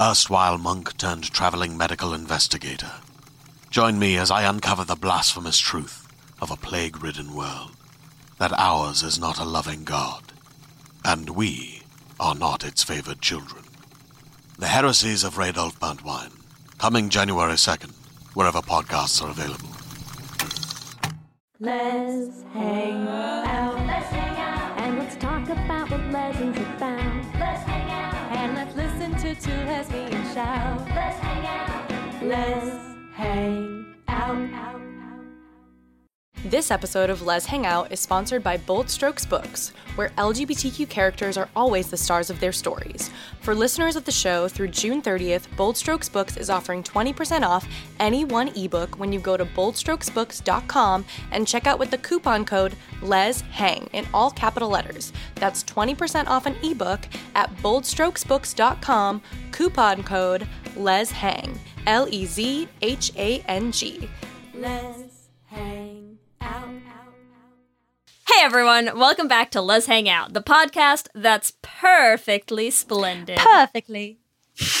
erstwhile 0.00 0.58
monk 0.58 0.96
turned 0.96 1.30
traveling 1.30 1.76
medical 1.76 2.12
investigator. 2.12 2.90
Join 3.70 3.98
me 3.98 4.16
as 4.16 4.30
I 4.30 4.42
uncover 4.42 4.84
the 4.84 4.96
blasphemous 4.96 5.58
truth 5.58 6.08
of 6.40 6.50
a 6.50 6.56
plague 6.56 7.02
ridden 7.02 7.34
world 7.34 7.70
that 8.38 8.52
ours 8.58 9.02
is 9.02 9.18
not 9.18 9.38
a 9.38 9.44
loving 9.44 9.84
God, 9.84 10.22
and 11.04 11.30
we 11.30 11.82
are 12.18 12.34
not 12.34 12.64
its 12.64 12.82
favored 12.82 13.20
children. 13.20 13.64
The 14.58 14.66
heresies 14.66 15.24
of 15.24 15.34
Radolf 15.34 15.78
Burntwine, 15.78 16.32
coming 16.78 17.08
January 17.08 17.54
2nd, 17.54 17.92
wherever 18.34 18.60
podcasts 18.60 19.22
are 19.22 19.30
available. 19.30 19.70
Let's 21.60 22.42
hang 22.52 23.06
out. 23.08 23.86
Let's 23.86 24.10
hang 24.10 24.36
out. 24.38 24.78
And 24.80 24.98
let's 24.98 25.16
talk 25.16 25.48
about 25.48 25.90
what 25.90 26.34
have 26.34 26.78
found. 26.78 26.93
Lesbians 29.74 30.34
shout. 30.34 30.78
Let's 30.94 31.18
hang 31.18 31.46
out. 31.46 32.22
Let's 32.22 32.76
hang 33.16 33.96
out. 34.06 34.83
This 36.44 36.70
episode 36.70 37.08
of 37.08 37.22
Lez 37.22 37.46
Hang 37.46 37.64
Out 37.64 37.90
is 37.90 38.00
sponsored 38.00 38.44
by 38.44 38.58
Bold 38.58 38.90
Strokes 38.90 39.24
Books, 39.24 39.72
where 39.94 40.10
LGBTQ 40.18 40.86
characters 40.90 41.38
are 41.38 41.48
always 41.56 41.88
the 41.88 41.96
stars 41.96 42.28
of 42.28 42.38
their 42.38 42.52
stories. 42.52 43.08
For 43.40 43.54
listeners 43.54 43.96
of 43.96 44.04
the 44.04 44.12
show, 44.12 44.46
through 44.46 44.68
June 44.68 45.00
30th, 45.00 45.44
Bold 45.56 45.74
Strokes 45.74 46.10
Books 46.10 46.36
is 46.36 46.50
offering 46.50 46.82
20% 46.82 47.48
off 47.48 47.66
any 47.98 48.26
one 48.26 48.48
ebook 48.48 48.98
when 48.98 49.10
you 49.10 49.20
go 49.20 49.38
to 49.38 49.46
boldstrokesbooks.com 49.46 51.06
and 51.32 51.48
check 51.48 51.66
out 51.66 51.78
with 51.78 51.90
the 51.90 51.96
coupon 51.96 52.44
code 52.44 52.76
LEZHANG 53.00 53.88
in 53.94 54.06
all 54.12 54.30
capital 54.30 54.68
letters. 54.68 55.14
That's 55.36 55.64
20% 55.64 56.26
off 56.26 56.44
an 56.44 56.56
ebook 56.62 57.06
at 57.34 57.56
boldstrokesbooks.com, 57.56 59.22
coupon 59.50 60.02
code 60.02 60.46
LEZHANG. 60.76 61.56
L 61.86 62.06
E 62.10 62.24
Z 62.26 62.68
H 62.82 63.12
A 63.16 63.40
N 63.40 63.70
G. 63.70 64.08
Let's 64.54 65.28
hang 65.46 66.13
out. 66.44 66.68
Hey 68.28 68.42
everyone, 68.44 68.98
welcome 68.98 69.28
back 69.28 69.50
to 69.52 69.60
Lez 69.62 69.86
Hang 69.86 70.08
Out, 70.08 70.32
the 70.32 70.42
podcast 70.42 71.08
that's 71.14 71.52
perfectly 71.62 72.70
splendid. 72.70 73.38
Perfectly. 73.38 74.18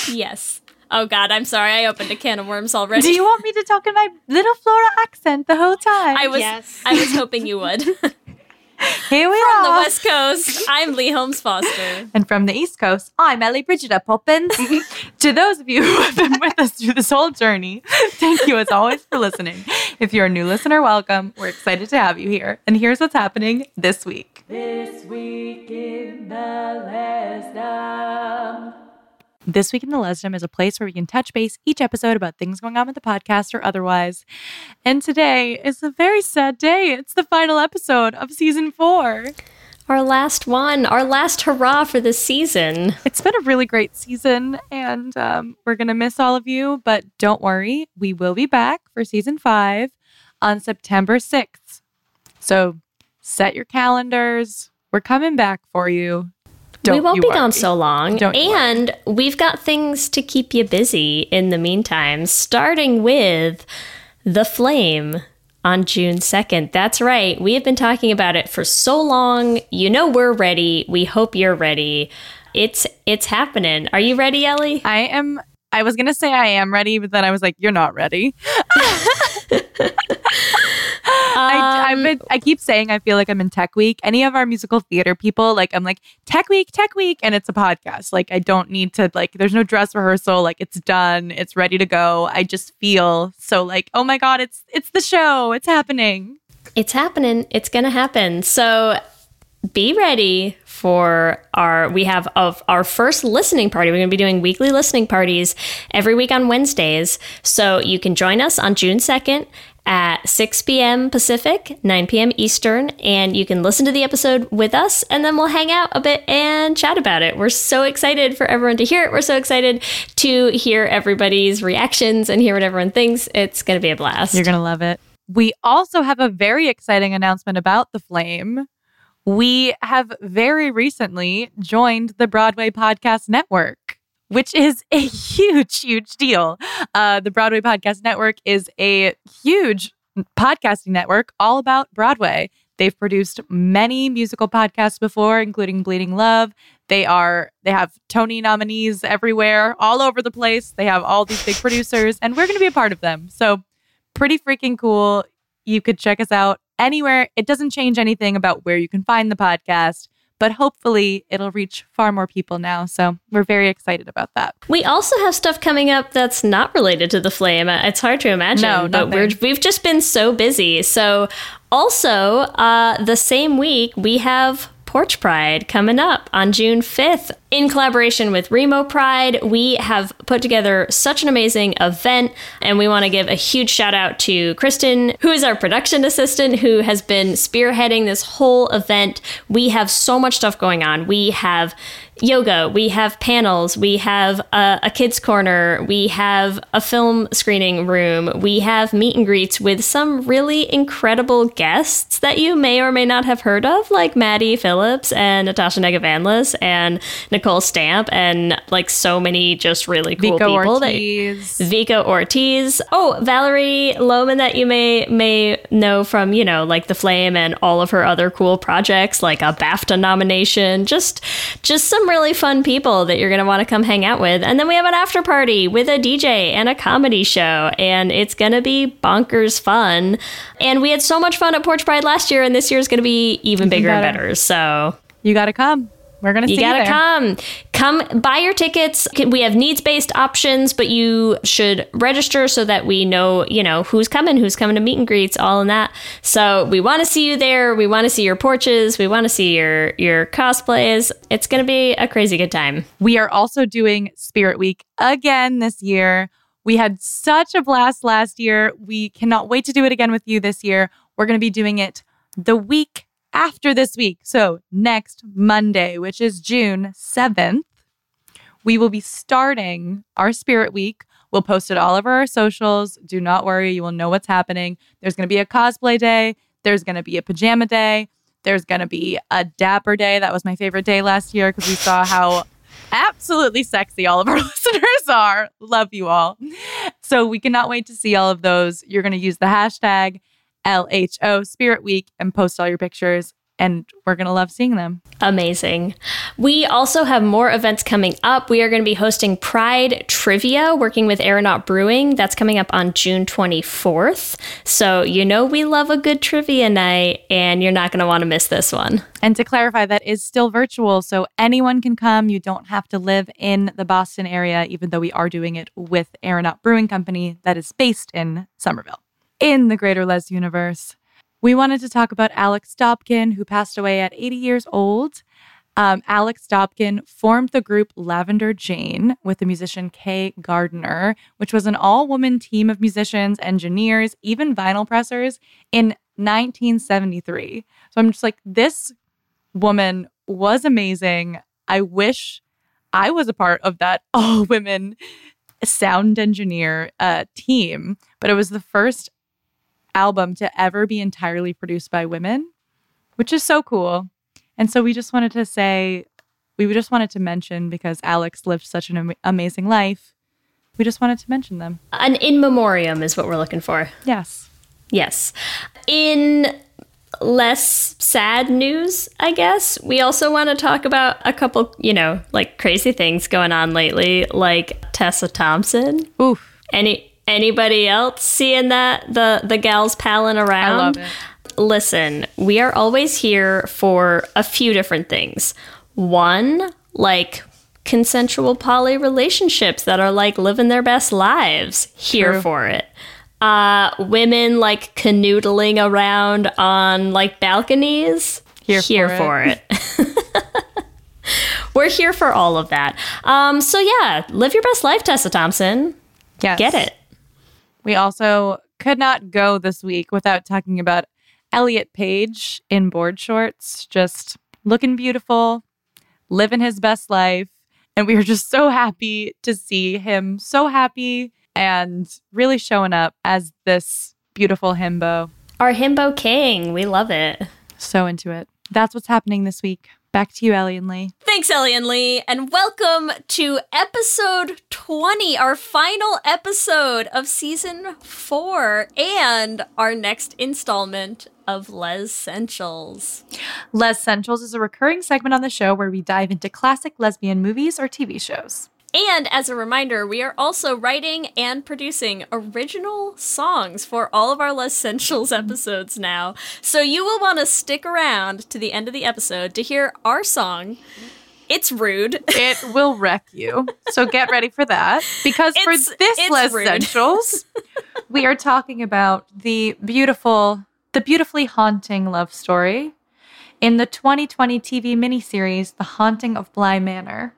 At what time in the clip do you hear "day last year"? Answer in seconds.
280.84-281.52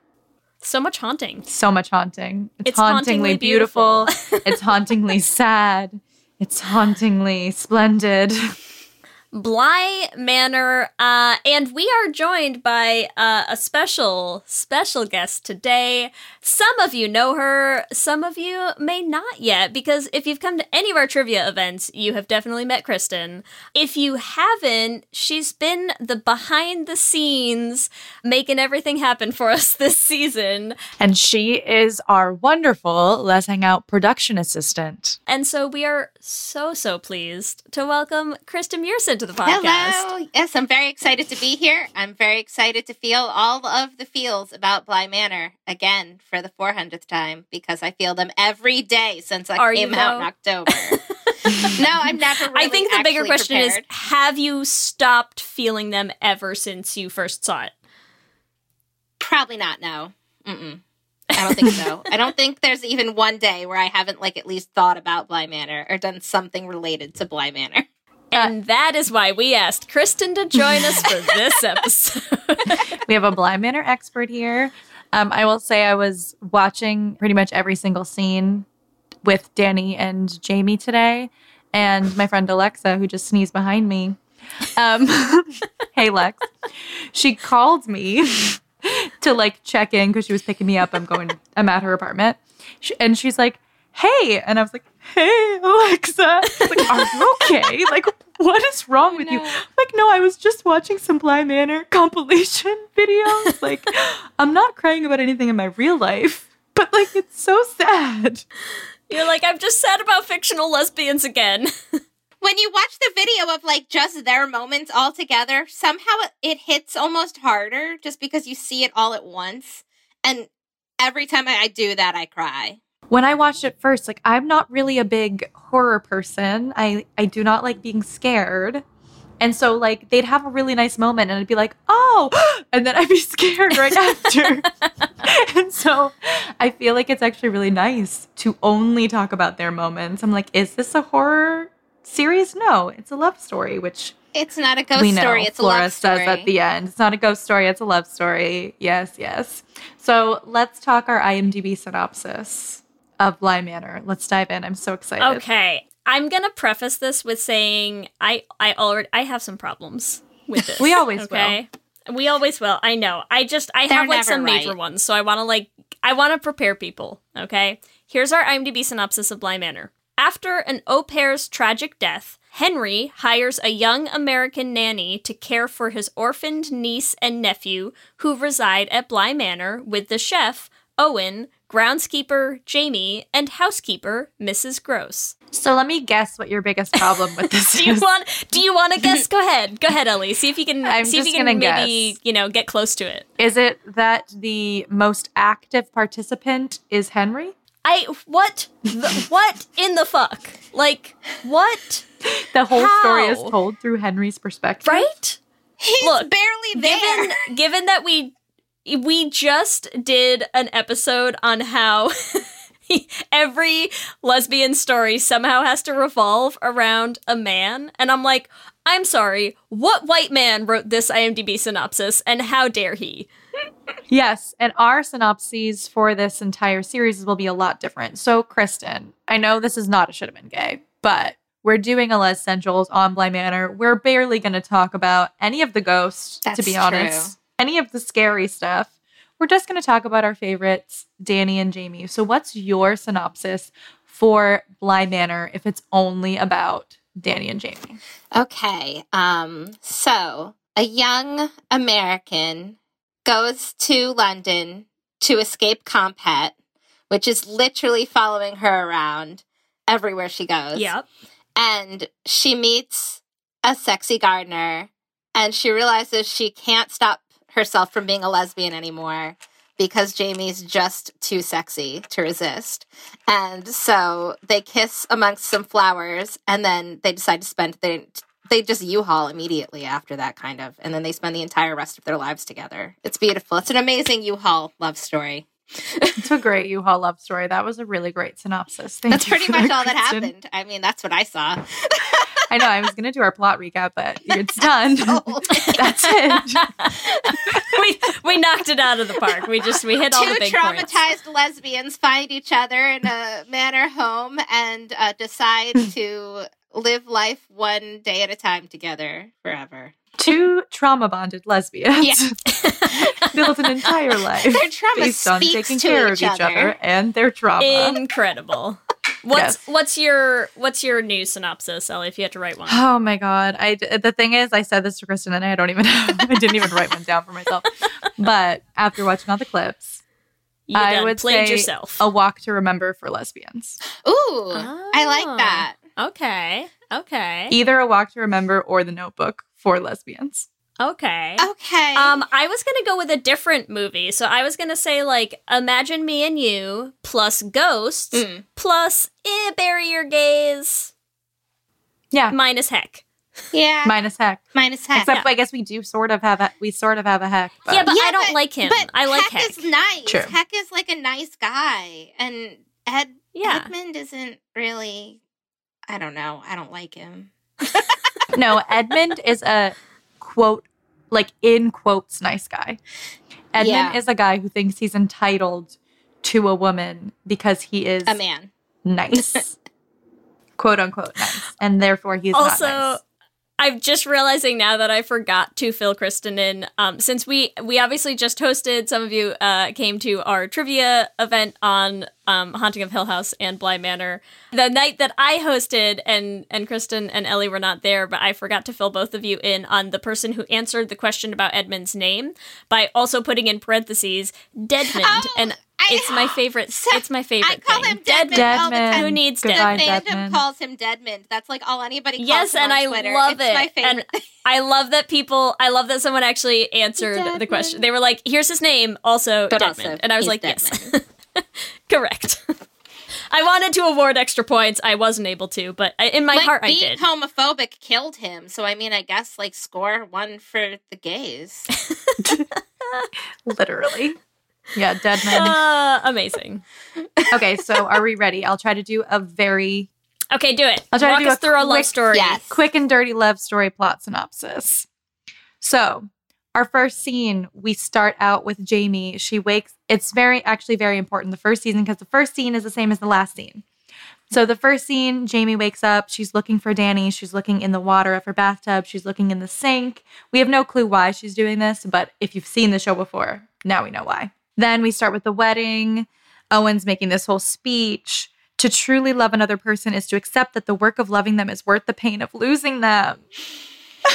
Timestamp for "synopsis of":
151.77-153.41, 168.85-169.41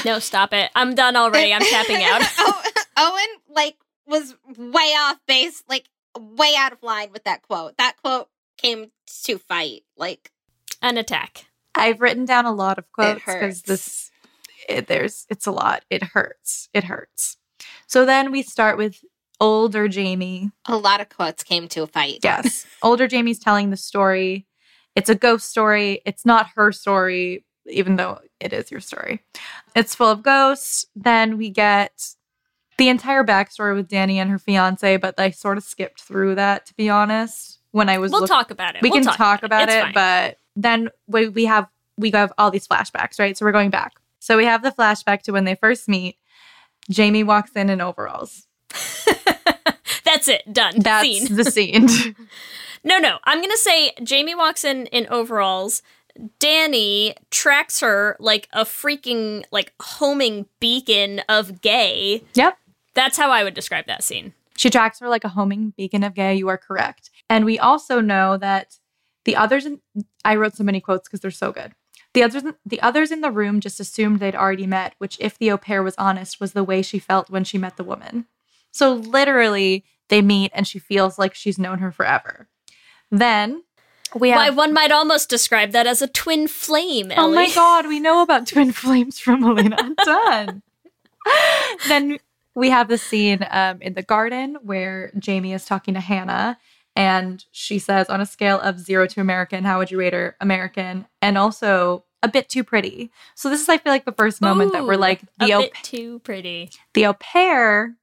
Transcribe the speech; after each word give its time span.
No, 0.04 0.20
stop 0.20 0.52
it. 0.54 0.72
I'm 0.74 0.96
done 0.96 1.16
already. 1.16 1.54
I'm 1.54 1.62
tapping 1.62 2.04
out. 2.04 2.22
oh, 2.40 2.64
Owen 2.98 3.56
like 3.56 3.78
was 4.08 4.36
way 4.58 4.96
off 4.98 5.20
base, 5.28 5.64
like 5.70 5.90
way 6.18 6.56
out 6.58 6.72
of 6.72 6.82
line 6.82 7.12
with 7.12 7.24
that 7.26 7.44
quote. 7.44 7.78
That 7.78 7.98
quote 8.02 8.30
came 8.58 8.92
to 9.26 9.38
fight. 9.38 9.84
Like 9.96 10.32
An 10.82 10.98
attack. 10.98 11.46
I've 11.76 12.02
written 12.02 12.26
down 12.26 12.46
a 12.46 12.54
lot 12.54 12.78
of 12.80 12.92
quotes 12.92 13.24
because 13.24 13.62
this 13.64 14.12
it, 14.68 14.88
there's 14.88 15.26
it's 15.30 15.46
a 15.46 15.52
lot. 15.52 15.84
It 15.90 16.04
hurts. 16.04 16.70
It 16.74 16.86
hurts. 16.86 17.38
So 17.88 18.06
then 18.06 18.32
we 18.32 18.42
start 18.42 18.78
with 18.78 19.04
older 19.42 19.90
Jamie. 19.90 20.52
a 20.68 20.78
lot 20.78 21.02
of 21.02 21.10
quotes 21.10 21.44
came 21.44 21.68
to 21.70 21.84
a 21.84 21.88
fight. 21.88 22.20
Yes, 22.24 22.66
older 22.82 23.08
Jamie's 23.08 23.40
telling 23.40 23.70
the 23.72 23.78
story. 23.78 24.46
It's 24.96 25.10
a 25.10 25.16
ghost 25.16 25.50
story. 25.50 26.02
It's 26.06 26.26
not 26.26 26.48
her 26.56 26.72
story, 26.72 27.44
even 27.66 27.96
though 27.98 28.20
it 28.40 28.54
is 28.54 28.72
your 28.72 28.80
story. 28.80 29.22
It's 29.76 29.96
full 29.96 30.10
of 30.12 30.22
ghosts. 30.24 30.86
Then 30.96 31.38
we 31.38 31.50
get 31.50 32.08
the 32.78 32.90
entire 32.90 33.24
backstory 33.24 33.76
with 33.76 33.88
Dani 33.90 34.16
and 34.16 34.30
her 34.30 34.40
fiance, 34.40 34.98
but 34.98 35.20
I 35.20 35.32
sort 35.32 35.58
of 35.58 35.64
skipped 35.64 36.02
through 36.02 36.36
that 36.36 36.66
to 36.68 36.74
be 36.76 36.90
honest. 36.90 37.60
When 37.72 37.88
I 37.90 38.00
was 38.00 38.12
We'll 38.12 38.22
look- 38.22 38.30
talk 38.30 38.52
about 38.52 38.76
it. 38.76 38.82
we 38.82 38.90
We'll 38.90 39.02
can 39.04 39.14
talk 39.14 39.44
about 39.44 39.64
It's 39.64 39.74
it, 39.74 39.82
fine. 39.82 39.94
but 39.94 40.38
then 40.56 40.90
we, 41.08 41.30
we 41.30 41.46
have 41.46 41.68
we 41.98 42.12
have 42.12 42.34
all 42.38 42.52
these 42.52 42.68
flashbacks, 42.68 43.18
right? 43.20 43.38
So 43.38 43.46
we're 43.46 43.52
going 43.54 43.70
back. 43.70 43.94
So 44.20 44.36
we 44.38 44.46
have 44.46 44.62
the 44.62 44.72
flashback 44.72 45.22
to 45.24 45.32
when 45.32 45.46
they 45.46 45.56
first 45.56 45.88
meet. 45.88 46.18
Jamie 46.90 47.24
walks 47.24 47.52
in 47.56 47.70
in 47.70 47.80
overalls. 47.80 48.46
That's 50.04 50.28
it. 50.28 50.42
Done. 50.52 50.80
That's 50.80 51.08
Scene. 51.08 51.36
the 51.36 51.46
scene. 51.46 51.88
No, 52.84 52.98
no. 52.98 53.20
I'm 53.26 53.42
gonna 53.42 53.58
say 53.58 53.92
Jamie 54.02 54.34
walks 54.34 54.64
in 54.66 54.88
in 54.88 55.06
overalls. 55.12 55.84
Dani 56.40 57.14
tracks 57.30 57.80
her 57.82 58.18
like 58.20 58.50
a 58.54 58.66
freaking 58.66 59.44
like 59.52 59.72
homing 59.80 60.48
beacon 60.60 61.22
of 61.30 61.62
gay. 61.62 62.24
yep. 62.34 62.58
That's 62.96 63.18
how 63.18 63.30
I 63.30 63.44
would 63.44 63.54
describe 63.54 63.86
that 63.86 64.04
scene. 64.04 64.34
She 64.58 64.72
tracks 64.72 65.00
her 65.00 65.08
like 65.10 65.24
a 65.24 65.30
homing 65.30 65.74
beacon 65.78 66.04
of 66.04 66.16
gay. 66.16 66.34
You 66.34 66.48
are 66.48 66.58
correct. 66.58 67.12
And 67.30 67.46
we 67.46 67.60
also 67.60 68.02
know 68.02 68.36
that 68.38 68.80
the 69.26 69.36
others 69.36 69.68
in 69.68 69.80
I 70.26 70.36
wrote 70.36 70.56
so 70.56 70.64
many 70.64 70.82
quotes 70.82 71.08
because 71.08 71.20
they're 71.20 71.30
so 71.30 71.52
good. 71.52 71.74
The 72.16 72.24
others 72.24 72.44
the 72.66 72.82
others 72.82 73.12
in 73.12 73.22
the 73.22 73.30
room 73.32 73.60
just 73.60 73.80
assumed 73.80 74.20
they'd 74.20 74.36
already 74.36 74.66
met, 74.66 74.96
which 74.98 75.18
if 75.20 75.38
the 75.38 75.52
au 75.52 75.58
pair 75.60 75.84
was 75.84 75.94
honest, 76.00 76.40
was 76.40 76.54
the 76.54 76.64
way 76.64 76.82
she 76.82 76.98
felt 76.98 77.30
when 77.30 77.44
she 77.44 77.60
met 77.60 77.78
the 77.78 77.84
woman. 77.84 78.26
So 78.72 78.94
literally 78.94 79.84
they 80.10 80.22
meet 80.22 80.52
and 80.54 80.68
she 80.68 80.80
feels 80.80 81.18
like 81.20 81.34
she's 81.34 81.60
known 81.60 81.80
her 81.80 81.92
forever. 81.92 82.48
Then 83.10 83.64
we 84.16 84.30
have 84.30 84.38
Why 84.38 84.50
one 84.50 84.74
might 84.74 84.92
almost 84.92 85.30
describe 85.30 85.72
that 85.72 85.88
as 85.88 86.02
a 86.02 86.08
twin 86.08 86.48
flame, 86.48 87.12
Ellie. 87.12 87.32
Oh 87.32 87.36
my 87.36 87.50
god, 87.54 87.88
we 87.88 88.00
know 88.00 88.22
about 88.22 88.48
twin 88.48 88.72
flames 88.74 89.20
from 89.20 89.44
Elena. 89.44 89.96
Done. 90.04 90.62
then 91.88 92.18
we 92.56 92.70
have 92.70 92.88
the 92.88 92.98
scene 92.98 93.46
um, 93.50 93.82
in 93.82 93.94
the 93.94 94.02
garden 94.02 94.58
where 94.62 95.12
Jamie 95.18 95.54
is 95.54 95.66
talking 95.66 95.94
to 95.94 96.00
Hannah 96.00 96.58
and 96.96 97.46
she 97.52 97.80
says, 97.80 98.10
on 98.10 98.20
a 98.20 98.26
scale 98.26 98.60
of 98.60 98.80
zero 98.80 99.08
to 99.08 99.22
American, 99.22 99.64
how 99.64 99.78
would 99.80 99.92
you 99.92 100.00
rate 100.00 100.14
her? 100.14 100.36
American. 100.42 101.06
And 101.22 101.38
also 101.38 102.04
a 102.22 102.28
bit 102.28 102.50
too 102.50 102.64
pretty. 102.64 103.12
So 103.36 103.50
this 103.50 103.62
is, 103.62 103.70
I 103.70 103.78
feel 103.78 103.94
like, 103.94 104.06
the 104.06 104.12
first 104.12 104.42
moment 104.42 104.74
that 104.74 104.86
we're 104.86 104.96
Ooh, 104.96 104.98
like, 104.98 105.24
a 105.40 105.46
the 105.46 105.54
au, 105.54 105.62
bit 105.62 105.74
too 105.84 106.20
pretty. 106.20 106.70
the 106.94 107.06
au 107.06 107.14
pair 107.14 107.96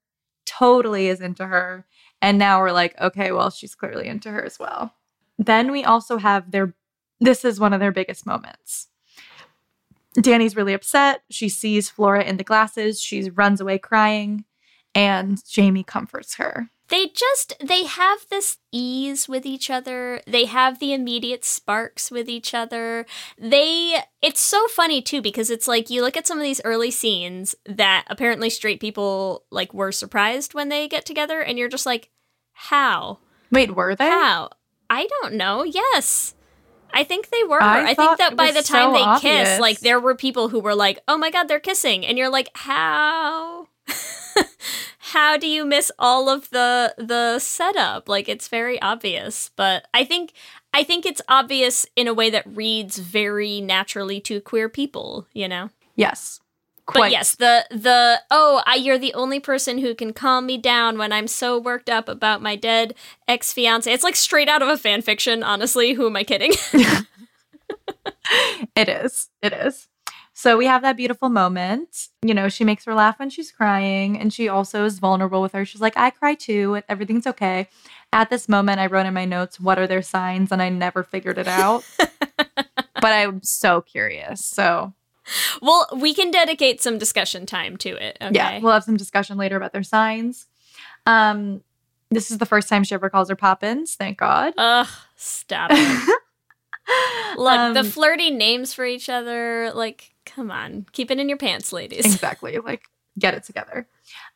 totally 0.48 1.08
is 1.08 1.20
into 1.20 1.46
her. 1.46 1.86
And 2.20 2.38
now 2.38 2.60
we're 2.60 2.72
like, 2.72 2.98
okay, 3.00 3.30
well, 3.30 3.50
she's 3.50 3.74
clearly 3.74 4.08
into 4.08 4.30
her 4.30 4.44
as 4.44 4.58
well. 4.58 4.94
Then 5.38 5.70
we 5.70 5.84
also 5.84 6.16
have 6.16 6.50
their, 6.50 6.74
this 7.20 7.44
is 7.44 7.60
one 7.60 7.72
of 7.72 7.80
their 7.80 7.92
biggest 7.92 8.26
moments. 8.26 8.88
Dani's 10.14 10.56
really 10.56 10.72
upset. 10.72 11.22
She 11.30 11.48
sees 11.48 11.88
Flora 11.88 12.24
in 12.24 12.38
the 12.38 12.44
glasses. 12.44 13.00
She 13.00 13.30
runs 13.30 13.60
away 13.60 13.78
crying, 13.78 14.44
and 14.94 15.42
Jamie 15.48 15.84
comforts 15.84 16.36
her. 16.36 16.70
They 16.88 17.08
just 17.08 17.54
they 17.62 17.84
have 17.84 18.20
this 18.30 18.56
ease 18.72 19.28
with 19.28 19.44
each 19.44 19.68
other. 19.68 20.22
They 20.26 20.46
have 20.46 20.78
the 20.78 20.94
immediate 20.94 21.44
sparks 21.44 22.10
with 22.10 22.28
each 22.30 22.54
other. 22.54 23.04
They 23.38 24.02
it's 24.22 24.40
so 24.40 24.66
funny 24.68 25.02
too 25.02 25.20
because 25.20 25.50
it's 25.50 25.68
like 25.68 25.90
you 25.90 26.00
look 26.00 26.16
at 26.16 26.26
some 26.26 26.38
of 26.38 26.44
these 26.44 26.62
early 26.64 26.90
scenes 26.90 27.54
that 27.66 28.04
apparently 28.08 28.48
straight 28.48 28.80
people 28.80 29.44
like 29.50 29.74
were 29.74 29.92
surprised 29.92 30.54
when 30.54 30.70
they 30.70 30.88
get 30.88 31.04
together 31.04 31.40
and 31.40 31.58
you're 31.58 31.68
just 31.68 31.86
like 31.86 32.08
how? 32.52 33.18
Wait, 33.52 33.76
were 33.76 33.94
they? 33.94 34.08
How? 34.08 34.50
I 34.90 35.06
don't 35.20 35.34
know. 35.34 35.62
Yes. 35.62 36.34
I 36.92 37.04
think 37.04 37.28
they 37.28 37.44
were. 37.44 37.62
I 37.62 37.90
I, 37.90 37.94
think 37.94 38.18
that 38.18 38.34
by 38.34 38.50
the 38.50 38.62
time 38.62 38.90
so 38.90 38.92
they 38.94 39.02
obvious. 39.02 39.48
kiss, 39.48 39.60
like 39.60 39.80
there 39.80 40.00
were 40.00 40.14
people 40.14 40.48
who 40.48 40.58
were 40.58 40.74
like, 40.74 41.00
"Oh 41.06 41.18
my 41.18 41.30
god, 41.30 41.46
they're 41.46 41.60
kissing," 41.60 42.06
and 42.06 42.16
you're 42.16 42.30
like, 42.30 42.48
"How? 42.54 43.57
How 44.98 45.36
do 45.36 45.46
you 45.46 45.64
miss 45.64 45.90
all 45.98 46.28
of 46.28 46.50
the 46.50 46.94
the 46.98 47.38
setup? 47.38 48.08
Like 48.08 48.28
it's 48.28 48.48
very 48.48 48.80
obvious." 48.80 49.50
But 49.56 49.86
I 49.94 50.04
think 50.04 50.32
I 50.72 50.84
think 50.84 51.06
it's 51.06 51.22
obvious 51.28 51.86
in 51.96 52.08
a 52.08 52.14
way 52.14 52.30
that 52.30 52.46
reads 52.46 52.98
very 52.98 53.60
naturally 53.60 54.20
to 54.22 54.40
queer 54.40 54.68
people. 54.68 55.26
You 55.32 55.48
know. 55.48 55.70
Yes. 55.96 56.40
But 56.94 57.10
yes, 57.10 57.34
the 57.34 57.66
the 57.70 58.22
oh, 58.30 58.62
I, 58.64 58.76
you're 58.76 58.98
the 58.98 59.12
only 59.12 59.40
person 59.40 59.78
who 59.78 59.94
can 59.94 60.14
calm 60.14 60.46
me 60.46 60.56
down 60.56 60.96
when 60.96 61.12
I'm 61.12 61.26
so 61.26 61.58
worked 61.58 61.90
up 61.90 62.08
about 62.08 62.40
my 62.40 62.56
dead 62.56 62.94
ex 63.26 63.52
fiance. 63.52 63.92
It's 63.92 64.04
like 64.04 64.16
straight 64.16 64.48
out 64.48 64.62
of 64.62 64.68
a 64.68 64.78
fan 64.78 65.02
fiction. 65.02 65.42
Honestly, 65.42 65.92
who 65.92 66.06
am 66.06 66.16
I 66.16 66.24
kidding? 66.24 66.52
It 68.76 68.88
is. 68.88 69.30
It 69.42 69.52
is. 69.52 69.88
So 70.38 70.56
we 70.56 70.66
have 70.66 70.82
that 70.82 70.96
beautiful 70.96 71.30
moment. 71.30 72.10
You 72.22 72.32
know, 72.32 72.48
she 72.48 72.62
makes 72.62 72.84
her 72.84 72.94
laugh 72.94 73.18
when 73.18 73.28
she's 73.28 73.50
crying, 73.50 74.16
and 74.16 74.32
she 74.32 74.48
also 74.48 74.84
is 74.84 75.00
vulnerable 75.00 75.42
with 75.42 75.50
her. 75.50 75.64
She's 75.64 75.80
like, 75.80 75.96
I 75.96 76.10
cry 76.10 76.36
too. 76.36 76.80
Everything's 76.88 77.26
okay. 77.26 77.68
At 78.12 78.30
this 78.30 78.48
moment, 78.48 78.78
I 78.78 78.86
wrote 78.86 79.06
in 79.06 79.14
my 79.14 79.24
notes, 79.24 79.58
What 79.58 79.80
are 79.80 79.88
their 79.88 80.00
signs? 80.00 80.52
And 80.52 80.62
I 80.62 80.68
never 80.68 81.02
figured 81.02 81.38
it 81.38 81.48
out. 81.48 81.82
but 81.98 83.04
I'm 83.04 83.42
so 83.42 83.80
curious. 83.80 84.44
So, 84.44 84.94
well, 85.60 85.88
we 85.96 86.14
can 86.14 86.30
dedicate 86.30 86.80
some 86.80 86.98
discussion 86.98 87.44
time 87.44 87.76
to 87.78 87.96
it. 87.96 88.16
Okay. 88.22 88.32
yeah, 88.32 88.60
we'll 88.60 88.74
have 88.74 88.84
some 88.84 88.96
discussion 88.96 89.38
later 89.38 89.56
about 89.56 89.72
their 89.72 89.82
signs. 89.82 90.46
Um, 91.04 91.64
this 92.12 92.30
is 92.30 92.38
the 92.38 92.46
first 92.46 92.68
time 92.68 92.84
she 92.84 92.94
ever 92.94 93.10
calls 93.10 93.28
her 93.28 93.34
Poppins. 93.34 93.96
Thank 93.96 94.18
God. 94.18 94.54
Ugh, 94.56 94.86
stop 95.16 95.72
it. 95.74 96.14
Look, 97.36 97.74
the 97.74 97.80
Um, 97.80 97.86
flirty 97.86 98.30
names 98.30 98.72
for 98.72 98.84
each 98.84 99.08
other, 99.08 99.72
like, 99.74 100.14
come 100.34 100.50
on. 100.50 100.86
Keep 100.92 101.10
it 101.10 101.18
in 101.18 101.28
your 101.28 101.38
pants, 101.38 101.72
ladies. 101.72 102.04
exactly. 102.14 102.58
Like 102.58 102.82
get 103.18 103.34
it 103.34 103.44
together. 103.44 103.86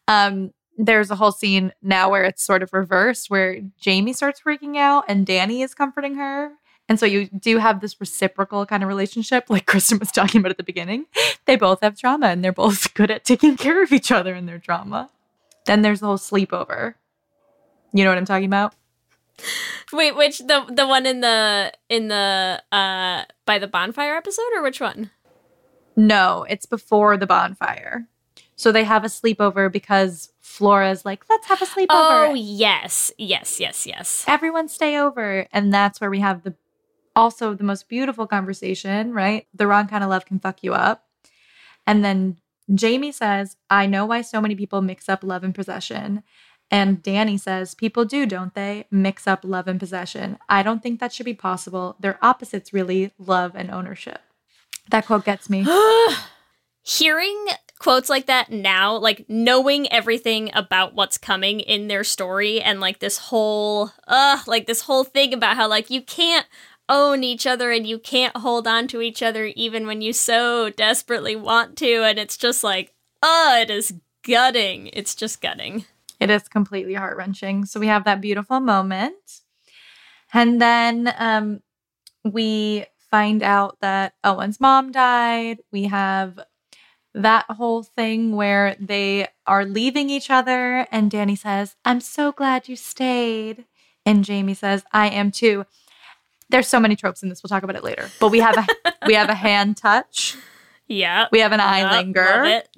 Um 0.09 0.53
there's 0.79 1.11
a 1.11 1.17
whole 1.17 1.33
scene 1.33 1.73
now 1.83 2.11
where 2.11 2.25
it's 2.25 2.43
sort 2.43 2.63
of 2.63 2.73
reversed 2.73 3.29
where 3.29 3.61
jamie 3.79 4.15
starts 4.15 4.41
freaking 4.41 4.79
out 4.79 5.05
and 5.07 5.27
dani 5.27 5.63
is 5.63 5.75
comforting 5.75 6.15
her. 6.15 6.53
And 6.89 6.99
so 6.99 7.07
you 7.07 7.29
do 7.29 7.59
have 7.59 7.81
this 7.81 8.01
reciprocal 8.01 8.67
kind 8.67 8.83
of 8.83 8.89
relationship 8.89 9.45
like 9.49 9.67
kristin 9.67 10.01
was 10.01 10.11
talking 10.11 10.41
about 10.41 10.51
at 10.51 10.57
the 10.57 10.63
beginning. 10.63 11.07
They 11.47 11.57
both 11.57 11.81
have 11.83 11.99
trauma 11.99 12.29
and 12.29 12.43
they're 12.43 12.53
both 12.53 12.95
good 12.95 13.11
at 13.11 13.25
taking 13.25 13.57
care 13.57 13.83
of 13.83 13.93
each 13.93 14.11
other 14.11 14.35
in 14.35 14.47
their 14.47 14.59
drama 14.59 15.11
then 15.67 15.83
there's 15.83 16.01
the 16.01 16.07
whole 16.07 16.19
sleepover. 16.19 16.95
You 17.93 18.05
know 18.05 18.11
what 18.11 18.19
i'm 18.19 18.25
talking 18.25 18.47
about? 18.47 18.75
Wait, 19.93 20.17
which 20.17 20.39
the 20.39 20.65
the 20.71 20.87
one 20.87 21.07
in 21.07 21.21
the 21.21 21.73
in 21.89 22.09
the 22.09 22.63
uh 22.73 23.25
by 23.45 23.59
the 23.59 23.67
bonfire 23.67 24.17
episode 24.17 24.49
or 24.55 24.63
which 24.63 24.81
one? 24.81 25.11
No 25.97 26.47
it's 26.49 26.67
before 26.67 27.17
the 27.17 27.27
bonfire. 27.27 28.09
So 28.57 28.71
they 28.71 28.85
have 28.85 29.05
a 29.05 29.09
sleepover 29.09 29.71
because 29.73 30.33
flora's 30.41 31.05
like 31.05 31.25
let's 31.29 31.47
have 31.47 31.63
a 31.63 31.67
sleepover. 31.67 31.87
Oh, 31.91 32.35
yes. 32.35 33.13
Yes, 33.19 33.59
yes, 33.59 33.87
yes. 33.87 34.25
everyone 34.29 34.69
stay 34.69 34.99
over. 34.99 35.47
And 35.53 35.73
that's 35.73 36.01
where 36.01 36.11
we 36.11 36.21
have 36.21 36.43
the 36.43 36.55
also 37.15 37.55
the 37.55 37.65
most 37.65 37.89
beautiful 37.89 38.27
conversation 38.27 39.13
right? 39.13 39.47
The 39.55 39.67
wrong 39.67 39.87
kind 39.87 40.05
of 40.05 40.11
love 40.11 40.25
can 40.25 40.39
fuck 40.39 40.63
you 40.63 40.75
up. 40.75 41.07
And 41.87 42.05
then 42.05 42.37
jamie 42.73 43.11
says 43.11 43.57
i 43.69 43.87
know 43.87 44.07
why 44.07 44.23
so 44.23 44.41
many 44.41 44.55
people 44.55 44.81
mix 44.81 45.09
up 45.09 45.25
love 45.25 45.45
and 45.45 45.55
possession. 45.55 46.23
And 46.71 47.03
dani 47.03 47.39
says 47.39 47.75
people 47.75 48.05
do 48.05 48.25
don't 48.25 48.55
they? 48.55 48.87
Mix 48.91 49.27
up 49.27 49.41
love 49.45 49.69
and 49.69 49.81
possession. 49.81 50.39
I 50.49 50.63
don't 50.63 50.83
think 50.83 51.01
that 51.01 51.13
should 51.13 51.27
be 51.27 51.35
possible. 51.35 51.97
They're 52.01 52.25
opposites 52.25 52.73
really 52.73 53.13
love 53.19 53.53
and 53.55 53.71
ownership 53.71 54.21
that 54.93 55.07
quote 55.07 55.25
gets 55.25 55.51
me 55.51 55.67
Hearing 56.85 57.47
quotes 57.79 58.09
like 58.09 58.27
that 58.27 58.51
now, 58.51 58.97
like 58.97 59.25
knowing 59.29 59.91
everything 59.93 60.51
about 60.53 60.95
what's 60.95 61.19
coming 61.19 61.61
in 61.61 61.89
their 61.89 62.03
story 62.03 62.61
and 62.61 62.81
like 62.81 62.99
this 63.01 63.19
whole 63.19 63.91
uh 64.07 64.41
like 64.47 64.67
this 64.67 64.83
whole 64.83 65.05
thing 65.05 65.35
about 65.35 65.57
how 65.57 65.69
like 65.69 65.91
you 65.91 66.03
can't 66.03 66.47
own 66.89 67.23
each 67.23 67.47
other 67.47 67.71
and 67.71 67.87
you 67.87 67.99
can't 67.99 68.37
hold 68.37 68.67
on 68.67 68.89
to 68.89 69.01
each 69.01 69.23
other 69.23 69.47
even 69.57 69.87
when 69.87 70.01
you 70.01 70.13
so 70.13 70.71
desperately 70.71 71.37
want 71.37 71.77
to 71.77 72.05
and 72.05 72.19
it's 72.19 72.37
just 72.37 72.65
like 72.65 72.95
uh 73.23 73.59
it 73.61 73.71
is 73.71 73.93
gutting. 74.23 74.89
It's 74.93 75.15
just 75.15 75.41
gutting. 75.41 75.85
It 76.21 76.31
is 76.31 76.49
completely 76.49 76.95
heart 76.95 77.17
wrenching. 77.17 77.65
So 77.65 77.81
we 77.81 77.89
have 77.89 78.05
that 78.05 78.21
beautiful 78.21 78.61
moment. 78.61 79.41
And 80.33 80.61
then 80.61 81.13
um, 81.19 81.61
we 82.25 82.87
find 83.13 83.43
out 83.43 83.77
that 83.83 84.15
Owen's 84.25 84.59
mom 84.59 84.91
died. 84.91 85.59
We 85.71 85.85
have 85.85 86.41
that 87.15 87.45
whole 87.51 87.83
thing 87.83 88.35
where 88.35 88.75
they 88.81 89.29
are 89.47 89.67
leaving 89.67 90.09
each 90.09 90.31
other, 90.31 90.89
and 90.91 91.11
Dani 91.13 91.37
says, 91.39 91.77
I'm 91.85 92.01
so 92.01 92.33
glad 92.33 92.69
you 92.69 92.75
stayed. 92.75 93.67
And 94.07 94.25
Jamie 94.25 94.55
says, 94.55 94.83
I 94.93 95.09
am 95.11 95.31
too. 95.31 95.67
There's 96.49 96.67
so 96.67 96.81
many 96.81 96.97
tropes 96.97 97.23
in 97.23 97.29
this. 97.29 97.43
We'll 97.43 97.49
talk 97.51 97.63
about 97.63 97.77
it 97.77 97.85
later. 97.85 98.09
But 98.19 98.31
we 98.31 98.41
have 98.41 98.57
a 98.57 98.67
we 99.07 99.15
have 99.15 99.29
a 99.29 99.35
hand 99.35 99.77
touch. 99.77 100.37
Yeah. 100.89 101.27
We 101.31 101.41
have 101.41 101.53
an 101.53 101.61
eye 101.61 101.99
linger 101.99 102.25
love 102.25 102.47
it. 102.47 102.69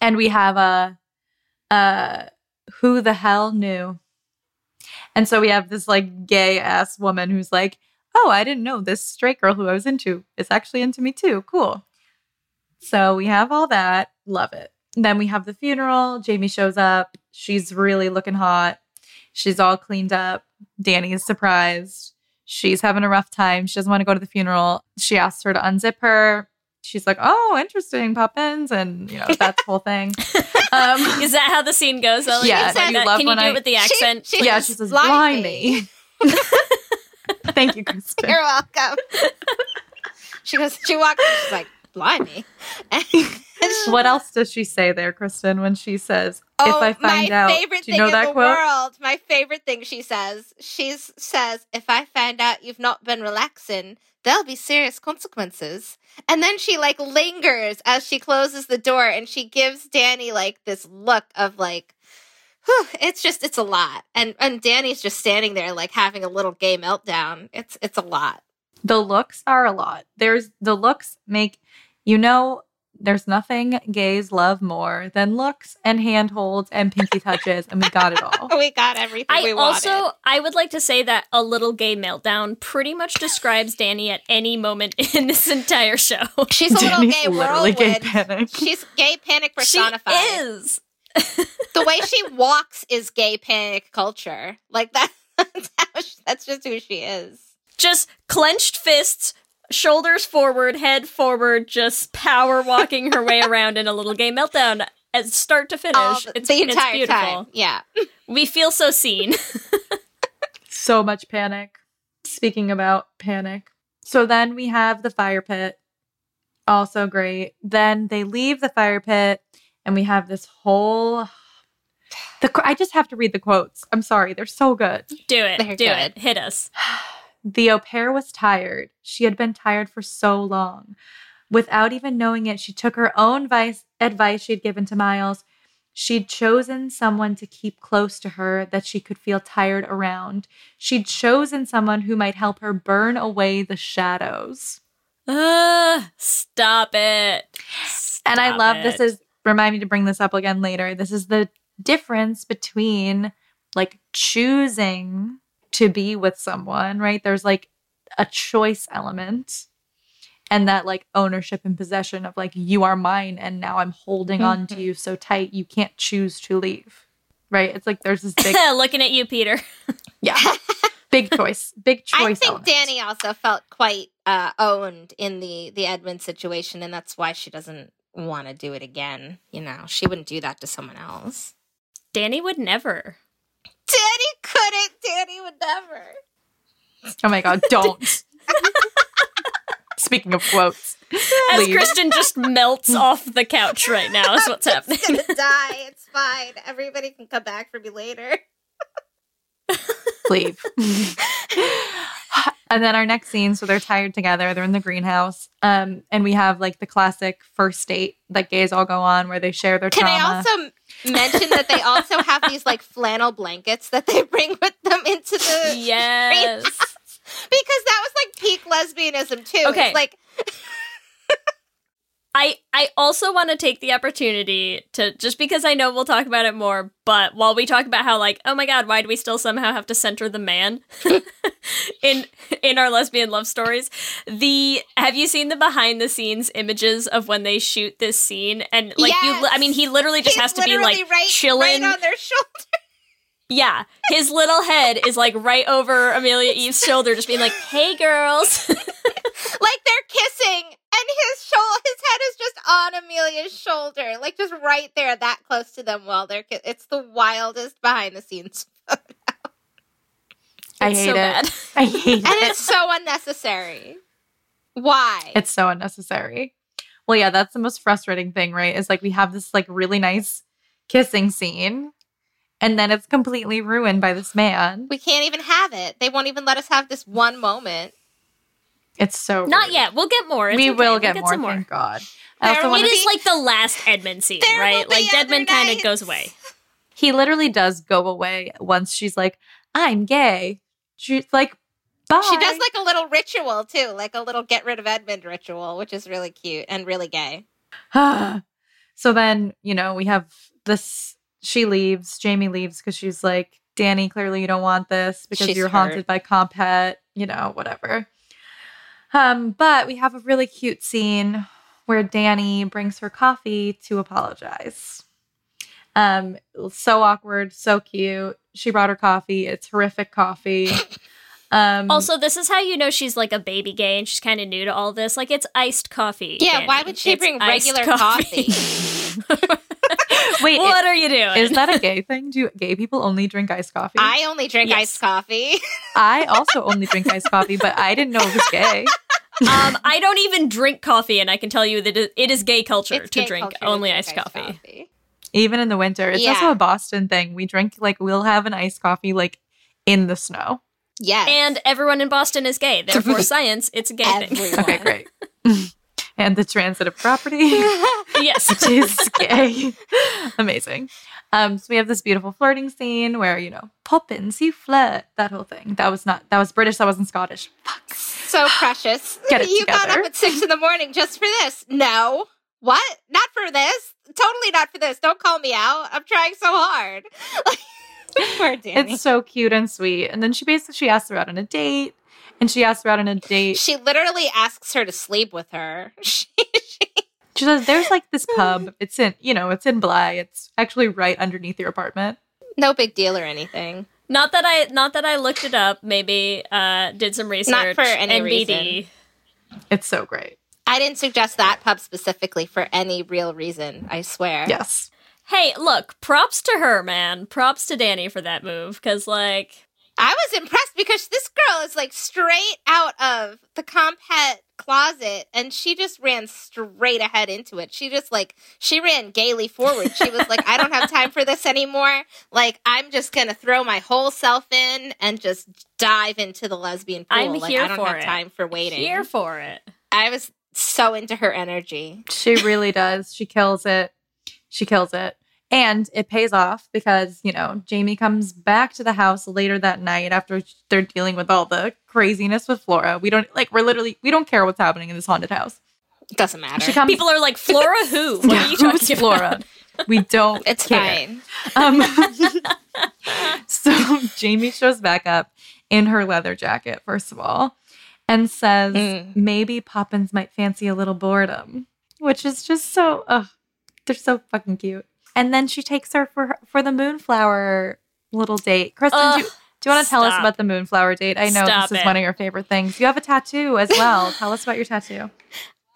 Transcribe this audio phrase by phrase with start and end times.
[0.00, 0.98] and we have a
[1.70, 2.24] uh
[2.80, 3.98] who the hell knew
[5.16, 7.78] and so we have this like gay ass woman who's like
[8.16, 11.12] oh i didn't know this straight girl who i was into is actually into me
[11.12, 11.42] too.
[11.42, 11.84] Cool.
[12.80, 14.10] So we have all that.
[14.26, 14.70] Love it.
[14.94, 16.20] Then we have the funeral.
[16.20, 17.16] Jamie shows up.
[17.30, 18.78] She's really looking hot.
[19.32, 20.44] She's all cleaned up.
[20.82, 22.12] Dani is surprised.
[22.44, 23.66] She's having a rough time.
[23.66, 24.84] She doesn't want to go to the funeral.
[24.98, 26.48] She asks her to unzip her.
[26.82, 28.14] She's like oh interesting.
[28.14, 30.12] Poppins and you know that whole thing.
[30.74, 32.26] Um, Is that how the scene goes?
[32.26, 32.48] Ellie?
[32.48, 34.26] Yeah, Is you love Can you do I- it with the accent?
[34.26, 35.82] she- yeah, she says, Blind blind me."
[37.54, 38.28] Thank you, Kristin.
[38.28, 38.96] You're welcome.
[40.42, 42.44] she goes, she walks, in, she's like, blimey.
[43.88, 47.34] What else does she say there, Kristin, when she says, if Oh, I find my
[47.36, 47.50] out?
[47.50, 48.58] favorite do thing you know in that the quote?
[48.58, 48.92] world.
[49.00, 50.52] My favorite thing she says.
[50.60, 55.96] She says, "If I find out you've not been relaxing, there'll be serious consequences."
[56.28, 60.60] And then she like lingers as she closes the door, and she gives Dani like
[60.66, 61.93] this look of like,
[62.66, 64.04] whew, it's just it's a lot.
[64.14, 67.48] And and Dani's just standing there like having a little gay meltdown.
[67.52, 68.42] It's it's a lot.
[68.82, 70.04] The looks are a lot.
[70.16, 71.58] There's the looks make,
[72.04, 72.62] you know,
[73.00, 78.12] there's nothing gays love more than looks and handholds and pinky touches, and we got
[78.12, 78.48] it all.
[78.58, 80.12] We got everything I we also wanted.
[80.24, 84.20] I would like to say that a little gay meltdown pretty much describes Dani at
[84.28, 86.22] any moment in this entire show.
[86.50, 87.76] She's a little Dani's gay literally whirlwind.
[87.78, 88.48] gay panic.
[88.54, 90.14] She's gay panic personified.
[90.14, 90.80] she is.
[91.14, 94.58] The way she walks is gay panic culture.
[94.70, 95.12] Like that.
[95.36, 95.70] That's,
[96.08, 97.40] she- that's just who she is.
[97.76, 99.34] Just clenched fists,
[99.70, 104.86] shoulders forward, head forward, just power walking her way around in a little gay meltdown
[105.12, 105.96] as start to finish.
[105.96, 107.14] All it's, the it's entire beautiful.
[107.20, 107.46] time.
[107.52, 107.80] Yeah.
[108.28, 109.34] We feel so seen.
[110.68, 111.78] so much panic.
[112.24, 113.70] Speaking about panic.
[114.04, 115.78] So then we have the fire pit.
[116.66, 117.54] Also great.
[117.62, 119.42] Then they leave the fire pit
[119.84, 121.28] and we have this whole
[122.40, 123.84] the I just have to read the quotes.
[123.92, 125.04] I'm sorry, they're so good.
[125.26, 125.58] Do it.
[125.58, 126.12] They're do good.
[126.16, 126.18] it.
[126.18, 126.70] Hit us.
[127.44, 128.88] The au pair was tired.
[129.02, 130.96] She had been tired for so long.
[131.50, 135.44] Without even knowing it, she took her own vice, advice she'd given to Miles.
[135.92, 140.48] She'd chosen someone to keep close to her that she could feel tired around.
[140.78, 144.80] She'd chosen someone who might help her burn away the shadows.
[145.28, 147.44] Uh, stop it.
[148.26, 148.82] and I love it.
[148.82, 150.94] this is remind me to bring this up again later.
[150.94, 151.48] This is the
[151.82, 153.32] difference between
[153.74, 155.38] like choosing
[155.72, 157.22] to be with someone, right?
[157.22, 157.68] There's like
[158.16, 159.66] a choice element
[160.50, 164.42] and that like ownership and possession of like you are mine and now I'm holding
[164.42, 167.06] on to you so tight you can't choose to leave.
[167.50, 167.74] Right?
[167.74, 169.60] It's like there's this big Looking at you, Peter.
[170.20, 170.38] yeah.
[171.10, 171.72] Big choice.
[171.82, 172.20] Big choice.
[172.20, 172.66] I think element.
[172.66, 177.50] Dani also felt quite uh, owned in the the Edmund situation, and that's why she
[177.50, 179.38] doesn't want to do it again.
[179.50, 181.54] You know, she wouldn't do that to someone else.
[182.14, 183.16] Dani would never.
[183.88, 184.92] Dani couldn't.
[185.06, 186.04] Dani would never.
[187.22, 188.24] Oh my god, don't.
[189.98, 190.96] Speaking of quotes.
[191.52, 191.76] As leave.
[191.76, 194.98] Kristin just melts off the couch right now, is what's happening.
[195.08, 195.76] I'm gonna die.
[195.88, 196.52] It's fine.
[196.66, 198.38] Everybody can come back for me later.
[200.30, 200.58] leave.
[202.74, 204.52] and then our next scene, so they're tired together.
[204.52, 208.72] They're in the greenhouse, um, and we have like the classic first date that gays
[208.72, 210.18] all go on, where they share their Can trauma.
[210.18, 210.72] I also
[211.12, 215.38] mention that they also have these like flannel blankets that they bring with them into
[215.38, 216.64] the Yes.
[216.64, 219.64] because that was like peak lesbianism too.
[219.68, 219.86] Okay.
[219.86, 220.18] It's like
[222.34, 226.26] I I also want to take the opportunity to just because I know we'll talk
[226.26, 229.08] about it more, but while we talk about how like, oh my god, why do
[229.08, 230.80] we still somehow have to center the man
[232.02, 232.24] in
[232.60, 233.88] in our lesbian love stories?
[234.26, 238.62] The have you seen the behind the scenes images of when they shoot this scene
[238.72, 241.82] and like you I mean he literally just he's has to be like right, chilling
[241.82, 242.78] right on their shoulder.
[243.50, 247.94] Yeah, his little head is like right over Amelia Eve's shoulder, just being like, "Hey,
[247.94, 254.36] girls." like they're kissing and his shoulder his head is just on amelia's shoulder like
[254.38, 258.22] just right there that close to them while they're ki- it's the wildest behind the
[258.22, 258.66] scenes
[260.80, 261.16] I It's hate so it.
[261.16, 261.50] bad.
[261.76, 262.42] I hate and it.
[262.42, 263.98] And it's so unnecessary
[264.74, 266.54] why It's so unnecessary.
[267.06, 268.76] Well, yeah, that's the most frustrating thing, right?
[268.76, 270.42] Is like we have this like really nice
[270.88, 271.92] kissing scene,
[272.60, 274.88] and then it's completely ruined by this man.
[274.90, 277.94] we can't even have it they won't even let us have this one moment
[278.98, 279.74] It's so Not rude.
[279.74, 279.94] yet.
[279.94, 280.50] We'll get more.
[280.50, 280.76] It's we okay.
[280.78, 281.52] will We'll get, more, some more.
[281.52, 282.00] Thank God.
[282.40, 284.88] I There also will want It to is like the last Edmund scene, right?
[284.88, 286.32] Like be Deadmond other kind of goes away.
[286.94, 289.38] he literally does go away once she's like,
[289.74, 290.60] I'm gay.
[290.96, 291.56] She's like,
[292.08, 292.22] bye.
[292.28, 295.78] she does like a little ritual too like a little get rid of edmund ritual
[295.78, 297.46] which is really cute and really gay
[298.94, 300.26] so then, you know, we have
[300.64, 301.16] this.
[301.42, 302.18] She leaves.
[302.18, 305.78] Jamie leaves because she's like, Dani, clearly you don't want this because She's you're hurt.
[305.78, 308.06] haunted by Comphet, you know, whatever.
[309.14, 311.46] Um, but we have a really cute scene
[311.86, 315.04] where Dani brings her coffee to apologize.
[315.96, 316.36] Um,
[316.70, 318.36] so awkward, so cute.
[318.54, 319.46] She brought her coffee.
[319.46, 320.68] It's horrific coffee.
[321.52, 324.40] Um, Also, this is how you know she's like a baby gay and she's kind
[324.40, 325.16] of new to all this.
[325.16, 326.38] Like it's iced coffee.
[326.40, 326.66] yeah Dani.
[326.66, 328.46] why would she It's bring regular coffee,
[330.42, 331.36] wait, what are you doing?
[331.36, 332.30] is that a gay thing?
[332.30, 333.98] Do gay people only drink iced coffee?
[334.00, 334.78] i only drink Yes.
[334.80, 335.58] iced coffee
[335.94, 338.84] I also only drink iced coffee, but I didn't know it was gay.
[339.42, 342.42] Um, I don't even drink coffee, and I can tell you that it it is
[342.42, 344.90] gay culture It's to gay drink culture to only drink iced coffee.
[345.32, 346.10] Even in the winter.
[346.10, 347.34] It's also a Boston thing.
[347.34, 349.40] We drink like we'll have an iced coffee like
[349.84, 350.60] in the snow.
[351.00, 351.28] Yes.
[351.28, 352.82] And everyone in Boston is gay.
[352.82, 354.58] Therefore, science, it's a gay thing.
[354.58, 355.08] Okay, great.
[356.16, 357.38] and the transitive property
[358.20, 358.62] yes.
[358.68, 359.72] is gay.
[360.38, 360.88] Amazing.
[361.32, 365.32] Um, so we have this beautiful flirting scene where, you know, poppins, you flirt, that
[365.32, 365.74] whole thing.
[365.76, 367.50] That was not that was British, that wasn't Scottish.
[367.64, 367.96] Fuck.
[368.26, 369.18] So precious.
[369.28, 371.64] Get it you got up at six in the morning just for this.
[371.68, 372.26] No.
[372.60, 372.98] what?
[373.10, 373.94] Not for this.
[374.14, 374.98] Totally not for this.
[374.98, 375.88] Don't call me out.
[375.92, 377.04] I'm trying so hard.
[378.38, 378.92] Poor Dani.
[378.92, 380.08] It's so cute and sweet.
[380.08, 381.94] And then she basically she asks her out on a date,
[382.40, 383.56] and she asks her out on a date.
[383.56, 385.92] she literally asks her to sleep with her.
[386.02, 386.88] She, she,
[387.36, 388.72] She says, "There's like this pub.
[388.78, 390.12] It's in, you know, it's in Bly.
[390.12, 392.18] It's actually right underneath your apartment."
[392.56, 393.84] no big deal or anything.
[394.08, 395.82] Not that I not that I looked it up.
[395.82, 397.52] Maybe uh, did some research.
[397.52, 398.86] Not for any NBD.
[399.70, 400.38] It's so great.
[400.66, 403.86] I didn't suggest that pub specifically for any real reason.
[403.90, 404.46] I swear.
[404.48, 404.90] Yes.
[405.28, 407.26] Hey, look, props to her, man.
[407.26, 408.82] Props to Dani for that move.
[408.82, 414.36] Cause like, I was impressed because this girl is like straight out of the comphet
[414.56, 417.72] closet and she just ran straight ahead into it.
[417.72, 419.92] She just like she ran gaily forward.
[419.94, 422.02] She was like, I don't have time for this anymore.
[422.32, 427.04] Like I'm just gonna throw my whole self in and just dive into the lesbian
[427.04, 427.18] pool.
[427.18, 428.04] I'm like here I don't for have it.
[428.04, 428.78] time for waiting.
[428.78, 429.60] here for it.
[429.92, 432.04] I was so into her energy.
[432.10, 433.14] She really does.
[433.14, 433.92] She kills it.
[434.48, 435.16] She kills it.
[435.50, 439.80] And it pays off because, you know, Jamie comes back to the house later that
[439.80, 442.98] night after they're dealing with all the craziness with Flora.
[442.98, 445.60] We don't like we're literally we don't care what's happening in this haunted house.
[446.10, 446.64] It doesn't matter.
[446.64, 448.18] She comes People are like, Flora who?
[448.22, 449.16] What are you Who's talking Flora?
[449.76, 449.88] about?
[449.88, 450.80] We don't it's care.
[451.06, 451.22] fine.
[451.56, 451.82] Um,
[453.46, 455.30] so Jamie shows back up
[455.70, 457.56] in her leather jacket, first of all,
[458.08, 459.16] and says Mm.
[459.16, 461.66] maybe Poppins might fancy a little boredom,
[461.98, 463.28] which is just so, ugh,
[463.86, 464.86] they're so fucking cute.
[465.16, 467.78] And then she takes her for for the moonflower
[468.12, 468.74] little date.
[468.74, 469.24] Kristin, do, Ugh, you-
[469.60, 471.18] do you want to tell us about the moonflower date?
[471.18, 471.86] I know Stop this is it.
[471.86, 472.78] one of your favorite things.
[472.78, 474.12] You have a tattoo as well.
[474.18, 475.10] tell us about your tattoo.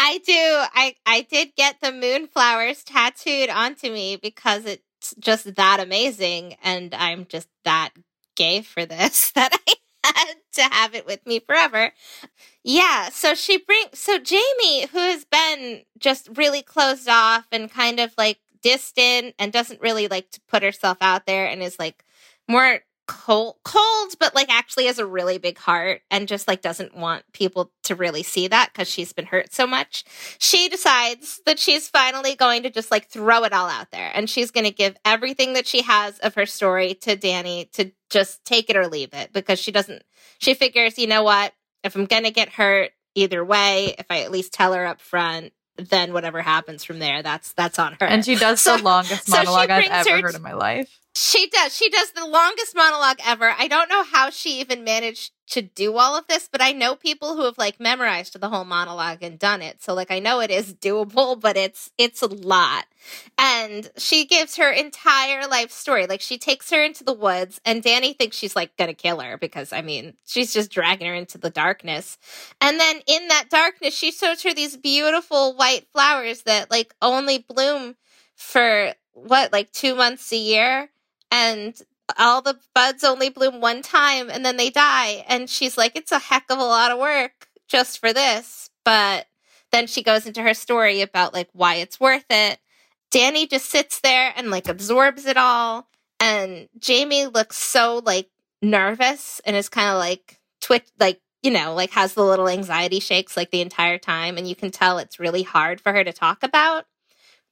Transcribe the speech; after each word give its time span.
I 0.00 0.18
do. 0.18 0.32
I 0.34 0.94
I 1.06 1.22
did 1.30 1.54
get 1.56 1.80
the 1.80 1.88
moonflowers 1.92 2.84
tattooed 2.84 3.48
onto 3.48 3.90
me 3.90 4.16
because 4.16 4.64
it's 4.66 5.14
just 5.18 5.54
that 5.56 5.80
amazing, 5.80 6.56
and 6.62 6.94
I'm 6.94 7.26
just 7.26 7.48
that 7.64 7.90
gay 8.36 8.60
for 8.62 8.84
this 8.86 9.30
that 9.34 9.58
I 9.66 9.74
had 10.04 10.34
to 10.54 10.62
have 10.62 10.94
it 10.94 11.06
with 11.06 11.24
me 11.26 11.40
forever. 11.40 11.92
Yeah. 12.62 13.08
So 13.08 13.34
she 13.34 13.56
brings. 13.58 13.98
So 13.98 14.18
Jamie, 14.18 14.86
who 14.86 14.98
has 14.98 15.24
been 15.24 15.82
just 15.98 16.28
really 16.36 16.62
closed 16.62 17.08
off 17.08 17.46
and 17.50 17.70
kind 17.70 17.98
of 18.00 18.12
like 18.18 18.38
distant 18.62 19.34
and 19.38 19.52
doesn't 19.52 19.80
really 19.80 20.08
like 20.08 20.30
to 20.32 20.40
put 20.48 20.62
herself 20.62 20.98
out 21.00 21.26
there, 21.26 21.46
and 21.46 21.62
is 21.62 21.78
like 21.78 22.04
more 22.48 22.80
cold 23.08 23.56
cold 23.64 24.14
but 24.20 24.34
like 24.34 24.50
actually 24.50 24.84
has 24.84 24.98
a 24.98 25.06
really 25.06 25.38
big 25.38 25.56
heart 25.56 26.02
and 26.10 26.28
just 26.28 26.46
like 26.46 26.60
doesn't 26.60 26.94
want 26.94 27.24
people 27.32 27.72
to 27.82 27.94
really 27.94 28.22
see 28.22 28.46
that 28.46 28.68
because 28.70 28.86
she's 28.86 29.14
been 29.14 29.24
hurt 29.24 29.52
so 29.52 29.66
much. 29.66 30.04
She 30.38 30.68
decides 30.68 31.40
that 31.46 31.58
she's 31.58 31.88
finally 31.88 32.36
going 32.36 32.62
to 32.64 32.70
just 32.70 32.90
like 32.90 33.08
throw 33.08 33.44
it 33.44 33.52
all 33.54 33.66
out 33.68 33.90
there 33.90 34.12
and 34.14 34.28
she's 34.28 34.50
going 34.50 34.66
to 34.66 34.70
give 34.70 34.94
everything 35.06 35.54
that 35.54 35.66
she 35.66 35.80
has 35.82 36.18
of 36.18 36.34
her 36.34 36.44
story 36.44 36.94
to 36.96 37.16
dani 37.16 37.72
to 37.72 37.90
just 38.10 38.44
take 38.44 38.68
it 38.68 38.76
or 38.76 38.86
leave 38.86 39.14
it 39.14 39.32
because 39.32 39.58
she 39.58 39.72
doesn't 39.72 40.04
she 40.38 40.52
figures 40.52 40.98
you 40.98 41.06
know 41.06 41.22
what? 41.22 41.54
If 41.82 41.96
i'm 41.96 42.04
going 42.04 42.24
to 42.24 42.30
get 42.30 42.50
hurt 42.50 42.90
either 43.14 43.42
way 43.42 43.94
if 43.98 44.06
i 44.10 44.20
at 44.20 44.30
least 44.30 44.52
tell 44.52 44.74
her 44.74 44.84
up 44.84 45.00
front 45.00 45.52
then 45.78 46.12
whatever 46.12 46.42
happens 46.42 46.84
from 46.84 46.98
there 46.98 47.22
that's 47.22 47.52
that's 47.52 47.78
on 47.78 47.96
her 48.00 48.06
And 48.06 48.24
she 48.24 48.36
does 48.36 48.62
the 48.64 48.78
longest 48.82 49.26
so 49.26 49.36
monologue 49.36 49.70
I've 49.70 50.06
ever 50.06 50.22
heard 50.22 50.34
in 50.34 50.42
my 50.42 50.54
life. 50.54 50.98
She 51.20 51.48
does. 51.48 51.76
She 51.76 51.90
does 51.90 52.12
the 52.12 52.24
longest 52.24 52.76
monologue 52.76 53.18
ever. 53.26 53.52
I 53.58 53.66
don't 53.66 53.88
know 53.88 54.04
how 54.04 54.30
she 54.30 54.60
even 54.60 54.84
managed 54.84 55.32
to 55.48 55.62
do 55.62 55.96
all 55.96 56.16
of 56.16 56.28
this, 56.28 56.48
but 56.50 56.62
I 56.62 56.70
know 56.70 56.94
people 56.94 57.34
who 57.34 57.44
have 57.44 57.58
like 57.58 57.80
memorized 57.80 58.40
the 58.40 58.48
whole 58.48 58.64
monologue 58.64 59.18
and 59.22 59.36
done 59.36 59.60
it. 59.60 59.82
So 59.82 59.94
like 59.94 60.12
I 60.12 60.20
know 60.20 60.38
it 60.38 60.52
is 60.52 60.74
doable, 60.74 61.40
but 61.40 61.56
it's 61.56 61.90
it's 61.98 62.22
a 62.22 62.28
lot. 62.28 62.84
And 63.36 63.90
she 63.96 64.26
gives 64.26 64.56
her 64.58 64.70
entire 64.70 65.48
life 65.48 65.72
story. 65.72 66.06
Like 66.06 66.20
she 66.20 66.38
takes 66.38 66.70
her 66.70 66.84
into 66.84 67.02
the 67.02 67.12
woods 67.12 67.60
and 67.64 67.82
Dani 67.82 68.16
thinks 68.16 68.36
she's 68.36 68.54
like 68.54 68.76
going 68.76 68.86
to 68.86 68.94
kill 68.94 69.18
her 69.18 69.36
because 69.38 69.72
I 69.72 69.82
mean, 69.82 70.14
she's 70.24 70.52
just 70.52 70.70
dragging 70.70 71.08
her 71.08 71.14
into 71.14 71.36
the 71.36 71.50
darkness. 71.50 72.16
And 72.60 72.78
then 72.78 73.00
in 73.08 73.26
that 73.26 73.46
darkness, 73.50 73.92
she 73.92 74.12
shows 74.12 74.44
her 74.44 74.54
these 74.54 74.76
beautiful 74.76 75.56
white 75.56 75.88
flowers 75.92 76.42
that 76.42 76.70
like 76.70 76.94
only 77.02 77.38
bloom 77.38 77.96
for 78.36 78.92
what, 79.14 79.52
like 79.52 79.72
2 79.72 79.96
months 79.96 80.30
a 80.32 80.36
year 80.36 80.90
and 81.30 81.80
all 82.16 82.40
the 82.40 82.58
buds 82.74 83.04
only 83.04 83.28
bloom 83.28 83.60
one 83.60 83.82
time 83.82 84.30
and 84.30 84.44
then 84.44 84.56
they 84.56 84.70
die. 84.70 85.24
And 85.28 85.48
she's 85.48 85.76
like, 85.76 85.92
it's 85.94 86.12
a 86.12 86.18
heck 86.18 86.44
of 86.50 86.58
a 86.58 86.64
lot 86.64 86.90
of 86.90 86.98
work 86.98 87.48
just 87.68 87.98
for 87.98 88.12
this. 88.12 88.70
But 88.84 89.26
then 89.72 89.86
she 89.86 90.02
goes 90.02 90.26
into 90.26 90.42
her 90.42 90.54
story 90.54 91.02
about 91.02 91.34
like 91.34 91.48
why 91.52 91.76
it's 91.76 92.00
worth 92.00 92.24
it. 92.30 92.58
Dani 93.10 93.48
just 93.48 93.66
sits 93.66 94.00
there 94.00 94.32
and 94.36 94.50
like 94.50 94.68
absorbs 94.68 95.26
it 95.26 95.36
all. 95.36 95.88
And 96.20 96.68
Jamie 96.78 97.26
looks 97.26 97.56
so 97.56 98.02
like 98.04 98.28
nervous 98.62 99.40
and 99.44 99.54
is 99.54 99.68
kind 99.68 99.90
of 99.90 99.98
like 99.98 100.40
twitch, 100.60 100.86
like, 100.98 101.20
you 101.42 101.50
know, 101.50 101.74
like 101.74 101.90
has 101.90 102.14
the 102.14 102.24
little 102.24 102.48
anxiety 102.48 103.00
shakes 103.00 103.36
like 103.36 103.50
the 103.50 103.60
entire 103.60 103.98
time. 103.98 104.36
And 104.36 104.48
you 104.48 104.56
can 104.56 104.70
tell 104.70 104.98
it's 104.98 105.20
really 105.20 105.42
hard 105.42 105.80
for 105.80 105.92
her 105.92 106.02
to 106.02 106.12
talk 106.12 106.42
about 106.42 106.86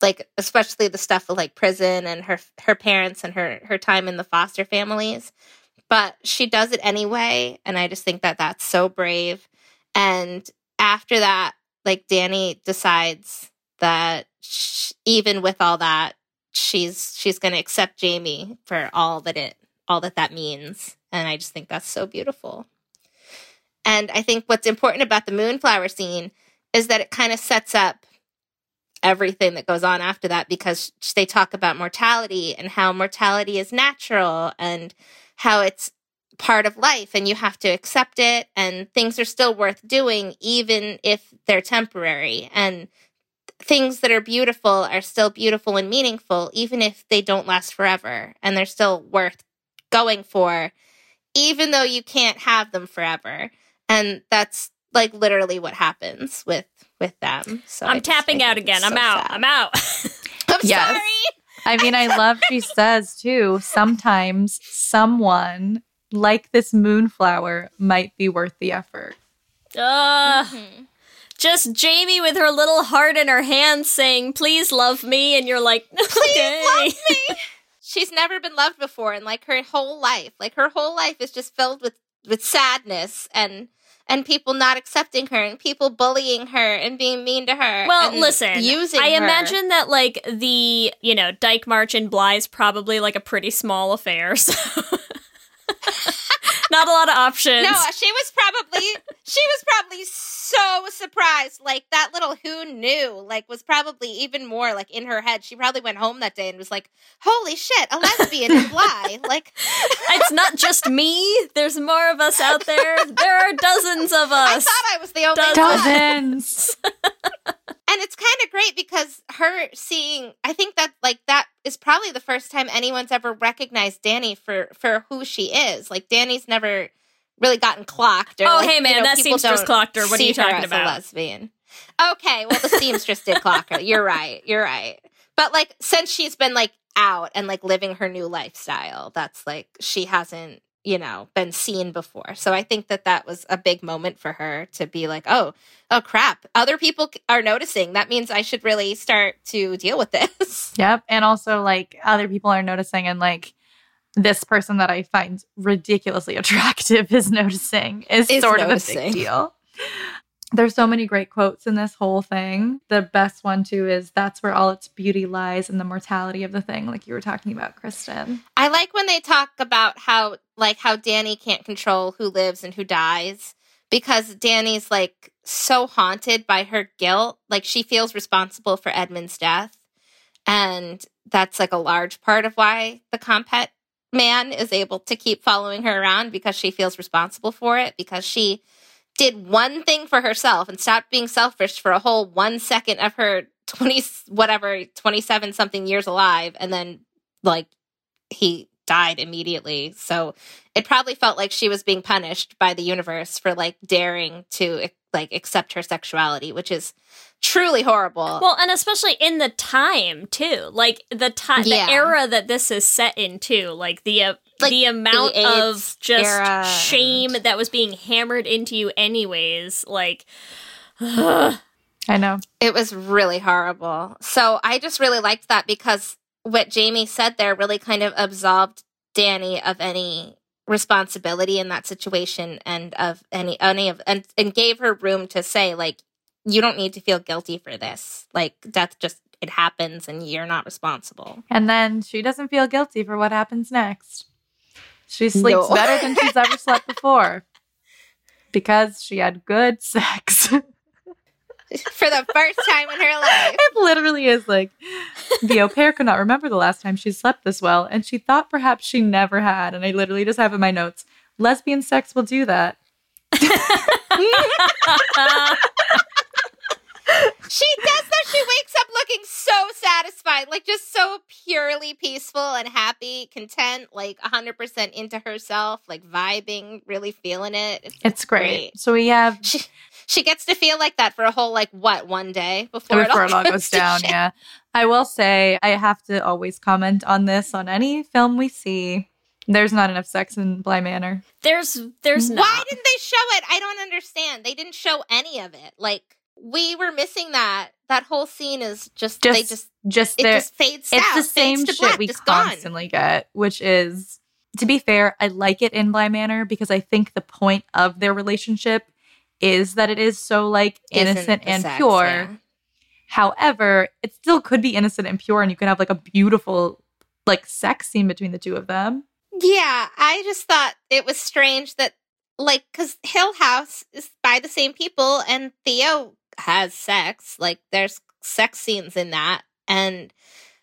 like 0.03 0.29
especially 0.37 0.89
the 0.89 0.99
stuff 0.99 1.29
like 1.29 1.55
prison 1.55 2.07
and 2.07 2.25
her 2.25 2.39
her 2.63 2.75
parents 2.75 3.25
and 3.25 3.35
her 3.35 3.61
her 3.65 3.79
time 3.79 4.09
in 4.09 4.17
the 4.17 4.25
foster 4.25 4.65
families. 4.65 5.33
But 5.89 6.17
she 6.25 6.47
does 6.47 6.73
it 6.73 6.81
anyway 6.83 7.59
and 7.65 7.79
i 7.79 7.89
just 7.89 8.05
think 8.05 8.23
that 8.23 8.39
that's 8.39 8.65
so 8.65 8.89
brave. 8.89 9.49
And 9.95 10.49
after 10.79 11.19
that 11.19 11.53
like 11.85 12.07
dani 12.09 12.63
decides 12.65 13.51
that 13.79 14.27
sh- 14.41 14.93
even 15.05 15.43
with 15.43 15.57
all 15.61 15.79
that 15.79 16.15
she's 16.53 17.15
she's 17.17 17.39
going 17.39 17.53
to 17.53 17.59
accept 17.59 17.99
jamie 17.99 18.59
for 18.65 18.91
all 18.93 19.21
that 19.23 19.37
it 19.37 19.57
all 19.89 20.01
that 20.01 20.17
that 20.17 20.33
means. 20.33 20.97
And 21.13 21.27
i 21.29 21.37
just 21.37 21.53
think 21.53 21.69
that's 21.69 21.89
so 21.89 22.07
beautiful. 22.07 22.67
And 23.85 24.11
i 24.11 24.23
think 24.23 24.45
what's 24.47 24.67
important 24.67 25.03
about 25.03 25.27
the 25.27 25.33
moonflower 25.33 25.89
scene 25.89 26.33
is 26.73 26.89
that 26.89 27.01
it 27.01 27.11
kind 27.11 27.33
of 27.33 27.39
sets 27.39 27.75
up 27.75 28.05
everything 29.03 29.55
that 29.55 29.67
goes 29.67 29.85
on 29.85 30.01
after 30.01 30.29
that 30.29 30.49
because 30.49 30.93
they 31.15 31.27
talk 31.27 31.55
about 31.55 31.77
mortality 31.77 32.55
and 32.55 32.69
how 32.69 32.93
mortality 32.93 33.59
is 33.59 33.73
natural 33.73 34.53
and 34.59 34.95
how 35.37 35.61
it's 35.61 35.93
part 36.39 36.67
of 36.67 36.77
life 36.77 37.15
and 37.15 37.27
you 37.27 37.35
have 37.35 37.59
to 37.59 37.69
accept 37.69 38.19
it 38.19 38.49
and 38.57 38.93
things 38.93 39.19
are 39.19 39.25
still 39.25 39.55
worth 39.55 39.87
doing 39.87 40.35
even 40.41 40.99
if 41.03 41.33
they're 41.47 41.61
temporary. 41.61 42.51
And 42.55 42.89
things 43.59 44.01
that 44.01 44.11
are 44.11 44.21
beautiful 44.21 44.71
are 44.71 45.01
still 45.01 45.31
beautiful 45.31 45.77
and 45.77 45.89
meaningful 45.89 46.51
even 46.53 46.83
if 46.83 47.05
they 47.09 47.23
don't 47.23 47.47
last 47.47 47.73
forever 47.73 48.35
and 48.43 48.57
they're 48.57 48.67
still 48.67 49.03
worth 49.03 49.43
going 49.91 50.23
for 50.23 50.73
even 51.35 51.71
though 51.71 51.83
you 51.83 52.03
can't 52.03 52.39
have 52.39 52.73
them 52.73 52.87
forever. 52.87 53.51
And 53.89 54.23
that's 54.31 54.71
like 54.97 55.15
literally 55.15 55.59
what 55.61 55.75
happens 55.75 56.43
with 56.47 56.67
with 57.01 57.19
them 57.21 57.63
so 57.67 57.87
I 57.87 57.91
I'm 57.91 57.97
just- 57.99 58.07
tapping 58.07 58.43
out 58.43 58.59
again. 58.59 58.81
so 58.81 58.89
I'm 58.89 58.97
out. 58.99 59.23
sad. 59.23 59.31
I'm 59.31 59.45
out. 59.45 59.71
I'm 60.49 60.61
Yes. 60.65 60.89
sorry. 60.89 61.01
I 61.67 61.83
mean, 61.83 61.95
I 61.95 62.07
love 62.17 62.39
she 62.49 62.61
says 62.79 63.21
too, 63.21 63.59
sometimes 63.63 64.59
someone 64.63 65.83
like 66.13 66.51
this 66.53 66.73
moonflower 66.73 67.71
might 67.79 68.17
be 68.17 68.29
worth 68.29 68.55
the 68.61 68.73
effort. 68.73 69.15
Ugh. 69.77 70.47
Mm-hmm. 70.47 70.83
Just 71.39 71.75
Jamie 71.75 72.21
with 72.21 72.37
her 72.37 72.51
little 72.51 72.83
heart 72.85 73.17
in 73.19 73.29
her 73.29 73.43
hand 73.43 73.85
saying, 73.85 74.33
Please 74.33 74.73
love 74.73 75.03
me. 75.05 75.37
And 75.37 75.47
you're 75.47 75.61
like, 75.61 75.87
Okay. 76.01 76.65
love 76.65 76.95
me. 77.11 77.17
She's 77.83 78.11
never 78.11 78.41
been 78.41 78.55
loved 78.55 78.79
before, 78.79 79.13
and 79.13 79.25
like 79.25 79.45
her 79.47 79.63
whole 79.63 80.01
life, 80.01 80.33
like 80.41 80.55
her 80.55 80.71
whole 80.71 80.95
life 80.97 81.17
is 81.21 81.31
just 81.31 81.55
filled 81.55 81.83
with 81.83 81.95
with 82.29 82.43
sadness 82.45 83.29
and 83.35 83.69
and 84.09 84.25
people 84.25 84.55
not 84.55 84.77
accepting 84.77 85.27
her 85.27 85.43
and 85.43 85.59
people 85.59 85.91
bullying 85.91 86.49
her 86.49 86.75
and 86.75 86.99
being 86.99 87.25
mean 87.25 87.47
to 87.47 87.55
her. 87.55 87.87
Well, 87.89 88.17
listen, 88.19 88.63
using 88.63 89.01
I 89.01 89.11
her. 89.11 89.17
imagine 89.25 89.69
that 89.69 89.89
like 89.89 90.25
the 90.31 90.93
you 91.01 91.15
know 91.15 91.33
Dyke 91.33 91.67
March 91.67 91.95
in 91.95 92.09
Bly's 92.09 92.47
probably 92.47 93.01
like 93.01 93.17
a 93.17 93.21
pretty 93.21 93.51
small 93.51 93.93
affair, 93.93 94.37
so 94.37 94.53
not 96.71 96.89
a 96.89 96.91
lot 96.91 97.09
of 97.09 97.17
options. 97.17 97.63
No, 97.65 97.73
she 97.95 98.11
was 98.13 98.33
probably 98.37 98.87
she 99.25 99.41
was 99.41 99.65
probably 99.67 100.05
so 100.05 100.87
surprised. 100.91 101.61
Like 101.65 101.85
that 101.91 102.11
little 102.13 102.37
who 102.43 102.65
knew, 102.73 103.21
like 103.27 103.49
was 103.49 103.63
probably 103.63 104.11
even 104.11 104.47
more 104.47 104.75
like 104.75 104.91
in 104.91 105.07
her 105.07 105.21
head. 105.21 105.45
She 105.45 105.57
probably 105.57 105.81
went 105.81 105.99
home 105.99 106.21
that 106.21 106.35
day 106.35 106.49
and 106.49 106.59
was 106.59 106.71
like, 106.71 106.91
"Holy 107.21 107.57
shit, 107.57 107.89
a 107.91 107.99
lesbian 107.99 108.53
in 108.53 108.69
Bly!" 108.69 109.19
Like 109.27 109.53
it's 110.11 110.33
not 110.33 110.57
just 110.57 110.89
me. 110.89 111.49
There's 111.55 111.79
more 111.79 112.11
of 112.11 112.21
us 112.21 112.41
out 112.41 112.65
there. 112.67 112.97
There 113.07 113.37
are 113.39 113.53
dozens 113.53 114.13
of 114.13 114.33
us. 114.33 114.57
I 114.57 114.61
thought 114.61 114.95
I 114.95 114.99
was 115.01 115.13
the 115.13 115.25
only 115.25 115.37
Does- 115.37 115.57
one. 115.57 115.79
Dozens. 115.79 116.77
And 117.89 118.01
it's 118.03 118.17
kind 118.17 118.35
of 118.45 118.51
great 118.51 118.75
because 118.75 119.23
her 119.37 119.69
seeing, 119.73 120.33
I 120.43 120.53
think 120.53 120.75
that 120.75 120.93
like 121.03 121.21
that 121.29 121.47
is 121.65 121.77
probably 121.77 122.11
the 122.11 122.21
first 122.21 122.51
time 122.51 122.69
anyone's 122.73 123.13
ever 123.13 123.33
recognized 123.33 124.03
Dani 124.03 124.37
for 124.37 124.69
for 124.75 125.05
who 125.09 125.25
she 125.25 125.55
is. 125.55 125.91
Like 125.91 126.09
Dani's 126.09 126.49
never 126.49 126.89
really 127.41 127.59
gotten 127.59 127.85
clocked. 127.85 128.41
Or, 128.41 128.45
Oh, 128.47 128.57
like, 128.57 128.69
hey, 128.69 128.77
you 128.77 128.83
man, 128.83 128.97
know, 128.97 129.03
that 129.05 129.19
seamstress 129.19 129.63
clocked 129.63 129.97
her. 129.97 130.07
What 130.09 130.19
are 130.19 130.23
you 130.25 130.35
talking 130.35 130.65
about? 130.65 130.83
A 130.83 130.87
lesbian. 130.87 131.51
Okay, 132.13 132.47
well 132.51 132.59
the 132.61 132.69
seamstress 132.71 133.23
did 133.23 133.41
clock 133.41 133.69
her. 133.71 133.81
You're 133.81 134.03
right. 134.03 134.43
You're 134.47 134.63
right. 134.63 134.99
But 135.37 135.53
like 135.53 135.77
since 135.81 136.11
she's 136.11 136.35
been 136.35 136.55
like 136.55 136.73
out 136.97 137.31
and 137.35 137.47
like 137.47 137.63
living 137.63 137.97
her 137.97 138.09
new 138.09 138.27
lifestyle, 138.27 139.11
that's 139.15 139.47
like 139.47 139.69
she 139.81 140.07
hasn't 140.07 140.61
you 140.87 140.99
know 140.99 141.29
been 141.35 141.53
seen 141.53 141.91
before. 141.91 142.35
So 142.37 142.55
I 142.55 142.63
think 142.63 142.87
that 142.87 143.05
that 143.05 143.27
was 143.27 143.45
a 143.51 143.59
big 143.59 143.83
moment 143.83 144.19
for 144.19 144.35
her 144.35 144.69
to 144.75 144.87
be 144.87 145.09
like, 145.09 145.25
oh, 145.27 145.53
oh 145.91 146.01
crap, 146.01 146.47
other 146.55 146.79
people 146.79 147.11
are 147.29 147.43
noticing. 147.43 147.93
That 147.93 148.09
means 148.09 148.31
I 148.31 148.43
should 148.43 148.65
really 148.65 148.95
start 148.95 149.37
to 149.47 149.77
deal 149.77 149.99
with 149.99 150.11
this. 150.39 150.73
Yep. 150.79 151.03
And 151.09 151.25
also, 151.25 151.63
like, 151.63 151.99
other 152.05 152.29
people 152.29 152.51
are 152.51 152.63
noticing, 152.63 153.09
and 153.09 153.19
like, 153.19 153.53
this 154.15 154.45
person 154.45 154.79
that 154.79 154.91
I 154.91 155.03
find 155.03 155.45
ridiculously 155.57 156.37
attractive 156.43 157.13
is 157.13 157.31
noticing 157.31 158.03
is, 158.03 158.31
Is 158.31 158.43
sort 158.43 158.61
of 158.61 158.71
a 158.71 158.81
big 158.81 159.13
deal. 159.13 159.53
There's 160.53 160.75
so 160.75 160.87
many 160.87 161.07
great 161.07 161.29
quotes 161.29 161.67
in 161.67 161.75
this 161.75 161.95
whole 161.95 162.23
thing. 162.23 162.81
The 162.89 163.03
best 163.03 163.43
one, 163.43 163.65
too, 163.65 163.89
is 163.89 164.13
that's 164.13 164.43
where 164.43 164.55
all 164.55 164.71
its 164.71 164.87
beauty 164.87 165.27
lies 165.27 165.69
in 165.69 165.79
the 165.79 165.85
mortality 165.85 166.45
of 166.45 166.53
the 166.53 166.63
thing, 166.63 166.87
like 166.87 167.07
you 167.07 167.15
were 167.15 167.21
talking 167.21 167.53
about, 167.53 167.81
Kristin. 167.81 168.41
I 168.57 168.69
like 168.69 168.95
when 168.95 169.07
they 169.07 169.21
talk 169.21 169.51
about 169.59 169.99
how 169.99 170.37
like 170.57 170.79
how 170.79 170.97
Dani 170.97 171.39
can't 171.41 171.65
control 171.65 172.15
who 172.19 172.29
lives 172.29 172.63
and 172.63 172.75
who 172.75 172.85
dies 172.85 173.55
because 173.91 174.37
Dani's 174.37 174.91
like 174.91 175.33
so 175.45 175.87
haunted 175.87 176.47
by 176.47 176.65
her 176.65 176.91
guilt. 176.99 177.39
Like 177.51 177.65
she 177.65 177.83
feels 177.83 178.15
responsible 178.15 178.77
for 178.77 178.91
Edmund's 178.95 179.39
death. 179.39 179.77
And 180.47 181.05
that's 181.31 181.59
like 181.59 181.73
a 181.73 181.79
large 181.79 182.21
part 182.21 182.45
of 182.45 182.55
why 182.55 183.03
the 183.11 183.19
comphet 183.19 183.69
man 184.13 184.53
is 184.53 184.73
able 184.73 185.01
to 185.01 185.17
keep 185.17 185.43
following 185.43 185.83
her 185.83 186.01
around 186.01 186.31
because 186.33 186.55
she 186.55 186.71
feels 186.71 186.99
responsible 186.99 187.53
for 187.53 187.79
it 187.79 187.95
because 187.99 188.25
she 188.25 188.63
did 189.17 189.47
one 189.49 189.83
thing 189.83 190.07
for 190.07 190.21
herself 190.21 190.69
and 190.69 190.79
stopped 190.81 191.11
being 191.11 191.29
selfish 191.29 191.81
for 191.81 191.93
a 191.93 191.99
whole 191.99 192.27
one 192.27 192.59
second 192.59 192.99
of 193.01 193.15
her 193.15 193.49
20 193.67 194.03
whatever 194.29 194.85
27 194.85 195.53
something 195.53 195.87
years 195.87 196.07
alive 196.07 196.57
and 196.61 196.73
then 196.73 197.01
like 197.43 197.67
he 198.31 198.69
died 198.87 199.19
immediately. 199.19 199.93
So 199.97 200.35
it 200.75 200.85
probably 200.85 201.17
felt 201.17 201.37
like 201.37 201.51
she 201.51 201.69
was 201.69 201.83
being 201.83 202.03
punished 202.03 202.57
by 202.59 202.75
the 202.75 202.83
universe 202.83 203.39
for 203.39 203.55
like 203.55 203.77
daring 203.85 204.45
to 204.53 204.89
like 205.13 205.33
accept 205.33 205.73
her 205.73 205.83
sexuality 205.83 206.53
which 206.53 206.71
is 206.71 206.93
truly 207.43 207.83
horrible. 207.83 208.39
Well, 208.41 208.57
and 208.61 208.71
especially 208.71 209.15
in 209.21 209.39
the 209.39 209.49
time 209.49 210.27
too, 210.27 210.71
like 210.73 211.03
the 211.11 211.31
time, 211.31 211.65
Yeah. 211.67 211.87
the 211.87 211.93
era 211.93 212.27
that 212.29 212.49
this 212.49 212.71
is 212.71 212.87
set 212.87 213.17
in 213.19 213.39
too, 213.39 213.71
like 213.71 214.05
the 214.05 214.23
uh, 214.23 214.35
Like 214.61 214.71
the 214.71 214.87
amount 214.87 215.35
the 215.35 215.47
of 215.47 215.97
just 216.01 216.25
era 216.25 216.65
shame 216.65 217.33
that 217.43 217.57
was 217.57 217.69
being 217.69 217.93
hammered 217.93 218.47
into 218.47 218.77
you, 218.77 218.93
anyways. 218.97 219.85
Like, 219.87 220.25
I 221.01 221.59
know. 222.19 222.39
It 222.61 222.73
was 222.75 222.95
really 222.95 223.39
horrible. 223.39 224.17
So 224.21 224.61
I 224.63 224.79
just 224.79 225.01
really 225.01 225.21
liked 225.21 225.49
that 225.49 225.67
because 225.67 226.17
what 226.43 226.71
Jamie 226.71 227.07
said 227.07 227.37
there 227.37 227.55
really 227.55 227.79
kind 227.79 228.03
of 228.03 228.13
absolved 228.17 228.85
Dani 229.15 229.63
of 229.63 229.77
any 229.81 230.37
responsibility 230.67 231.59
in 231.59 231.69
that 231.69 231.87
situation 231.87 232.59
and 232.67 232.93
of 232.95 233.23
any 233.31 233.61
any 233.61 233.89
of 233.89 234.01
and, 234.07 234.27
and 234.37 234.53
gave 234.53 234.79
her 234.81 234.95
room 234.95 235.29
to 235.29 235.41
say 235.43 235.77
like 235.77 236.03
you 236.45 236.61
don't 236.61 236.77
need 236.77 236.93
to 236.93 237.01
feel 237.01 237.19
guilty 237.19 237.59
for 237.59 237.77
this. 237.77 238.27
Like 238.33 238.55
death 238.71 238.99
just 238.99 239.19
it 239.41 239.51
happens 239.51 240.09
and 240.09 240.27
you're 240.27 240.47
not 240.47 240.65
responsible. 240.65 241.43
And 241.51 241.69
then 241.69 242.03
she 242.03 242.23
doesn't 242.23 242.49
feel 242.49 242.67
guilty 242.67 243.03
for 243.05 243.17
what 243.17 243.33
happens 243.33 243.71
next. 243.71 244.27
She 245.07 245.29
sleeps 245.31 245.69
No. 245.69 245.75
better 245.75 246.01
than 246.05 246.17
she's 246.17 246.37
ever 246.37 246.57
slept 246.57 246.87
before 246.89 247.45
because 248.53 249.03
she 249.03 249.19
had 249.19 249.45
good 249.45 249.83
sex. 249.83 250.49
For 251.91 252.09
the 252.09 252.25
first 252.33 252.61
time 252.69 252.89
in 252.91 253.01
her 253.01 253.21
life. 253.21 253.57
it 253.59 253.77
literally 253.77 254.27
is 254.27 254.47
like 254.47 254.71
the 255.43 255.61
au 255.63 255.69
pair 255.69 255.93
could 255.93 256.07
not 256.07 256.19
remember 256.21 256.49
the 256.49 256.55
last 256.57 256.81
time 256.81 256.95
she 256.95 257.11
slept 257.11 257.45
this 257.45 257.61
well, 257.61 257.85
and 257.91 258.07
she 258.07 258.19
thought 258.19 258.49
perhaps 258.51 258.87
she 258.87 259.01
never 259.01 259.41
had. 259.41 259.75
And 259.75 259.85
I 259.85 259.91
literally 259.91 260.25
just 260.25 260.39
have 260.39 260.55
in 260.55 260.61
my 260.61 260.71
notes 260.71 261.05
lesbian 261.39 261.83
sex 261.83 262.15
will 262.15 262.23
do 262.23 262.45
that. 262.47 262.77
She 267.49 267.67
does 267.85 268.03
though. 268.05 268.31
She 268.31 268.39
wakes 268.41 268.75
up 268.81 268.87
looking 268.93 269.25
so 269.25 269.53
satisfied, 269.75 270.49
like 270.51 270.65
just 270.65 270.93
so 270.93 271.19
purely 271.45 271.95
peaceful 271.95 272.41
and 272.55 272.67
happy, 272.69 273.27
content, 273.33 273.89
like 273.93 274.19
100% 274.21 274.93
into 274.93 275.21
herself, 275.21 275.81
like 275.89 276.03
vibing, 276.03 276.83
really 276.87 277.13
feeling 277.13 277.55
it. 277.55 277.83
It's, 277.85 277.97
It's 278.05 278.25
great. 278.25 278.77
So 278.77 278.93
we 278.93 279.07
have 279.09 279.39
She, 279.43 279.61
she 280.07 280.23
gets 280.25 280.45
to 280.47 280.55
feel 280.55 280.79
like 280.79 280.97
that 280.97 281.15
for 281.15 281.25
a 281.25 281.31
whole, 281.31 281.53
like, 281.53 281.71
what, 281.71 282.09
one 282.09 282.33
day 282.33 282.69
before, 282.73 283.05
before 283.05 283.25
it 283.25 283.33
all 283.33 283.45
goes 283.45 283.53
goes 283.53 283.71
down. 283.71 284.01
shit. 284.01 284.11
Yeah. 284.11 284.31
I 284.75 284.87
will 284.87 285.05
say 285.05 285.59
I 285.63 285.69
have 285.69 286.03
to 286.05 286.25
always 286.25 286.59
comment 286.59 287.05
on 287.05 287.25
this 287.27 287.55
on 287.55 287.69
any 287.69 288.03
film 288.03 288.37
we 288.37 288.49
see. 288.49 289.09
There's 289.49 289.73
not 289.73 289.91
enough 289.91 290.07
sex 290.07 290.37
in 290.37 290.61
Bly 290.63 290.81
Manor. 290.81 291.23
there's 291.43 291.79
there's 292.03 292.29
not. 292.29 292.43
Why 292.43 292.65
didn't 292.69 292.85
they 292.85 292.99
show 293.01 293.17
it? 293.37 293.45
I 293.49 293.61
don't 293.61 293.79
understand. 293.81 294.43
They 294.45 294.55
didn't 294.55 294.75
show 294.75 295.05
any 295.09 295.39
of 295.39 295.55
it. 295.55 295.73
Like, 295.79 296.16
we 296.41 296.77
were 296.77 296.93
missing 296.93 297.33
that. 297.33 297.71
That 297.89 298.05
whole 298.05 298.27
scene 298.27 298.63
is 298.63 298.91
just, 298.95 299.23
Just, 299.23 299.37
they 299.37 299.43
just, 299.43 299.69
just 299.87 300.21
it 300.21 300.25
just 300.25 300.55
fades 300.55 300.91
it's 300.93 301.07
out. 301.07 301.15
the 301.15 301.23
same 301.23 301.65
shit 301.65 301.79
black, 301.79 301.99
we 301.99 302.07
just 302.09 302.25
gone. 302.25 302.49
constantly 302.49 302.89
get, 302.89 303.29
which 303.33 303.61
is, 303.61 304.19
to 304.59 304.67
be 304.67 304.79
fair, 304.81 305.15
I 305.21 305.29
like 305.29 305.63
it 305.63 305.73
in 305.73 305.93
Bly 305.93 306.09
Manor 306.09 306.45
because 306.45 306.71
I 306.71 306.81
think 306.81 307.15
the 307.15 307.21
point 307.21 307.65
of 307.75 308.01
their 308.01 308.13
relationship 308.13 308.91
is 309.41 309.75
that 309.75 309.91
it 309.91 309.99
is 309.99 310.19
so 310.19 310.49
like 310.49 310.81
innocent 310.91 311.43
and 311.47 311.63
sex, 311.63 311.77
pure. 311.77 312.05
yeah. 312.07 312.29
However, 313.09 313.89
it 314.03 314.15
still 314.15 314.41
could 314.41 314.63
be 314.63 314.71
innocent 314.71 315.07
and 315.07 315.19
pure, 315.19 315.43
and 315.43 315.51
you 315.51 315.57
could 315.57 315.69
have 315.69 315.79
like 315.79 315.91
a 315.91 315.95
beautiful 315.95 316.83
like 317.27 317.47
sex 317.47 317.89
scene 317.89 318.09
between 318.09 318.33
the 318.33 318.39
two 318.39 318.57
of 318.57 318.67
them. 318.67 319.05
Yeah, 319.41 319.89
I 319.97 320.23
just 320.25 320.45
thought 320.45 320.75
it 320.91 321.05
was 321.05 321.19
strange 321.19 321.77
that, 321.77 321.93
like, 322.39 322.65
because 322.73 322.97
Hill 323.03 323.35
House 323.35 323.85
is 323.93 324.11
by 324.23 324.41
the 324.41 324.49
same 324.49 324.73
people 324.73 325.23
and 325.29 325.53
Theo 325.65 326.15
has 326.39 326.75
sex. 326.75 327.37
Like, 327.39 327.61
there's 327.73 328.01
sex 328.21 328.59
scenes 328.59 328.97
in 328.97 329.11
that. 329.11 329.43
And, 329.69 330.13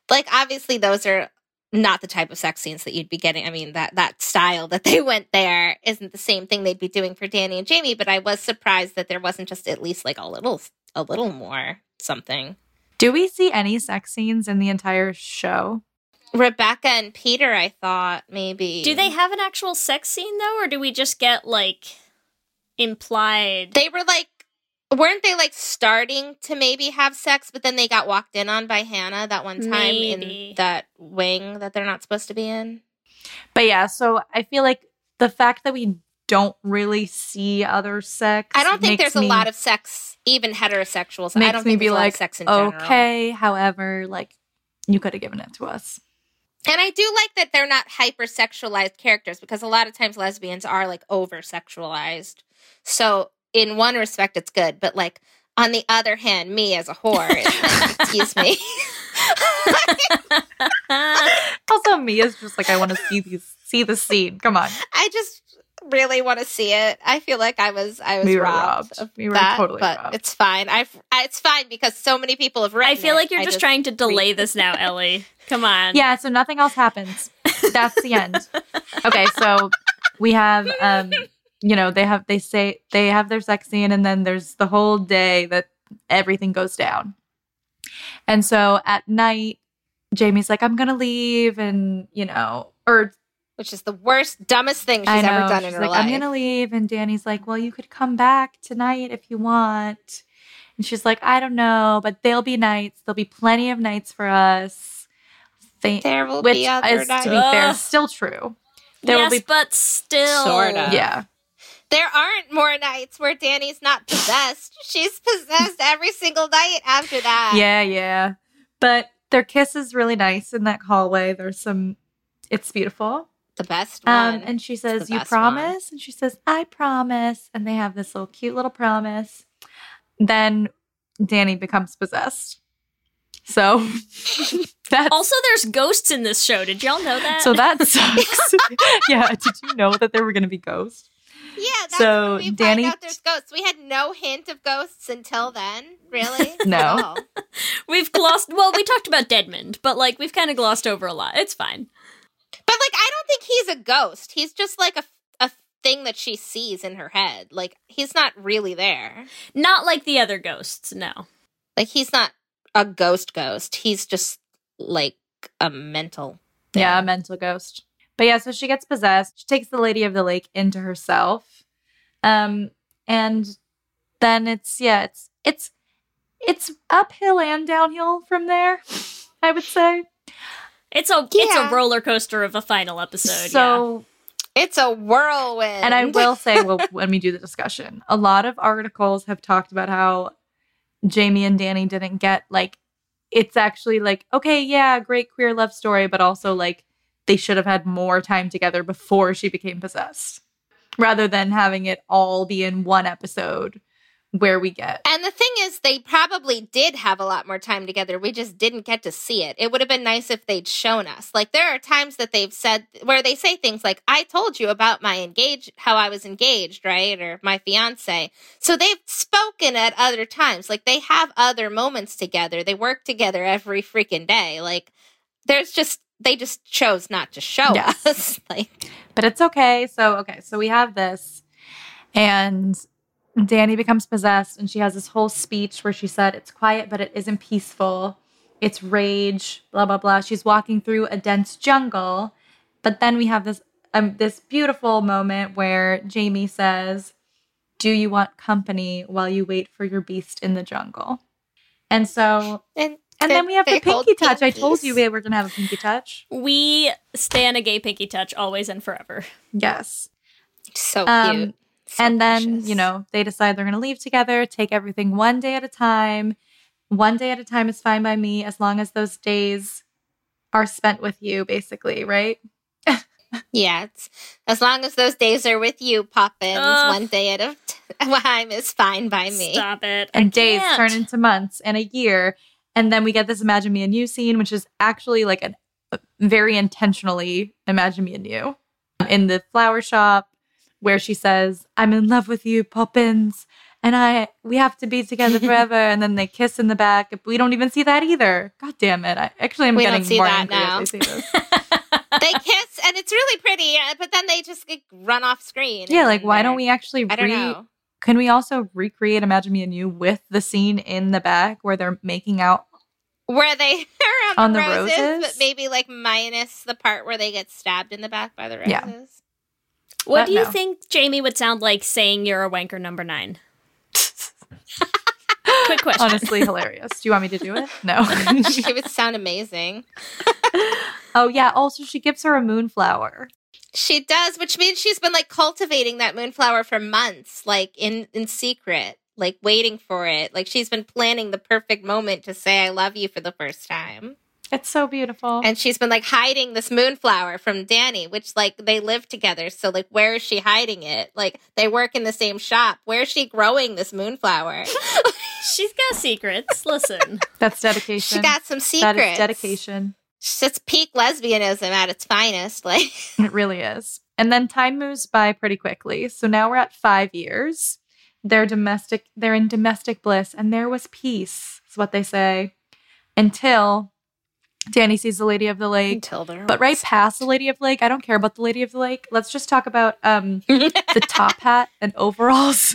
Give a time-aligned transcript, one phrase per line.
[0.10, 1.30] like, obviously, those are
[1.72, 3.46] not the type of sex scenes that you'd be getting.
[3.46, 6.88] I mean, that, that style that they went there isn't the same thing they'd be
[6.88, 10.06] doing for Dani and Jamie, but I was surprised that there wasn't just at least,
[10.06, 10.62] like, a little,
[10.96, 12.56] a little more something.
[12.98, 15.82] Do we see any sex scenes in the entire show?
[16.34, 18.82] Rebecca and Peter, I thought maybe.
[18.84, 21.86] Do they have an actual sex scene though, or do we just get like
[22.78, 23.74] implied?
[23.74, 24.30] they were like
[24.98, 28.68] weren't they like starting to maybe have sex but then they got walked in on
[28.68, 30.50] by hannah that one time Maybe.
[30.50, 32.82] in that wing that they're not supposed to be in
[33.54, 34.82] But yeah, so I feel like
[35.20, 35.96] the fact that we
[36.28, 38.50] don't really see other sex.
[38.56, 41.72] i don't think makes there's a lot of sex even heterosexuals i makes don't me
[41.72, 43.32] think be there's a lot like, of sex in general okay.
[43.32, 44.36] However, like
[44.88, 46.00] you could have given it to us.
[46.68, 50.64] And I do like that they're not hypersexualized characters because a lot of times lesbians
[50.66, 52.36] are like over sexualized.
[52.84, 55.22] So in one respect, it's good, but like
[55.58, 58.58] on the other hand, me as a whore, like, excuse me.
[61.72, 64.40] Also, Mia's just like, I want to see these, see the scene.
[64.40, 65.42] Come on, I just
[65.92, 67.00] really want to see it.
[67.06, 69.00] I feel like I was I was we were robbed, robbed.
[69.00, 70.16] of We were that, totally but robbed.
[70.16, 70.70] it's fine.
[70.70, 72.90] I've I, it's fine because so many people have read.
[72.90, 75.26] I feel like you're I just, trying to delay this now, Ellie.
[75.48, 75.96] Come on.
[75.96, 77.30] Yeah, so nothing else happens.
[77.72, 78.48] That's the end.
[79.06, 79.70] Okay, so
[80.20, 81.12] we have um
[81.64, 84.68] you know, they have they say they have their sex scene and then there's the
[84.68, 85.70] whole day that
[86.10, 87.16] everything goes down.
[88.28, 89.60] And so at night
[90.14, 93.14] Jamie's like I'm going to leave and, you know, or
[93.56, 96.00] which is the worst, dumbest thing she's know, ever done in her like life.
[96.02, 99.38] I'm going to leave and Dani's like, "Well, you could come back tonight if you
[99.38, 100.24] want."
[100.76, 103.02] And she's like, "I don't know, but there'll be nights.
[103.06, 105.08] There'll be plenty of nights for us."
[105.82, 108.56] They- there will which be other is to be fair still true.
[109.04, 110.46] There yes, will be but still.
[110.46, 110.90] Sorta.
[110.92, 111.26] yeah.
[111.94, 114.76] There aren't more nights where Dani's not possessed.
[114.84, 117.54] She's possessed every single night after that.
[117.56, 118.34] Yeah, yeah.
[118.80, 121.34] But their kiss is really nice in that hallway.
[121.34, 121.98] There's some
[122.50, 123.30] it's beautiful.
[123.58, 124.36] The best one.
[124.36, 125.54] Um and she says, "You best one.
[125.54, 129.46] promise?" And she says, "I promise." And they have this little cute little promise.
[130.20, 130.70] Then
[131.22, 132.60] Dani becomes possessed.
[133.44, 133.80] So
[134.90, 136.66] that's Also, there's ghosts in this show.
[136.66, 137.42] Did y'all know that?
[137.44, 138.56] so that sucks.
[139.10, 141.10] yeah, did you know that there were going to be ghosts?
[141.58, 143.52] Yeah, that's so when we Dani- find out there's ghosts.
[143.52, 145.84] We had no hint of ghosts until then.
[146.10, 146.54] Really?
[146.66, 147.16] No.
[147.88, 148.50] We've glossed.
[148.54, 151.38] Well, we talked about Deadmond, but like we've kind of glossed over a lot.
[151.38, 151.88] It's fine.
[152.66, 154.32] But like, I don't think he's a ghost.
[154.34, 155.04] He's just like a
[155.40, 155.52] a
[155.84, 157.48] thing that she sees in her head.
[157.52, 159.26] Like, he's not really there.
[159.54, 160.94] Not like the other ghosts.
[160.94, 161.12] No.
[161.76, 162.32] Like, he's not
[162.74, 163.76] a ghost ghost.
[163.78, 164.40] He's just
[164.80, 165.18] like
[165.60, 166.40] a mental.
[166.76, 167.84] Yeah, a mental ghost.
[168.18, 169.40] But yeah, so she gets possessed.
[169.40, 171.64] She takes the Lady of the Lake into herself.
[172.24, 172.70] Um
[173.08, 173.58] and
[174.22, 175.72] then it's yeah, it's it's
[176.40, 178.82] it's uphill and downhill from there,
[179.42, 180.04] I would say.
[180.92, 183.50] It's a it's a roller coaster of a final episode.
[183.50, 184.06] so
[184.56, 185.84] It's a whirlwind.
[185.84, 189.42] and I will say well when we do the discussion, a lot of articles have
[189.42, 190.32] talked about how
[191.08, 192.78] Jamie and Dani didn't get like
[193.32, 196.86] it's actually like, okay, yeah, great queer love story, but also like
[197.28, 200.42] they should have had more time together before she became possessed.
[200.98, 203.82] Rather than having it all be in one episode
[204.34, 207.86] where we get And the thing is, they probably did have a lot more time
[207.86, 208.18] together.
[208.18, 209.56] We just didn't get to see it.
[209.60, 211.30] It would have been nice if they'd shown us.
[211.36, 214.70] Like there are times that they've said where they say things like, "I told you
[214.70, 218.32] about my engaged, how I was engaged, right?" or my fiance.
[218.60, 220.68] So they've spoken at other times.
[220.68, 222.64] Like they have other moments together.
[222.64, 224.62] They work together every freaking day.
[224.62, 224.92] Like
[225.46, 228.06] there's just they just chose not to show Yes.
[228.06, 228.40] us.
[228.50, 229.88] like but it's okay.
[229.88, 231.44] So, okay, so we have this,
[232.16, 232.76] and
[233.38, 237.02] Dani becomes possessed, and she has this whole speech where she said, It's quiet, but
[237.02, 238.18] it isn't peaceful.
[238.62, 240.22] It's rage, blah, blah, blah.
[240.22, 242.34] She's walking through a dense jungle.
[242.82, 243.62] But then we have this
[243.94, 247.14] um, this beautiful moment where Jamie says,
[247.78, 251.20] Do you want company while you wait for your beast in the jungle?
[251.92, 254.42] And so, and and then we have the pinky touch.
[254.42, 256.26] I told you we were going to have a pinky touch.
[256.30, 259.26] we stay stand a gay pinky touch always and forever.
[259.52, 260.10] Yes.
[260.76, 261.56] so Um, cute.
[261.88, 262.70] So and then, precious.
[262.70, 265.68] you know, they decide they're going to leave together, take everything one day at a
[265.68, 266.36] time.
[266.90, 269.84] One day at a time is fine by me as long as those days
[270.54, 272.38] are spent with you, basically, right?
[273.52, 274.12] Yeah, it's,
[274.46, 276.94] as long as those days are with you, Poppins, Ugh.
[276.94, 277.56] one day at a
[278.22, 279.54] time is fine by me.
[279.54, 280.12] Stop it.
[280.14, 280.78] I And days can't.
[280.92, 282.38] turn into months and a year.
[282.76, 286.00] And then we get this Imagine Me and You scene, which is actually like a
[286.20, 288.56] very intentionally Imagine Me and You
[289.10, 290.30] in the flower shop
[290.80, 293.46] where she says, I'm in love with you, Poppins.
[293.82, 295.76] And I, we have to be together forever.
[295.76, 297.14] and then they kiss in the back.
[297.26, 298.54] We don't even see that either.
[298.60, 299.18] God damn it.
[299.18, 300.80] I actually am We don't getting see more that angry now.
[300.82, 301.32] as they say this.
[302.22, 305.88] they kiss, and it's really pretty, uh, but then they just like, run off screen.
[305.90, 307.66] yeah, like why don't we actually I don't re- know.
[308.04, 311.78] Can we also recreate Imagine Me and You with the scene in the back where
[311.78, 312.66] they're making out?
[313.28, 313.74] Where they
[314.36, 315.28] are On on, the, the roses, roses?
[315.28, 318.58] but maybe like minus the part where they get stabbed in the back by the
[318.58, 318.72] roses.
[318.72, 319.06] Yeah.
[320.06, 320.52] What do you no.
[320.52, 323.38] think Jamie would sound like saying you're a wanker number nine?
[325.66, 326.02] Quick question.
[326.02, 327.00] Honestly, hilarious.
[327.00, 327.70] Do you want me to do it?
[327.84, 328.00] No.
[328.10, 329.86] it would sound amazing.
[331.16, 331.52] oh yeah.
[331.56, 333.30] Also, she gives her a moonflower.
[333.74, 338.28] She does, which means she's been like cultivating that moonflower for months, like in in
[338.28, 340.34] secret, like waiting for it.
[340.34, 343.68] Like she's been planning the perfect moment to say "I love you" for the first
[343.68, 344.18] time.
[344.52, 345.42] It's so beautiful.
[345.44, 349.50] And she's been like hiding this moonflower from Dani, which like they live together.
[349.50, 351.12] So like where is she hiding it?
[351.16, 352.78] Like they work in the same shop.
[352.86, 354.66] Where is she growing this moonflower?
[355.56, 356.66] She's got secrets.
[356.66, 357.20] Listen.
[357.40, 358.18] That's dedication.
[358.18, 358.96] she got some secrets.
[358.96, 359.96] That is dedication.
[360.42, 362.64] It's peak lesbianism at its finest.
[362.66, 364.00] Like It really is.
[364.18, 366.08] And then time moves by pretty quickly.
[366.08, 367.80] So now we're at five years.
[368.24, 372.54] They're domestic, they're in domestic bliss, and there was peace, is what they say.
[373.18, 373.92] Until
[374.70, 375.96] Dani sees the Lady of the Lake.
[375.96, 378.42] until they're But right past the Lady of the Lake, I don't care about the
[378.44, 379.08] Lady of the Lake.
[379.12, 382.72] Let's just talk about um the top hat and overalls.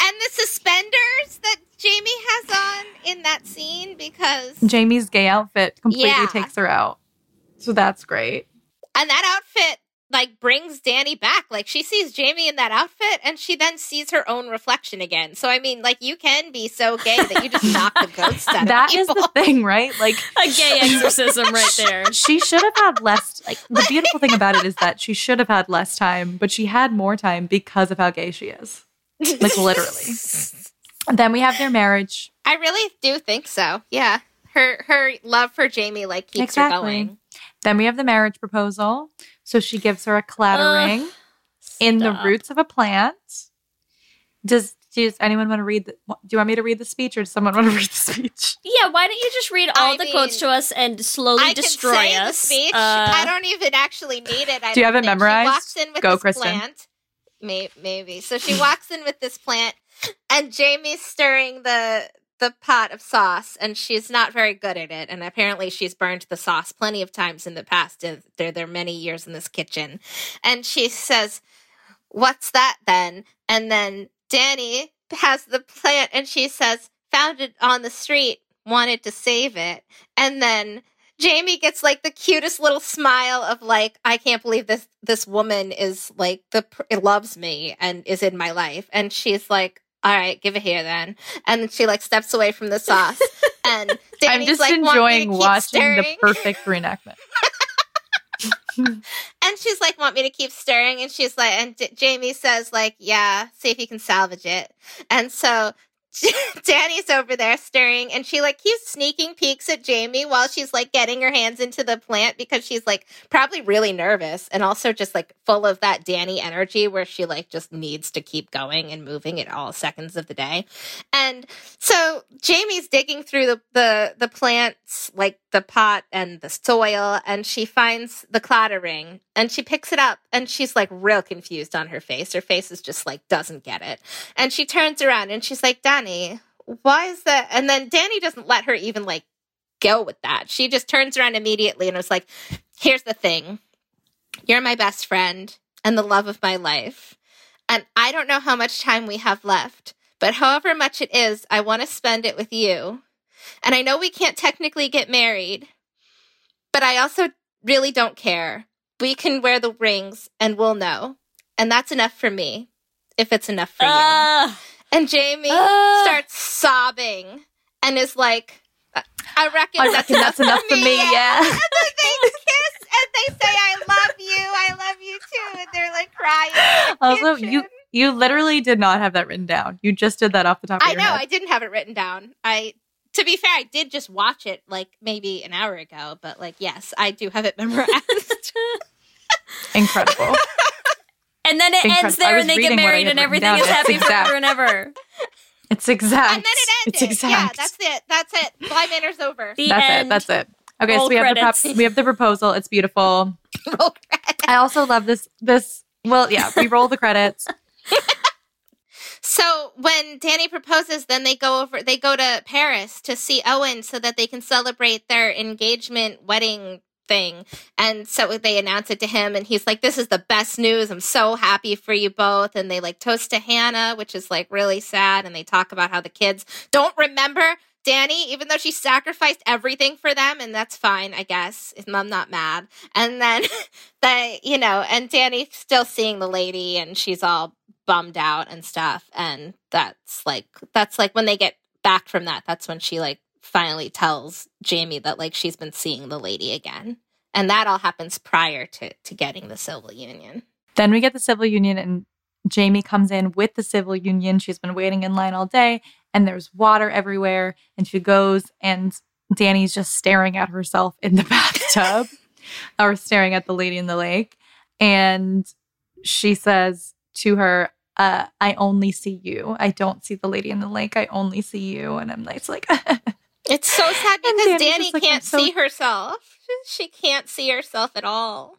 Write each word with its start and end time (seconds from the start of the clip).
and 0.00 0.16
the 0.20 0.30
suspenders 0.30 1.38
that 1.42 1.56
Jamie 1.82 2.10
has 2.28 2.50
on 2.56 2.86
in 3.16 3.22
that 3.22 3.46
scene 3.46 3.96
because 3.96 4.54
Jamie's 4.64 5.08
gay 5.10 5.28
outfit 5.28 5.80
completely 5.82 6.08
Yeah. 6.10 6.26
takes 6.26 6.54
her 6.56 6.68
out. 6.68 6.98
So 7.58 7.72
that's 7.72 8.04
great. 8.04 8.46
and 8.94 9.08
that 9.10 9.40
outfit 9.42 9.78
like 10.10 10.38
brings 10.40 10.78
Dani 10.80 11.18
back. 11.18 11.46
Like 11.50 11.66
she 11.66 11.82
sees 11.82 12.12
Jamie 12.12 12.46
in 12.46 12.56
that 12.56 12.70
outfit 12.70 13.20
and 13.24 13.38
she 13.38 13.56
then 13.56 13.78
sees 13.78 14.10
her 14.10 14.28
own 14.28 14.48
reflection 14.48 15.00
again. 15.00 15.34
So 15.34 15.48
I 15.48 15.58
mean, 15.58 15.80
like 15.80 15.96
you 16.00 16.16
can 16.16 16.52
be 16.52 16.68
so 16.68 16.98
gay 16.98 17.16
that 17.16 17.42
you 17.42 17.48
just 17.48 17.64
knock 17.72 17.94
the 17.94 18.08
ghosts 18.14 18.46
out 18.48 18.66
That 18.68 18.92
of 18.92 19.00
is 19.00 19.06
people. 19.08 19.22
the 19.22 19.28
thing, 19.42 19.64
right? 19.64 19.92
Like 19.98 20.16
A 20.38 20.46
gay 20.50 20.78
exorcism 20.82 21.52
right 21.54 21.70
there. 21.78 22.12
she 22.12 22.38
should 22.40 22.62
have 22.62 22.76
had 22.76 23.00
less 23.00 23.40
like 23.46 23.58
the 23.70 23.84
beautiful 23.88 24.20
thing 24.20 24.34
about 24.34 24.54
it 24.54 24.64
is 24.64 24.74
that 24.76 25.00
she 25.00 25.14
should 25.14 25.38
have 25.38 25.48
had 25.48 25.68
less 25.70 25.96
time, 25.96 26.36
but 26.36 26.50
she 26.50 26.66
had 26.66 26.92
more 26.92 27.16
time 27.16 27.46
because 27.46 27.90
of 27.90 27.96
how 27.98 28.10
gay 28.10 28.30
she 28.30 28.46
is. 28.48 28.84
Like 29.40 29.56
literally. 29.56 30.12
And 31.08 31.18
then 31.18 31.32
we 31.32 31.40
have 31.40 31.58
their 31.58 31.70
marriage. 31.70 32.32
I 32.44 32.54
really 32.56 32.90
do 33.00 33.18
think 33.18 33.46
so. 33.48 33.82
Yeah. 33.90 34.20
Her 34.54 34.84
her 34.86 35.12
love 35.22 35.52
for 35.52 35.68
Jamie 35.68 36.06
like 36.06 36.30
keeps 36.30 36.44
Exactly. 36.44 36.76
her 36.76 37.04
going. 37.06 37.18
Then 37.62 37.76
we 37.76 37.86
have 37.86 37.96
the 37.96 38.04
marriage 38.04 38.38
proposal. 38.38 39.10
So 39.44 39.60
she 39.60 39.78
gives 39.78 40.04
her 40.04 40.14
a 40.14 40.18
Ugh, 40.18 40.26
clattering 40.26 41.08
in 41.80 41.98
the 41.98 42.12
roots 42.24 42.50
of 42.50 42.58
a 42.58 42.64
plant. 42.64 43.16
Does 44.44 44.74
does 44.94 45.16
anyone 45.20 45.48
want 45.48 45.60
to 45.60 45.64
read 45.64 45.86
the, 45.86 45.92
do 46.06 46.16
you 46.32 46.36
want 46.36 46.48
me 46.48 46.54
to 46.54 46.62
read 46.62 46.78
the 46.78 46.84
speech 46.84 47.16
or 47.16 47.22
does 47.22 47.30
someone 47.32 47.54
want 47.56 47.66
to 47.70 47.74
read 47.74 47.88
the 47.88 47.94
speech? 47.94 48.56
Yeah, 48.62 48.90
why 48.90 49.06
don't 49.06 49.16
you 49.16 49.30
just 49.32 49.50
read 49.50 49.70
all 49.70 49.94
I 49.94 49.96
the 49.96 50.10
quotes 50.10 50.36
to 50.40 50.48
us 50.50 50.70
and 50.72 51.02
slowly 51.02 51.44
I 51.44 51.54
destroy 51.54 51.92
can 51.94 52.04
say 52.04 52.16
us? 52.16 52.40
the 52.42 52.46
speech. 52.46 52.74
Uh, 52.74 53.06
I 53.14 53.24
don't 53.24 53.46
even 53.46 53.70
actually 53.74 54.20
need 54.20 54.48
it. 54.50 54.62
I 54.62 54.74
Do 54.74 54.80
you 54.80 54.84
have 54.86 54.94
it 54.94 54.98
think. 55.04 55.06
memorized? 55.18 55.48
She 55.48 55.52
walks 55.54 55.76
in 55.78 55.92
with 55.94 56.02
Go, 56.02 56.16
this 56.16 56.22
Kristin. 56.22 56.40
plant. 56.42 56.86
May- 57.40 57.70
Maybe. 57.82 58.20
So 58.20 58.36
she 58.36 58.58
walks 58.60 58.90
in 58.90 59.02
with 59.04 59.18
this 59.18 59.38
plant, 59.38 59.74
and 60.30 60.52
Jamie's 60.52 61.00
stirring 61.02 61.62
the 61.62 62.10
the 62.38 62.54
pot 62.60 62.90
of 62.90 63.00
sauce, 63.00 63.56
and 63.60 63.78
she's 63.78 64.10
not 64.10 64.32
very 64.32 64.52
good 64.52 64.76
at 64.76 64.90
it. 64.90 65.08
And 65.08 65.22
apparently, 65.22 65.70
she's 65.70 65.94
burned 65.94 66.26
the 66.28 66.36
sauce 66.36 66.72
plenty 66.72 67.00
of 67.00 67.12
times 67.12 67.46
in 67.46 67.54
the 67.54 67.62
past. 67.62 68.00
There, 68.36 68.50
there 68.50 68.66
many 68.66 68.92
years 68.92 69.26
in 69.26 69.32
this 69.32 69.48
kitchen, 69.48 70.00
and 70.42 70.66
she 70.66 70.88
says, 70.88 71.40
"What's 72.08 72.50
that 72.52 72.78
then?" 72.86 73.24
And 73.48 73.70
then 73.70 74.08
Dani 74.30 74.90
has 75.12 75.44
the 75.44 75.60
plant, 75.60 76.10
and 76.12 76.26
she 76.26 76.48
says, 76.48 76.90
"Found 77.12 77.40
it 77.40 77.54
on 77.60 77.82
the 77.82 77.90
street. 77.90 78.40
Wanted 78.66 79.02
to 79.04 79.12
save 79.12 79.56
it." 79.56 79.84
And 80.16 80.42
then 80.42 80.82
Jamie 81.18 81.58
gets 81.58 81.82
like 81.84 82.02
the 82.02 82.10
cutest 82.10 82.58
little 82.58 82.80
smile 82.80 83.42
of 83.42 83.62
like, 83.62 83.98
I 84.04 84.16
can't 84.16 84.42
believe 84.42 84.66
this 84.66 84.88
this 85.02 85.26
woman 85.26 85.70
is 85.72 86.10
like 86.16 86.42
the 86.50 86.64
loves 87.00 87.36
me 87.36 87.76
and 87.80 88.02
is 88.06 88.22
in 88.22 88.36
my 88.36 88.50
life, 88.50 88.88
and 88.92 89.12
she's 89.12 89.48
like, 89.48 89.81
all 90.04 90.14
right, 90.16 90.40
give 90.40 90.56
it 90.56 90.62
here 90.62 90.82
then, 90.82 91.16
and 91.46 91.62
then 91.62 91.68
she 91.68 91.86
like 91.86 92.02
steps 92.02 92.34
away 92.34 92.52
from 92.52 92.68
the 92.68 92.78
sauce, 92.78 93.20
and 93.66 93.98
Dani's 94.20 94.40
I'm 94.40 94.46
just 94.46 94.60
like, 94.60 94.70
"Want 94.70 94.82
me 94.82 94.86
to 94.86 95.22
enjoying 95.22 95.38
watching 95.38 95.96
the 95.96 96.16
perfect 96.20 96.64
reenactment. 96.64 97.16
And 99.44 99.58
she's 99.58 99.80
like, 99.80 99.98
want 99.98 100.14
me 100.14 100.22
to 100.22 100.30
keep 100.30 100.50
stirring? 100.50 101.02
And 101.02 101.10
she's 101.10 101.36
like, 101.36 101.52
and 101.52 101.76
D- 101.76 101.90
Jamie 101.94 102.32
says, 102.32 102.72
like, 102.72 102.94
yeah, 102.98 103.48
see 103.56 103.70
if 103.70 103.78
you 103.78 103.86
can 103.86 103.98
salvage 103.98 104.46
it. 104.46 104.72
And 105.10 105.30
so 105.30 105.72
Dani's 106.64 107.08
over 107.08 107.36
there 107.36 107.56
stirring, 107.56 108.12
and 108.12 108.26
she 108.26 108.40
like 108.40 108.58
keeps 108.58 108.90
sneaking 108.90 109.34
peeks 109.34 109.68
at 109.68 109.82
Jamie 109.82 110.26
while 110.26 110.46
she's 110.46 110.72
like 110.72 110.92
getting 110.92 111.22
her 111.22 111.30
hands 111.30 111.58
into 111.58 111.82
the 111.82 111.96
plant 111.96 112.36
because 112.36 112.64
she's 112.64 112.86
like 112.86 113.06
probably 113.30 113.62
really 113.62 113.92
nervous 113.92 114.48
and 114.48 114.62
also 114.62 114.92
just 114.92 115.14
like 115.14 115.34
full 115.46 115.64
of 115.64 115.80
that 115.80 116.04
Dani 116.04 116.38
energy 116.42 116.86
where 116.86 117.06
she 117.06 117.24
like 117.24 117.48
just 117.48 117.72
needs 117.72 118.10
to 118.10 118.20
keep 118.20 118.50
going 118.50 118.92
and 118.92 119.04
moving 119.04 119.40
at 119.40 119.50
all 119.50 119.72
seconds 119.72 120.16
of 120.16 120.26
the 120.26 120.34
day. 120.34 120.66
And 121.12 121.46
so 121.78 122.24
Jamie's 122.42 122.88
digging 122.88 123.22
through 123.22 123.46
the 123.46 123.60
the 123.72 124.14
the 124.18 124.28
plants, 124.28 125.10
like 125.14 125.38
the 125.50 125.62
pot 125.62 126.04
and 126.12 126.40
the 126.40 126.50
soil, 126.50 127.20
and 127.24 127.46
she 127.46 127.64
finds 127.64 128.26
the 128.30 128.40
clatter 128.40 128.80
ring 128.80 129.20
and 129.34 129.50
she 129.50 129.62
picks 129.62 129.92
it 129.92 129.98
up 129.98 130.18
and 130.32 130.48
she's 130.48 130.76
like 130.76 130.88
real 130.90 131.22
confused 131.22 131.74
on 131.74 131.88
her 131.88 132.00
face. 132.00 132.32
Her 132.32 132.40
face 132.40 132.70
is 132.70 132.82
just 132.82 133.06
like 133.06 133.26
doesn't 133.28 133.64
get 133.64 133.82
it. 133.82 134.00
And 134.36 134.52
she 134.52 134.66
turns 134.66 135.00
around 135.00 135.30
and 135.30 135.42
she's 135.42 135.62
like, 135.62 135.82
Dani, 135.82 136.01
why 136.82 137.06
is 137.06 137.22
that? 137.24 137.48
And 137.50 137.68
then 137.68 137.90
Dani 137.90 138.20
doesn't 138.20 138.48
let 138.48 138.64
her 138.64 138.74
even 138.74 139.04
like 139.04 139.24
go 139.80 140.02
with 140.02 140.20
that. 140.22 140.48
She 140.48 140.68
just 140.68 140.88
turns 140.88 141.16
around 141.16 141.34
immediately 141.34 141.88
and 141.88 141.96
was 141.96 142.10
like, 142.10 142.26
Here's 142.78 143.02
the 143.02 143.14
thing. 143.14 143.58
You're 144.46 144.60
my 144.60 144.74
best 144.74 145.06
friend 145.06 145.56
and 145.84 145.96
the 145.96 146.02
love 146.02 146.26
of 146.26 146.42
my 146.42 146.56
life. 146.56 147.16
And 147.68 147.86
I 147.96 148.12
don't 148.12 148.28
know 148.28 148.40
how 148.40 148.56
much 148.56 148.80
time 148.80 149.06
we 149.06 149.18
have 149.18 149.44
left, 149.44 149.94
but 150.18 150.34
however 150.34 150.74
much 150.74 151.00
it 151.00 151.14
is, 151.14 151.46
I 151.50 151.60
want 151.60 151.82
to 151.82 151.86
spend 151.86 152.26
it 152.26 152.36
with 152.36 152.52
you. 152.52 153.02
And 153.62 153.74
I 153.74 153.82
know 153.82 153.98
we 153.98 154.10
can't 154.10 154.36
technically 154.36 154.88
get 154.88 155.08
married, 155.08 155.68
but 156.72 156.82
I 156.82 156.98
also 156.98 157.30
really 157.64 157.92
don't 157.92 158.16
care. 158.16 158.66
We 159.00 159.14
can 159.14 159.42
wear 159.42 159.58
the 159.60 159.72
rings 159.72 160.28
and 160.40 160.56
we'll 160.56 160.74
know. 160.74 161.16
And 161.58 161.70
that's 161.70 161.92
enough 161.92 162.12
for 162.12 162.30
me, 162.30 162.68
if 163.16 163.32
it's 163.32 163.48
enough 163.48 163.70
for 163.70 163.84
you. 164.48 164.54
Uh, 164.92 164.96
And 164.96 165.08
Jamie 165.08 165.48
Ah. 165.50 166.02
starts 166.04 166.38
sobbing 166.38 167.44
and 167.82 167.98
is 167.98 168.16
like, 168.16 168.60
I- 168.94 169.02
I 169.36 169.48
reckon, 169.48 169.80
I 169.80 169.90
that's, 169.90 170.10
reckon 170.10 170.22
that's 170.22 170.40
enough 170.40 170.62
for 170.68 170.76
me, 170.76 170.96
yeah. 170.96 171.38
And 171.38 171.46
then 171.46 171.58
they 172.02 172.28
kiss 172.30 172.74
and 172.82 173.08
they 173.14 173.34
say, 173.46 173.52
I 173.52 173.76
love 173.88 174.14
you, 174.18 174.36
I 174.38 174.74
love 174.78 174.96
you 175.00 175.18
too. 175.18 175.58
And 175.58 175.68
they're 175.72 175.90
like 175.92 176.12
crying. 176.14 176.96
Also, 177.00 177.36
you 177.36 177.62
kitchen. 177.62 177.70
you 177.92 178.10
literally 178.12 178.60
did 178.60 178.78
not 178.78 179.00
have 179.00 179.14
that 179.14 179.26
written 179.26 179.46
down. 179.46 179.78
You 179.82 179.92
just 179.92 180.18
did 180.18 180.32
that 180.32 180.44
off 180.46 180.60
the 180.60 180.66
top 180.66 180.82
of 180.82 180.86
I 180.86 180.92
your 180.92 181.00
know, 181.00 181.06
head. 181.06 181.20
I 181.20 181.24
didn't 181.24 181.48
have 181.48 181.62
it 181.62 181.70
written 181.70 181.94
down. 181.94 182.34
I, 182.44 182.74
to 183.14 183.24
be 183.24 183.36
fair, 183.36 183.50
I 183.50 183.62
did 183.64 183.90
just 183.90 184.10
watch 184.10 184.44
it 184.46 184.62
like 184.68 184.88
maybe 185.00 185.42
an 185.44 185.52
hour 185.54 185.74
ago, 185.76 186.18
but 186.20 186.38
like, 186.38 186.56
yes, 186.58 186.92
I 186.98 187.10
do 187.12 187.30
have 187.30 187.44
it 187.46 187.56
memorized. 187.58 188.52
Incredible. 189.74 190.34
and 191.44 191.60
then 191.60 191.74
it 191.74 191.84
Incredible. 191.84 192.06
ends 192.06 192.16
there 192.16 192.36
and 192.38 192.48
they 192.48 192.56
get 192.56 192.70
reading 192.70 192.76
what 192.78 192.84
I 192.84 192.90
married 192.90 193.08
and 193.08 193.18
everything 193.18 193.48
down. 193.48 193.58
is 193.60 193.66
happy 193.66 193.94
exact. 193.94 194.28
forever 194.28 194.36
and 194.36 194.44
ever. 194.44 194.92
It's 195.70 195.88
exact. 195.88 196.34
and 196.34 196.44
then 196.44 196.52
it 196.54 196.68
ended. 196.86 196.94
It's 196.94 197.12
exact. 197.12 197.32
Yeah, 197.32 197.48
that's 197.56 197.76
it. 197.80 198.02
That's 198.08 198.32
it. 198.34 198.68
Bly 198.68 198.86
Manor's 198.90 199.20
over. 199.20 199.54
The 199.56 199.68
That's 199.68 199.90
end. 199.90 200.06
it. 200.06 200.10
That's 200.10 200.28
it. 200.30 200.48
Okay, 200.82 200.96
Roll 200.96 201.06
so 201.06 201.08
we 201.10 201.16
have 201.16 201.34
the 201.34 201.40
prop- 201.40 201.76
we 201.76 201.84
have 201.84 201.94
the 201.94 202.02
proposal. 202.04 202.50
It's 202.52 202.68
beautiful. 202.68 203.38
I 204.48 204.56
also 204.56 204.84
love 204.84 205.06
this 205.06 205.28
this 205.40 205.84
well, 206.04 206.30
yeah, 206.30 206.50
we 206.56 206.66
roll 206.66 206.88
the 206.88 206.98
credits. 206.98 207.46
So 209.24 209.72
when 209.76 210.18
Dani 210.18 210.50
proposes, 210.50 211.06
then 211.06 211.22
they 211.22 211.36
go 211.36 211.62
over. 211.62 211.80
They 211.82 211.96
go 211.96 212.16
to 212.16 212.42
Paris 212.44 213.00
to 213.02 213.14
see 213.14 213.40
Owen 213.46 213.82
so 213.84 214.00
that 214.00 214.16
they 214.16 214.26
can 214.26 214.40
celebrate 214.40 215.08
their 215.08 215.32
engagement 215.32 216.24
wedding 216.24 216.80
thing. 217.08 217.44
And 217.78 218.06
so 218.06 218.38
they 218.38 218.58
announce 218.58 218.90
it 218.90 219.00
to 219.00 219.06
him, 219.06 219.36
and 219.36 219.46
he's 219.46 219.66
like, 219.66 219.80
"This 219.80 219.98
is 219.98 220.08
the 220.08 220.24
best 220.28 220.58
news. 220.58 220.90
I'm 220.90 221.00
so 221.00 221.34
happy 221.36 221.74
for 221.74 221.92
you 221.92 222.10
both." 222.10 222.56
And 222.56 222.70
they 222.70 222.80
like 222.80 222.98
toast 222.98 223.30
to 223.30 223.38
Hannah, 223.38 223.94
which 223.96 224.14
is 224.14 224.30
like 224.30 224.46
really 224.50 224.80
sad. 224.80 225.24
And 225.26 225.34
they 225.34 225.44
talk 225.44 225.72
about 225.72 225.90
how 225.90 226.00
the 226.00 226.08
kids 226.08 226.44
don't 226.70 226.96
remember 226.96 227.56
Dani, 227.84 228.28
even 228.28 228.48
though 228.48 228.58
she 228.58 228.70
sacrificed 228.70 229.42
everything 229.46 229.96
for 229.96 230.14
them, 230.14 230.38
and 230.40 230.54
that's 230.54 230.76
fine, 230.76 231.14
I 231.14 231.24
guess. 231.24 231.74
I'm 231.92 232.08
not 232.08 232.30
mad. 232.30 232.68
And 232.94 233.20
then 233.20 233.42
they, 234.02 234.40
you 234.42 234.58
know, 234.58 234.84
and 234.88 235.10
Dani's 235.10 235.48
still 235.50 235.84
seeing 235.84 236.18
the 236.18 236.28
lady, 236.28 236.78
and 236.78 236.96
she's 236.96 237.22
all 237.22 237.54
bummed 237.86 238.16
out 238.16 238.46
and 238.50 238.64
stuff. 238.64 239.10
And 239.14 239.54
that's 239.70 240.24
like 240.24 240.46
that's 240.72 240.98
like 240.98 241.14
when 241.14 241.24
they 241.24 241.36
get 241.36 241.56
back 241.82 242.08
from 242.08 242.24
that, 242.26 242.44
that's 242.46 242.68
when 242.68 242.78
she 242.78 243.00
like 243.00 243.18
finally 243.42 243.90
tells 243.90 244.48
Jamie 244.62 245.00
that 245.00 245.18
like 245.18 245.34
she's 245.34 245.56
been 245.56 245.72
seeing 245.72 246.08
the 246.08 246.18
lady 246.18 246.52
again. 246.52 246.98
And 247.34 247.48
that 247.50 247.66
all 247.66 247.78
happens 247.78 248.18
prior 248.18 248.66
to 248.66 248.92
to 248.92 249.14
getting 249.14 249.48
the 249.48 249.56
civil 249.56 249.92
union. 249.92 250.42
Then 250.76 250.90
we 250.90 251.00
get 251.00 251.12
the 251.12 251.20
civil 251.20 251.46
union 251.46 251.76
and 251.78 252.06
Jamie 252.48 252.82
comes 252.82 253.10
in 253.10 253.32
with 253.32 253.54
the 253.54 253.62
civil 253.62 253.94
union. 253.94 254.38
She's 254.38 254.58
been 254.58 254.74
waiting 254.74 255.02
in 255.02 255.14
line 255.14 255.34
all 255.34 255.46
day 255.46 255.82
and 256.12 256.26
there's 256.26 256.52
water 256.54 256.90
everywhere 256.90 257.54
and 257.76 257.86
she 257.86 258.00
goes 258.00 258.44
and 258.60 258.92
Dani's 259.34 259.74
just 259.74 259.94
staring 259.94 260.36
at 260.36 260.50
herself 260.50 260.96
in 261.02 261.16
the 261.16 261.24
bathtub 261.74 262.08
or 262.78 262.96
staring 262.96 263.34
at 263.34 263.46
the 263.46 263.54
lady 263.54 263.78
in 263.78 263.86
the 263.86 263.96
lake. 263.96 264.36
And 264.80 265.46
she 266.02 266.34
says 266.34 266.94
to 267.14 267.36
her, 267.36 267.70
uh, 267.96 268.26
I 268.40 268.54
only 268.54 268.90
see 268.92 269.20
you. 269.22 269.56
I 269.58 269.70
don't 269.70 270.04
see 270.04 270.14
the 270.14 270.28
lady 270.28 270.50
in 270.50 270.60
the 270.60 270.68
lake. 270.68 270.96
I 270.96 271.06
only 271.06 271.42
see 271.42 271.76
you. 271.76 271.98
And 271.98 272.10
I'm 272.10 272.24
like, 272.24 272.36
it's 272.36 272.48
like, 272.48 272.66
It's 273.48 273.70
so 273.70 273.90
sad 273.92 274.20
because 274.22 274.60
Dani 274.62 274.92
like, 274.92 275.02
can't 275.02 275.24
so- 275.24 275.38
see 275.38 275.50
herself. 275.52 276.38
She 276.66 276.88
can't 276.88 277.28
see 277.28 277.50
herself 277.50 277.92
at 277.96 278.04
all. 278.04 278.58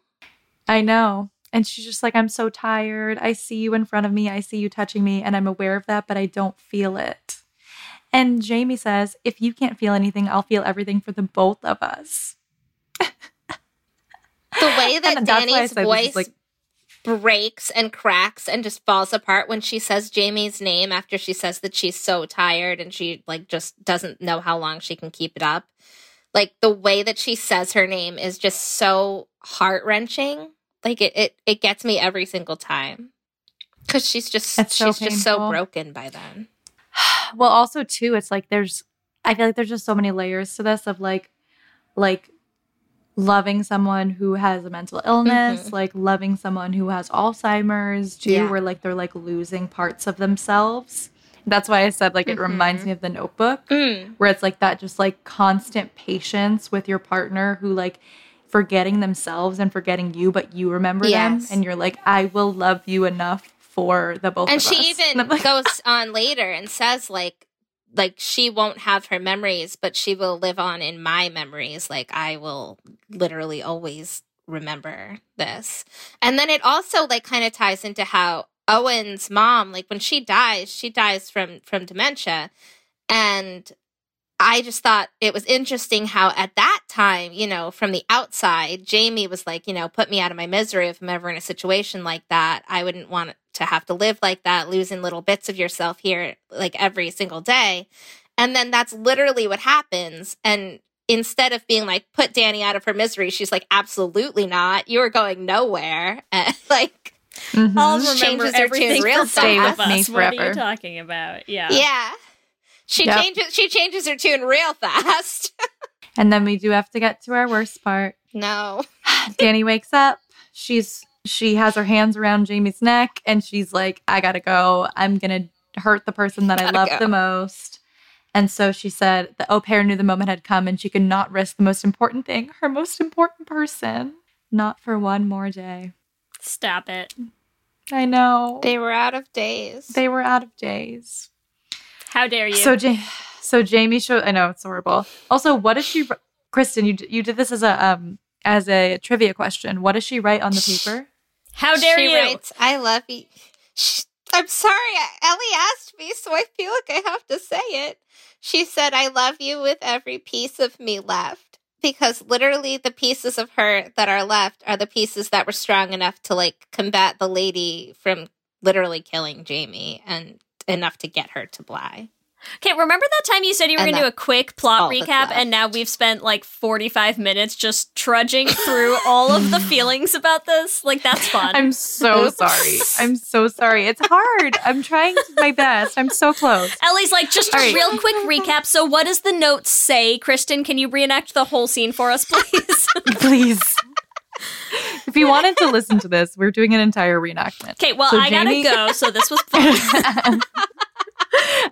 I 0.66 0.80
know. 0.80 1.30
And 1.52 1.66
she's 1.66 1.84
just 1.84 2.02
like, 2.02 2.16
I'm 2.16 2.28
so 2.28 2.50
tired. 2.50 3.18
I 3.18 3.32
see 3.32 3.56
you 3.56 3.74
in 3.74 3.84
front 3.84 4.04
of 4.06 4.12
me. 4.12 4.28
I 4.28 4.40
see 4.40 4.58
you 4.58 4.68
touching 4.68 5.04
me. 5.04 5.22
And 5.22 5.36
I'm 5.36 5.46
aware 5.46 5.76
of 5.76 5.86
that, 5.86 6.06
but 6.08 6.16
I 6.16 6.26
don't 6.26 6.58
feel 6.58 6.96
it. 6.96 7.36
And 8.12 8.42
Jamie 8.42 8.76
says, 8.76 9.16
if 9.24 9.40
you 9.40 9.52
can't 9.54 9.78
feel 9.78 9.92
anything, 9.94 10.28
I'll 10.28 10.42
feel 10.42 10.62
everything 10.64 11.00
for 11.00 11.12
the 11.12 11.22
both 11.22 11.64
of 11.64 11.78
us. 11.80 12.36
The 12.98 13.06
way 14.60 14.98
that 15.02 15.16
And 15.16 15.26
that's 15.26 15.50
why 15.50 15.58
I 15.58 15.66
Dani's 15.66 15.72
voice 15.72 16.16
like- 16.16 16.32
breaks 17.04 17.70
and 17.70 17.92
cracks 17.92 18.48
and 18.48 18.64
just 18.64 18.84
falls 18.84 19.12
apart 19.12 19.48
when 19.48 19.60
she 19.60 19.78
says 19.78 20.10
Jamie's 20.10 20.60
name 20.60 20.90
after 20.90 21.16
she 21.16 21.32
says 21.32 21.60
that 21.60 21.74
she's 21.74 21.98
so 21.98 22.26
tired 22.26 22.80
and 22.80 22.92
she 22.92 23.22
like 23.28 23.46
just 23.46 23.84
doesn't 23.84 24.20
know 24.20 24.40
how 24.40 24.58
long 24.58 24.80
she 24.80 24.96
can 24.96 25.10
keep 25.10 25.32
it 25.36 25.42
up. 25.42 25.64
Like 26.32 26.54
the 26.60 26.70
way 26.70 27.04
that 27.04 27.18
she 27.18 27.36
says 27.36 27.74
her 27.74 27.86
name 27.86 28.18
is 28.18 28.38
just 28.38 28.60
so 28.60 29.28
heart 29.40 29.84
wrenching. 29.84 30.50
Like 30.84 31.00
it, 31.00 31.16
it 31.16 31.36
it 31.46 31.60
gets 31.60 31.84
me 31.84 31.98
every 32.00 32.26
single 32.26 32.56
time. 32.56 33.10
Cause 33.86 34.08
she's 34.08 34.28
just 34.28 34.48
so 34.48 34.64
she's 34.64 34.98
just 34.98 35.22
so 35.22 35.48
broken 35.50 35.92
by 35.92 36.08
then. 36.08 36.48
well 37.36 37.50
also 37.50 37.84
too 37.84 38.14
it's 38.14 38.30
like 38.30 38.48
there's 38.48 38.82
i 39.24 39.34
feel 39.34 39.46
like 39.46 39.56
there's 39.56 39.68
just 39.68 39.84
so 39.84 39.94
many 39.94 40.10
layers 40.10 40.54
to 40.56 40.62
this 40.62 40.86
of 40.86 41.00
like 41.00 41.30
like 41.96 42.30
loving 43.16 43.62
someone 43.62 44.10
who 44.10 44.34
has 44.34 44.64
a 44.64 44.70
mental 44.70 45.00
illness 45.04 45.68
Mhm. 45.68 45.72
like 45.72 45.92
loving 45.94 46.36
someone 46.36 46.72
who 46.72 46.88
has 46.88 47.08
alzheimer's 47.10 48.16
too 48.16 48.32
Yeah. 48.32 48.50
where 48.50 48.60
like 48.60 48.80
they're 48.80 48.94
like 48.94 49.14
losing 49.14 49.68
parts 49.68 50.06
of 50.06 50.16
themselves 50.16 51.10
that's 51.46 51.68
why 51.68 51.84
i 51.84 51.90
said 51.90 52.14
like 52.14 52.28
it 52.28 52.38
reminds 52.40 52.82
Mhm. 52.82 52.86
me 52.86 52.90
of 52.92 53.00
the 53.00 53.08
notebook 53.08 53.66
Mm. 53.68 54.14
where 54.18 54.30
it's 54.30 54.42
like 54.42 54.58
that 54.60 54.80
just 54.80 54.98
like 54.98 55.22
constant 55.24 55.94
patience 55.94 56.72
with 56.72 56.88
your 56.88 56.98
partner 56.98 57.58
who 57.60 57.72
like 57.72 58.00
forgetting 58.48 59.00
themselves 59.00 59.58
and 59.58 59.72
forgetting 59.72 60.14
you 60.14 60.32
but 60.32 60.52
you 60.54 60.70
remember 60.70 61.06
Yes. 61.06 61.48
them 61.48 61.56
and 61.58 61.64
you're 61.64 61.76
like 61.76 61.96
i 62.06 62.24
will 62.26 62.52
love 62.52 62.82
you 62.86 63.04
enough 63.04 63.52
for 63.58 64.16
the 64.22 64.30
both 64.30 64.48
and 64.48 64.56
of 64.56 64.62
she 64.62 64.76
us 64.76 64.84
even 65.00 65.20
And 65.20 65.28
like, 65.28 65.42
goes 65.42 65.80
on 65.84 66.12
later 66.12 66.50
and 66.50 66.68
says 66.68 67.10
like 67.10 67.46
like 67.96 68.14
she 68.16 68.50
won't 68.50 68.78
have 68.78 69.06
her 69.06 69.18
memories 69.20 69.76
but 69.76 69.94
she 69.94 70.14
will 70.16 70.36
live 70.38 70.58
on 70.58 70.82
in 70.82 71.00
my 71.02 71.28
memories 71.28 71.88
like 71.90 72.10
i 72.12 72.36
will 72.36 72.78
literally 73.14 73.62
always 73.62 74.22
remember 74.46 75.18
this 75.36 75.84
and 76.20 76.38
then 76.38 76.50
it 76.50 76.62
also 76.64 77.06
like 77.06 77.24
kind 77.24 77.44
of 77.44 77.52
ties 77.52 77.84
into 77.84 78.04
how 78.04 78.46
owen's 78.68 79.30
mom 79.30 79.72
like 79.72 79.88
when 79.88 79.98
she 79.98 80.22
dies 80.22 80.70
she 80.70 80.90
dies 80.90 81.30
from 81.30 81.60
from 81.64 81.86
dementia 81.86 82.50
and 83.08 83.72
I 84.40 84.62
just 84.62 84.82
thought 84.82 85.10
it 85.20 85.32
was 85.32 85.44
interesting 85.44 86.06
how 86.06 86.32
at 86.36 86.56
that 86.56 86.80
time, 86.88 87.32
you 87.32 87.46
know, 87.46 87.70
from 87.70 87.92
the 87.92 88.02
outside, 88.10 88.84
Jamie 88.84 89.28
was 89.28 89.46
like, 89.46 89.66
you 89.66 89.72
know, 89.72 89.88
put 89.88 90.10
me 90.10 90.20
out 90.20 90.32
of 90.32 90.36
my 90.36 90.46
misery 90.46 90.88
if 90.88 91.00
I'm 91.00 91.08
ever 91.08 91.30
in 91.30 91.36
a 91.36 91.40
situation 91.40 92.02
like 92.02 92.26
that. 92.28 92.64
I 92.68 92.82
wouldn't 92.82 93.08
want 93.08 93.36
to 93.54 93.64
have 93.64 93.86
to 93.86 93.94
live 93.94 94.18
like 94.22 94.42
that, 94.42 94.68
losing 94.68 95.02
little 95.02 95.22
bits 95.22 95.48
of 95.48 95.56
yourself 95.56 96.00
here 96.00 96.36
like 96.50 96.80
every 96.80 97.10
single 97.10 97.40
day. 97.40 97.88
And 98.36 98.56
then 98.56 98.72
that's 98.72 98.92
literally 98.92 99.46
what 99.46 99.60
happens. 99.60 100.36
And 100.42 100.80
instead 101.08 101.52
of 101.52 101.66
being 101.66 101.86
like, 101.86 102.04
put 102.12 102.32
Dani 102.32 102.62
out 102.62 102.76
of 102.76 102.84
her 102.84 102.94
misery, 102.94 103.30
she's 103.30 103.52
like, 103.52 103.66
absolutely 103.70 104.46
not. 104.46 104.88
You 104.88 105.00
are 105.00 105.10
going 105.10 105.44
nowhere. 105.46 106.22
And 106.32 106.54
like, 106.70 107.14
mhm. 107.52 107.74
I'll 107.76 107.98
remember 107.98 108.14
changes 108.16 108.44
her 108.46 108.52
tune 108.52 108.62
everything 108.62 109.02
real 109.02 109.22
for 109.26 109.40
Stay 109.40 109.56
both 109.58 109.78
with 109.78 109.88
me 109.88 110.00
us. 110.00 110.08
What 110.08 110.38
are 110.38 110.48
you 110.48 110.54
talking 110.54 110.98
about? 110.98 111.48
Yeah. 111.48 111.68
yeah. 111.70 112.12
She 112.86 113.06
Yep. 113.06 113.20
changes 113.22 113.54
she 113.54 113.68
changes 113.68 114.06
her 114.08 114.16
tune 114.16 114.42
real 114.42 114.74
fast. 114.80 115.52
And 116.16 116.32
then 116.32 116.44
we 116.44 116.56
do 116.56 116.70
have 116.70 116.90
to 116.90 117.00
get 117.00 117.22
to 117.22 117.32
our 117.34 117.48
worst 117.48 117.82
part. 117.82 118.14
no. 118.32 118.82
Dani 119.40 119.64
wakes 119.64 119.92
up. 119.92 120.18
She's 120.52 121.04
she 121.26 121.54
has 121.56 121.74
her 121.74 121.84
hands 121.84 122.16
around 122.16 122.46
Jamie's 122.46 122.82
neck 122.82 123.20
and 123.26 123.42
she's 123.42 123.72
like, 123.72 124.02
I 124.06 124.20
gotta 124.20 124.40
go. 124.40 124.86
I'm 124.94 125.18
gonna 125.18 125.48
hurt 125.76 126.04
the 126.06 126.12
person 126.12 126.46
that 126.48 126.60
I 126.60 126.64
Gotta 126.70 126.76
love 126.76 126.88
go. 126.90 126.98
the 126.98 127.08
most. 127.08 127.80
And 128.34 128.50
so 128.50 128.72
she 128.72 128.90
said 128.90 129.34
the 129.38 129.50
au 129.50 129.60
pair 129.60 129.84
knew 129.84 129.94
the 129.96 130.02
moment 130.02 130.28
had 130.28 130.42
come 130.42 130.66
and 130.66 130.78
she 130.80 130.90
could 130.90 131.02
not 131.02 131.30
risk 131.30 131.56
the 131.56 131.62
most 131.62 131.84
important 131.84 132.26
thing, 132.26 132.50
her 132.60 132.68
most 132.68 133.00
important 133.00 133.46
person, 133.46 134.14
not 134.50 134.80
for 134.80 134.98
one 134.98 135.28
more 135.28 135.50
day. 135.50 135.92
Stop 136.40 136.88
it. 136.88 137.14
I 137.92 138.06
know. 138.06 138.58
They 138.62 138.78
were 138.78 138.90
out 138.90 139.14
of 139.14 139.32
days. 139.32 139.88
They 139.88 140.08
were 140.08 140.20
out 140.22 140.42
of 140.42 140.56
days. 140.56 141.30
How 142.08 142.26
dare 142.26 142.48
you? 142.48 142.56
So, 142.56 142.72
ja- 142.72 142.96
so 143.40 143.62
Jamie 143.62 144.00
showed. 144.00 144.24
I 144.24 144.30
know 144.32 144.50
it's 144.50 144.62
horrible. 144.64 145.06
Also, 145.30 145.54
what 145.54 145.74
does 145.74 145.84
she? 145.84 146.08
Kristin, 146.52 146.86
you 146.86 146.92
d- 146.94 147.06
you 147.10 147.22
did 147.22 147.36
this 147.36 147.52
as 147.52 147.62
a 147.62 147.84
um 147.84 148.18
as 148.44 148.68
a 148.68 148.98
trivia 148.98 149.34
question. 149.34 149.82
What 149.82 149.92
does 149.92 150.04
she 150.04 150.20
write 150.20 150.40
on 150.42 150.52
the 150.52 150.60
paper? 150.62 151.08
How 151.54 151.76
dare 151.76 151.98
she 151.98 152.10
you? 152.10 152.14
writes, 152.16 152.52
"I 152.58 152.76
love 152.78 153.02
you." 153.08 153.24
I'm 154.34 154.48
sorry, 154.48 154.74
Ellie 155.22 155.38
asked 155.56 155.94
me, 155.98 156.12
so 156.12 156.34
I 156.34 156.44
feel 156.56 156.72
like 156.72 156.90
I 156.90 157.08
have 157.08 157.24
to 157.28 157.38
say 157.38 157.56
it. 157.56 157.98
She 158.40 158.64
said, 158.64 158.92
"I 158.92 159.08
love 159.08 159.36
you 159.40 159.62
with 159.62 159.78
every 159.80 160.18
piece 160.18 160.58
of 160.58 160.80
me 160.80 161.00
left." 161.00 161.60
Because 161.80 162.22
literally, 162.22 162.76
the 162.78 162.90
pieces 162.90 163.38
of 163.38 163.50
her 163.52 163.92
that 163.96 164.08
are 164.08 164.24
left 164.24 164.64
are 164.66 164.76
the 164.76 164.88
pieces 164.88 165.28
that 165.30 165.46
were 165.46 165.52
strong 165.52 165.92
enough 165.92 166.20
to 166.24 166.34
like 166.34 166.66
combat 166.72 167.18
the 167.20 167.28
lady 167.28 167.94
from 168.00 168.28
literally 168.62 169.02
killing 169.02 169.44
Jamie 169.44 170.02
and 170.06 170.40
enough 170.66 170.98
to 170.98 171.08
get 171.08 171.30
her 171.30 171.46
to 171.46 171.62
Bly. 171.62 172.08
Okay, 172.56 172.72
remember 172.72 173.06
that 173.10 173.32
time 173.32 173.44
you 173.44 173.54
said 173.54 173.70
you 173.70 173.78
were 173.78 173.84
going 173.84 173.94
to 173.94 174.00
do 174.00 174.06
a 174.06 174.12
quick 174.12 174.56
plot 174.56 174.90
recap, 174.90 175.30
and 175.32 175.50
now 175.50 175.68
we've 175.68 175.88
spent 175.88 176.22
like 176.22 176.44
45 176.44 177.18
minutes 177.18 177.54
just 177.54 177.94
trudging 177.94 178.48
through 178.48 178.96
all 179.06 179.32
of 179.32 179.50
the 179.50 179.60
feelings 179.68 180.14
about 180.14 180.46
this? 180.46 180.84
Like, 180.84 181.02
that's 181.02 181.28
fun. 181.28 181.54
I'm 181.54 181.72
so 181.72 182.30
sorry. 182.30 182.78
I'm 182.98 183.16
so 183.16 183.48
sorry. 183.48 183.86
It's 183.86 184.00
hard. 184.04 184.56
I'm 184.64 184.82
trying 184.82 185.14
my 185.36 185.52
best. 185.52 185.98
I'm 185.98 186.10
so 186.10 186.32
close. 186.32 186.74
Ellie's 186.82 187.12
like, 187.12 187.30
just 187.30 187.52
a 187.52 187.56
All 187.56 187.62
right. 187.62 187.74
real 187.74 187.98
quick 187.98 188.16
recap. 188.24 188.66
So, 188.66 188.84
what 188.84 189.06
does 189.06 189.20
the 189.20 189.32
note 189.32 189.66
say? 189.66 190.18
Kristin, 190.18 190.64
can 190.64 190.78
you 190.78 190.88
reenact 190.88 191.34
the 191.34 191.44
whole 191.46 191.66
scene 191.66 191.92
for 191.92 192.10
us, 192.10 192.24
please? 192.24 192.86
Please. 193.20 193.62
If 195.06 195.16
you 195.16 195.28
wanted 195.28 195.56
to 195.58 195.70
listen 195.70 195.98
to 196.00 196.08
this, 196.08 196.36
we're 196.36 196.50
doing 196.50 196.74
an 196.74 196.80
entire 196.80 197.20
reenactment. 197.20 197.72
okay, 197.72 197.92
well, 197.92 198.10
So 198.10 198.18
I 198.18 198.30
Jamie- 198.30 198.62
gotta 198.62 198.88
go, 198.88 198.92
so 198.92 199.10
this 199.10 199.30
was 199.30 199.40
fun. 199.42 200.40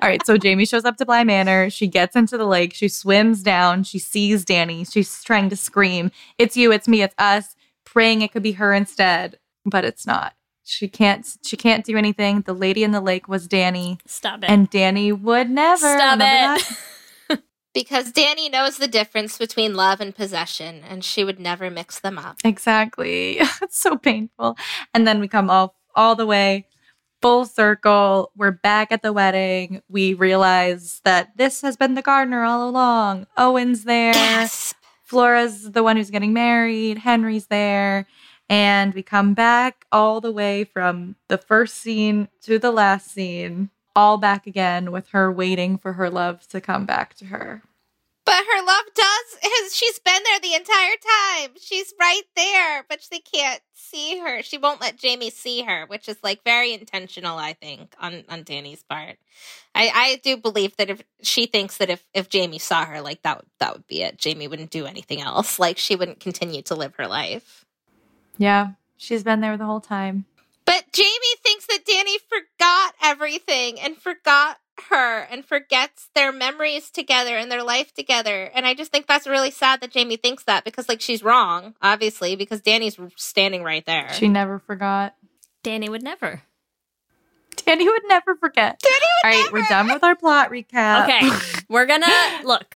All 0.03 0.09
right, 0.09 0.25
so 0.27 0.37
Jamie 0.37 0.65
shows 0.67 0.85
up 0.85 0.97
to 0.97 1.07
Bly 1.07 1.23
Manor. 1.25 1.71
She 1.71 1.87
gets 1.87 2.17
into 2.17 2.37
the 2.37 2.47
lake. 2.47 2.75
She 2.75 2.89
swims 2.89 3.43
down. 3.43 3.85
She 3.85 3.99
sees 3.99 4.45
Dani. 4.45 4.91
She's 4.91 5.23
trying 5.23 5.49
to 5.51 5.57
scream, 5.57 6.11
"It's 6.39 6.57
you! 6.57 6.73
It's 6.73 6.89
me! 6.89 7.03
It's 7.03 7.15
us!" 7.19 7.55
Praying 7.85 8.23
it 8.23 8.33
could 8.33 8.43
be 8.43 8.53
her 8.53 8.73
instead, 8.73 9.39
but 9.65 9.85
it's 9.85 10.07
not. 10.07 10.35
She 10.65 10.89
can't. 10.89 11.27
She 11.45 11.57
can't 11.57 11.85
do 11.85 11.97
anything. 11.97 12.41
The 12.43 12.55
lady 12.55 12.83
in 12.85 12.91
the 12.91 13.01
lake 13.01 13.29
was 13.29 13.47
Dani, 13.47 13.99
Stop 14.07 14.43
it. 14.43 14.51
and 14.51 14.71
Dani 14.71 15.17
would 15.19 15.51
never. 15.51 15.77
Stop 15.97 16.19
it. 16.21 16.65
Because 17.75 18.12
Dani 18.12 18.51
knows 18.51 18.77
the 18.77 18.89
difference 18.89 19.39
between 19.39 19.75
love 19.75 20.01
and 20.01 20.14
possession, 20.14 20.83
and 20.89 21.03
she 21.03 21.25
would 21.25 21.41
never 21.41 21.70
mix 21.70 21.99
them 21.99 22.18
up. 22.18 22.37
Exactly. 22.45 23.39
it's 23.62 23.81
so 23.81 23.97
painful. 23.97 24.57
And 24.93 25.07
then 25.07 25.20
we 25.20 25.29
come 25.29 25.49
all 25.49 25.77
all 25.95 26.14
the 26.14 26.27
way 26.27 26.66
full 27.23 27.47
circle. 27.47 28.33
We're 28.37 28.51
back 28.51 28.91
at 28.91 29.03
the 29.03 29.12
wedding. 29.12 29.81
We 29.89 30.12
realize 30.12 31.01
that 31.05 31.37
this 31.37 31.62
has 31.62 31.77
been 31.77 31.95
the 31.95 32.03
gardener 32.03 32.43
all 32.45 32.68
along. 32.68 33.29
Owen's 33.39 33.85
there. 33.85 34.12
Yes. 34.12 34.75
Flora's 35.05 35.70
the 35.70 35.83
one 35.83 35.97
who's 35.97 36.11
getting 36.11 36.33
married. 36.33 36.99
Henry's 36.99 37.47
there. 37.47 38.07
And 38.49 38.93
we 38.93 39.03
come 39.03 39.35
back 39.35 39.87
all 39.93 40.20
the 40.20 40.33
way 40.33 40.64
from 40.64 41.16
the 41.29 41.39
first 41.39 41.77
scene 41.77 42.29
to 42.43 42.59
the 42.59 42.73
last 42.73 43.11
scene, 43.11 43.70
all 43.95 44.18
back 44.18 44.47
again 44.47 44.93
with 44.93 45.09
her 45.09 45.30
waiting 45.30 45.78
for 45.78 45.95
her 45.95 46.11
love 46.11 46.47
to 46.49 46.61
come 46.61 46.86
back 46.86 47.14
to 47.14 47.26
her. 47.26 47.62
But 48.24 48.45
her 48.45 48.64
love 48.64 48.84
does. 48.95 49.72
She's 49.72 49.99
been 49.99 50.22
there 50.24 50.40
the 50.40 50.55
entire 50.55 50.95
time. 50.97 51.51
She's 51.61 51.93
right 51.99 52.22
there, 52.36 52.84
but 52.88 53.01
they 53.11 53.18
can't 53.18 53.61
see 53.74 54.18
her. 54.20 54.43
She 54.43 54.59
won't 54.59 54.80
let 54.80 54.97
Jamie 54.97 55.30
see 55.30 55.62
her, 55.62 55.86
which 55.86 56.09
is 56.09 56.18
like 56.22 56.45
very 56.45 56.72
intentional, 56.72 57.36
I 57.36 57.55
think, 57.55 57.95
on 57.99 58.22
on 58.28 58.45
Dani's 58.45 58.84
part. 58.84 59.16
I 59.74 59.90
I 59.93 60.20
do 60.22 60.36
believe 60.36 60.76
that 60.76 60.88
if 60.90 61.03
she 61.22 61.47
thinks 61.47 61.78
that 61.78 61.90
if 61.90 62.05
if 62.14 62.28
Jamie 62.28 62.61
saw 62.61 62.84
her, 62.84 63.01
like 63.01 63.22
that 63.22 63.45
that 63.59 63.72
would 63.72 63.86
be 63.88 64.03
it. 64.03 64.18
Jamie 64.18 64.47
wouldn't 64.49 64.70
do 64.70 64.86
anything 64.86 65.20
else. 65.20 65.59
Like 65.59 65.78
she 65.78 65.97
wouldn't 65.97 66.20
continue 66.20 66.62
to 66.62 66.76
live 66.76 66.95
her 66.97 67.09
life. 67.09 67.64
Yeah, 68.38 68.72
she's 68.97 69.24
been 69.24 69.40
there 69.40 69.57
the 69.57 69.66
whole 69.66 69.80
time. 69.80 70.26
But 70.65 70.85
Jamie 70.93 71.37
thinks 71.43 71.67
that 71.67 71.85
Dani 71.85 72.17
forgot 72.29 72.95
everything 73.03 73.81
and 73.81 73.97
forgot 73.97 74.59
her 74.89 75.21
and 75.31 75.45
forgets 75.45 76.09
their 76.15 76.33
memories 76.33 76.91
together 76.91 77.37
and 77.37 77.51
their 77.51 77.63
life 77.63 77.93
together. 77.95 78.51
And 78.55 78.67
I 78.67 78.75
just 78.75 78.91
think 78.91 79.07
that's 79.07 79.27
really 79.27 79.51
sad 79.51 79.81
that 79.81 79.91
Jamie 79.91 80.17
thinks 80.17 80.45
that 80.45 80.65
because, 80.65 80.89
like, 80.89 81.01
she's 81.01 81.23
wrong, 81.23 81.75
obviously, 81.83 82.37
because 82.37 82.61
Dani's 82.61 82.99
standing 83.17 83.63
right 83.63 83.85
there. 83.85 84.13
She 84.15 84.29
never 84.29 84.59
forgot. 84.59 85.15
Dani 85.65 85.89
would 85.89 86.03
never. 86.03 86.43
Dani 87.57 87.85
would 87.85 88.03
never 88.09 88.35
forget. 88.35 88.81
Dani 88.81 88.89
would 88.89 89.25
All 89.25 89.31
right, 89.31 89.45
never. 89.45 89.53
we're 89.53 89.69
done 89.69 89.89
with 89.89 90.03
our 90.03 90.17
plot 90.17 90.51
recap. 90.51 91.05
Okay, 91.05 91.63
we're 91.69 91.87
gonna 91.87 92.07
look. 92.45 92.77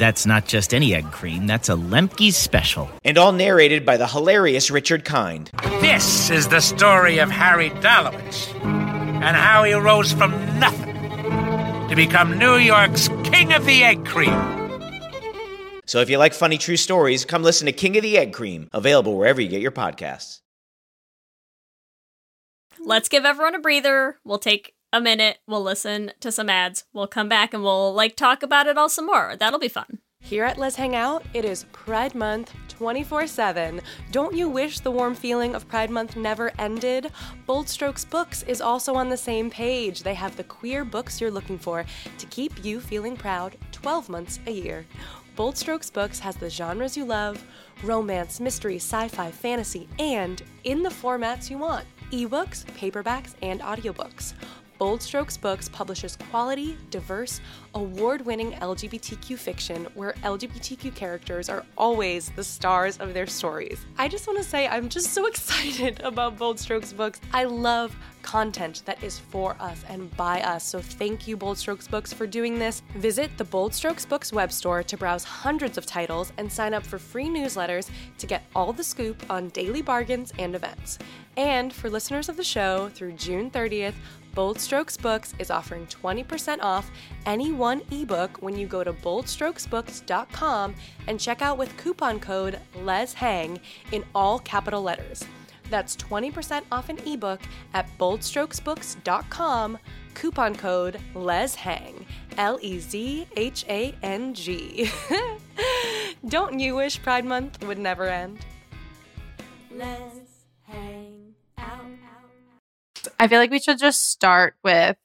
That's 0.00 0.24
not 0.24 0.46
just 0.46 0.72
any 0.72 0.94
egg 0.94 1.12
cream, 1.12 1.46
that's 1.46 1.68
a 1.68 1.74
Lemke's 1.74 2.34
special. 2.34 2.88
and 3.04 3.18
all 3.18 3.32
narrated 3.32 3.84
by 3.84 3.98
the 3.98 4.06
hilarious 4.06 4.70
Richard 4.70 5.04
Kind. 5.04 5.50
This 5.82 6.30
is 6.30 6.48
the 6.48 6.60
story 6.60 7.18
of 7.18 7.30
Harry 7.30 7.68
Dalowitz 7.68 8.50
and 8.64 9.36
how 9.36 9.62
he 9.64 9.74
rose 9.74 10.10
from 10.10 10.30
nothing 10.58 10.96
to 11.90 11.94
become 11.94 12.38
New 12.38 12.56
York's 12.56 13.08
King 13.24 13.52
of 13.52 13.66
the 13.66 13.84
Egg 13.84 14.06
Cream. 14.06 14.32
So 15.84 16.00
if 16.00 16.08
you 16.08 16.16
like 16.16 16.32
funny 16.32 16.56
true 16.56 16.78
stories, 16.78 17.26
come 17.26 17.42
listen 17.42 17.66
to 17.66 17.72
King 17.72 17.98
of 17.98 18.02
the 18.02 18.16
Egg 18.16 18.32
Cream, 18.32 18.70
available 18.72 19.18
wherever 19.18 19.42
you 19.42 19.48
get 19.48 19.60
your 19.60 19.70
podcasts. 19.70 20.40
Let's 22.82 23.10
give 23.10 23.26
everyone 23.26 23.54
a 23.54 23.58
breather. 23.58 24.16
We'll 24.24 24.38
take 24.38 24.72
a 24.92 25.00
minute. 25.00 25.38
We'll 25.46 25.62
listen 25.62 26.12
to 26.20 26.32
some 26.32 26.50
ads. 26.50 26.84
We'll 26.92 27.06
come 27.06 27.28
back 27.28 27.54
and 27.54 27.62
we'll 27.62 27.92
like 27.92 28.16
talk 28.16 28.42
about 28.42 28.66
it 28.66 28.76
all 28.76 28.88
some 28.88 29.06
more. 29.06 29.36
That'll 29.38 29.58
be 29.58 29.68
fun. 29.68 29.98
Here 30.22 30.44
at 30.44 30.58
Lez 30.58 30.76
Hang 30.76 30.94
Out, 30.94 31.24
it 31.32 31.46
is 31.46 31.64
Pride 31.72 32.14
Month 32.14 32.54
24 32.68 33.26
7. 33.26 33.80
Don't 34.10 34.36
you 34.36 34.48
wish 34.48 34.80
the 34.80 34.90
warm 34.90 35.14
feeling 35.14 35.54
of 35.54 35.66
Pride 35.66 35.90
Month 35.90 36.14
never 36.14 36.52
ended? 36.58 37.10
Bold 37.46 37.68
Strokes 37.68 38.04
Books 38.04 38.42
is 38.42 38.60
also 38.60 38.94
on 38.94 39.08
the 39.08 39.16
same 39.16 39.48
page. 39.48 40.02
They 40.02 40.14
have 40.14 40.36
the 40.36 40.44
queer 40.44 40.84
books 40.84 41.20
you're 41.20 41.30
looking 41.30 41.58
for 41.58 41.86
to 42.18 42.26
keep 42.26 42.64
you 42.64 42.80
feeling 42.80 43.16
proud 43.16 43.56
12 43.72 44.08
months 44.10 44.40
a 44.46 44.50
year. 44.50 44.84
Bold 45.36 45.56
Strokes 45.56 45.88
Books 45.88 46.18
has 46.18 46.36
the 46.36 46.50
genres 46.50 46.96
you 46.96 47.06
love 47.06 47.42
romance, 47.82 48.40
mystery, 48.40 48.76
sci 48.76 49.08
fi, 49.08 49.30
fantasy, 49.30 49.88
and 49.98 50.42
in 50.64 50.82
the 50.82 50.90
formats 50.90 51.48
you 51.48 51.56
want 51.56 51.86
ebooks, 52.10 52.64
paperbacks, 52.76 53.34
and 53.42 53.60
audiobooks. 53.60 54.34
Bold 54.80 55.02
Strokes 55.02 55.36
Books 55.36 55.68
publishes 55.68 56.16
quality, 56.30 56.74
diverse, 56.88 57.42
award 57.74 58.24
winning 58.24 58.52
LGBTQ 58.52 59.36
fiction 59.36 59.86
where 59.92 60.14
LGBTQ 60.22 60.94
characters 60.94 61.50
are 61.50 61.66
always 61.76 62.30
the 62.30 62.42
stars 62.42 62.96
of 62.96 63.12
their 63.12 63.26
stories. 63.26 63.84
I 63.98 64.08
just 64.08 64.26
want 64.26 64.38
to 64.38 64.44
say 64.44 64.66
I'm 64.68 64.88
just 64.88 65.12
so 65.12 65.26
excited 65.32 66.00
about 66.00 66.38
Bold 66.38 66.58
Strokes 66.58 66.94
Books. 66.94 67.20
I 67.34 67.44
love 67.44 67.94
content 68.22 68.82
that 68.86 69.02
is 69.02 69.18
for 69.18 69.54
us 69.60 69.84
and 69.88 70.14
by 70.16 70.40
us, 70.40 70.64
so 70.64 70.80
thank 70.80 71.28
you, 71.28 71.36
Bold 71.36 71.58
Strokes 71.58 71.86
Books, 71.86 72.12
for 72.12 72.26
doing 72.26 72.58
this. 72.58 72.82
Visit 72.96 73.30
the 73.36 73.44
Bold 73.44 73.74
Strokes 73.74 74.06
Books 74.06 74.32
web 74.32 74.50
store 74.50 74.82
to 74.82 74.96
browse 74.96 75.24
hundreds 75.24 75.76
of 75.76 75.84
titles 75.84 76.32
and 76.38 76.50
sign 76.50 76.72
up 76.72 76.86
for 76.86 76.98
free 76.98 77.28
newsletters 77.28 77.90
to 78.16 78.26
get 78.26 78.44
all 78.54 78.72
the 78.72 78.84
scoop 78.84 79.22
on 79.28 79.50
daily 79.50 79.82
bargains 79.82 80.32
and 80.38 80.54
events. 80.54 80.98
And 81.36 81.72
for 81.72 81.88
listeners 81.88 82.28
of 82.28 82.36
the 82.36 82.44
show, 82.44 82.90
through 82.94 83.12
June 83.12 83.50
30th, 83.50 83.94
Bold 84.34 84.60
Strokes 84.60 84.96
Books 84.96 85.34
is 85.38 85.50
offering 85.50 85.86
20% 85.86 86.58
off 86.60 86.90
any 87.26 87.52
one 87.52 87.82
ebook 87.90 88.38
when 88.40 88.56
you 88.56 88.66
go 88.66 88.84
to 88.84 88.92
boldstrokesbooks.com 88.92 90.74
and 91.06 91.20
check 91.20 91.42
out 91.42 91.58
with 91.58 91.76
coupon 91.76 92.20
code 92.20 92.58
LEZHANG 92.76 93.60
in 93.92 94.04
all 94.14 94.38
capital 94.38 94.82
letters. 94.82 95.24
That's 95.68 95.96
20% 95.96 96.62
off 96.72 96.88
an 96.88 96.98
ebook 97.06 97.40
at 97.74 97.86
boldstrokesbooks.com, 97.98 99.78
coupon 100.14 100.54
code 100.56 100.98
LEZHANG. 101.14 102.04
L 102.38 102.58
E 102.62 102.78
Z 102.78 103.26
H 103.36 103.64
A 103.68 103.94
N 104.02 104.34
G. 104.34 104.90
Don't 106.28 106.58
you 106.58 106.76
wish 106.76 107.02
Pride 107.02 107.24
Month 107.24 107.64
would 107.64 107.78
never 107.78 108.04
end? 108.06 108.38
Out. 109.80 110.19
I 113.18 113.28
feel 113.28 113.38
like 113.38 113.50
we 113.50 113.60
should 113.60 113.78
just 113.78 114.10
start 114.10 114.54
with 114.62 114.96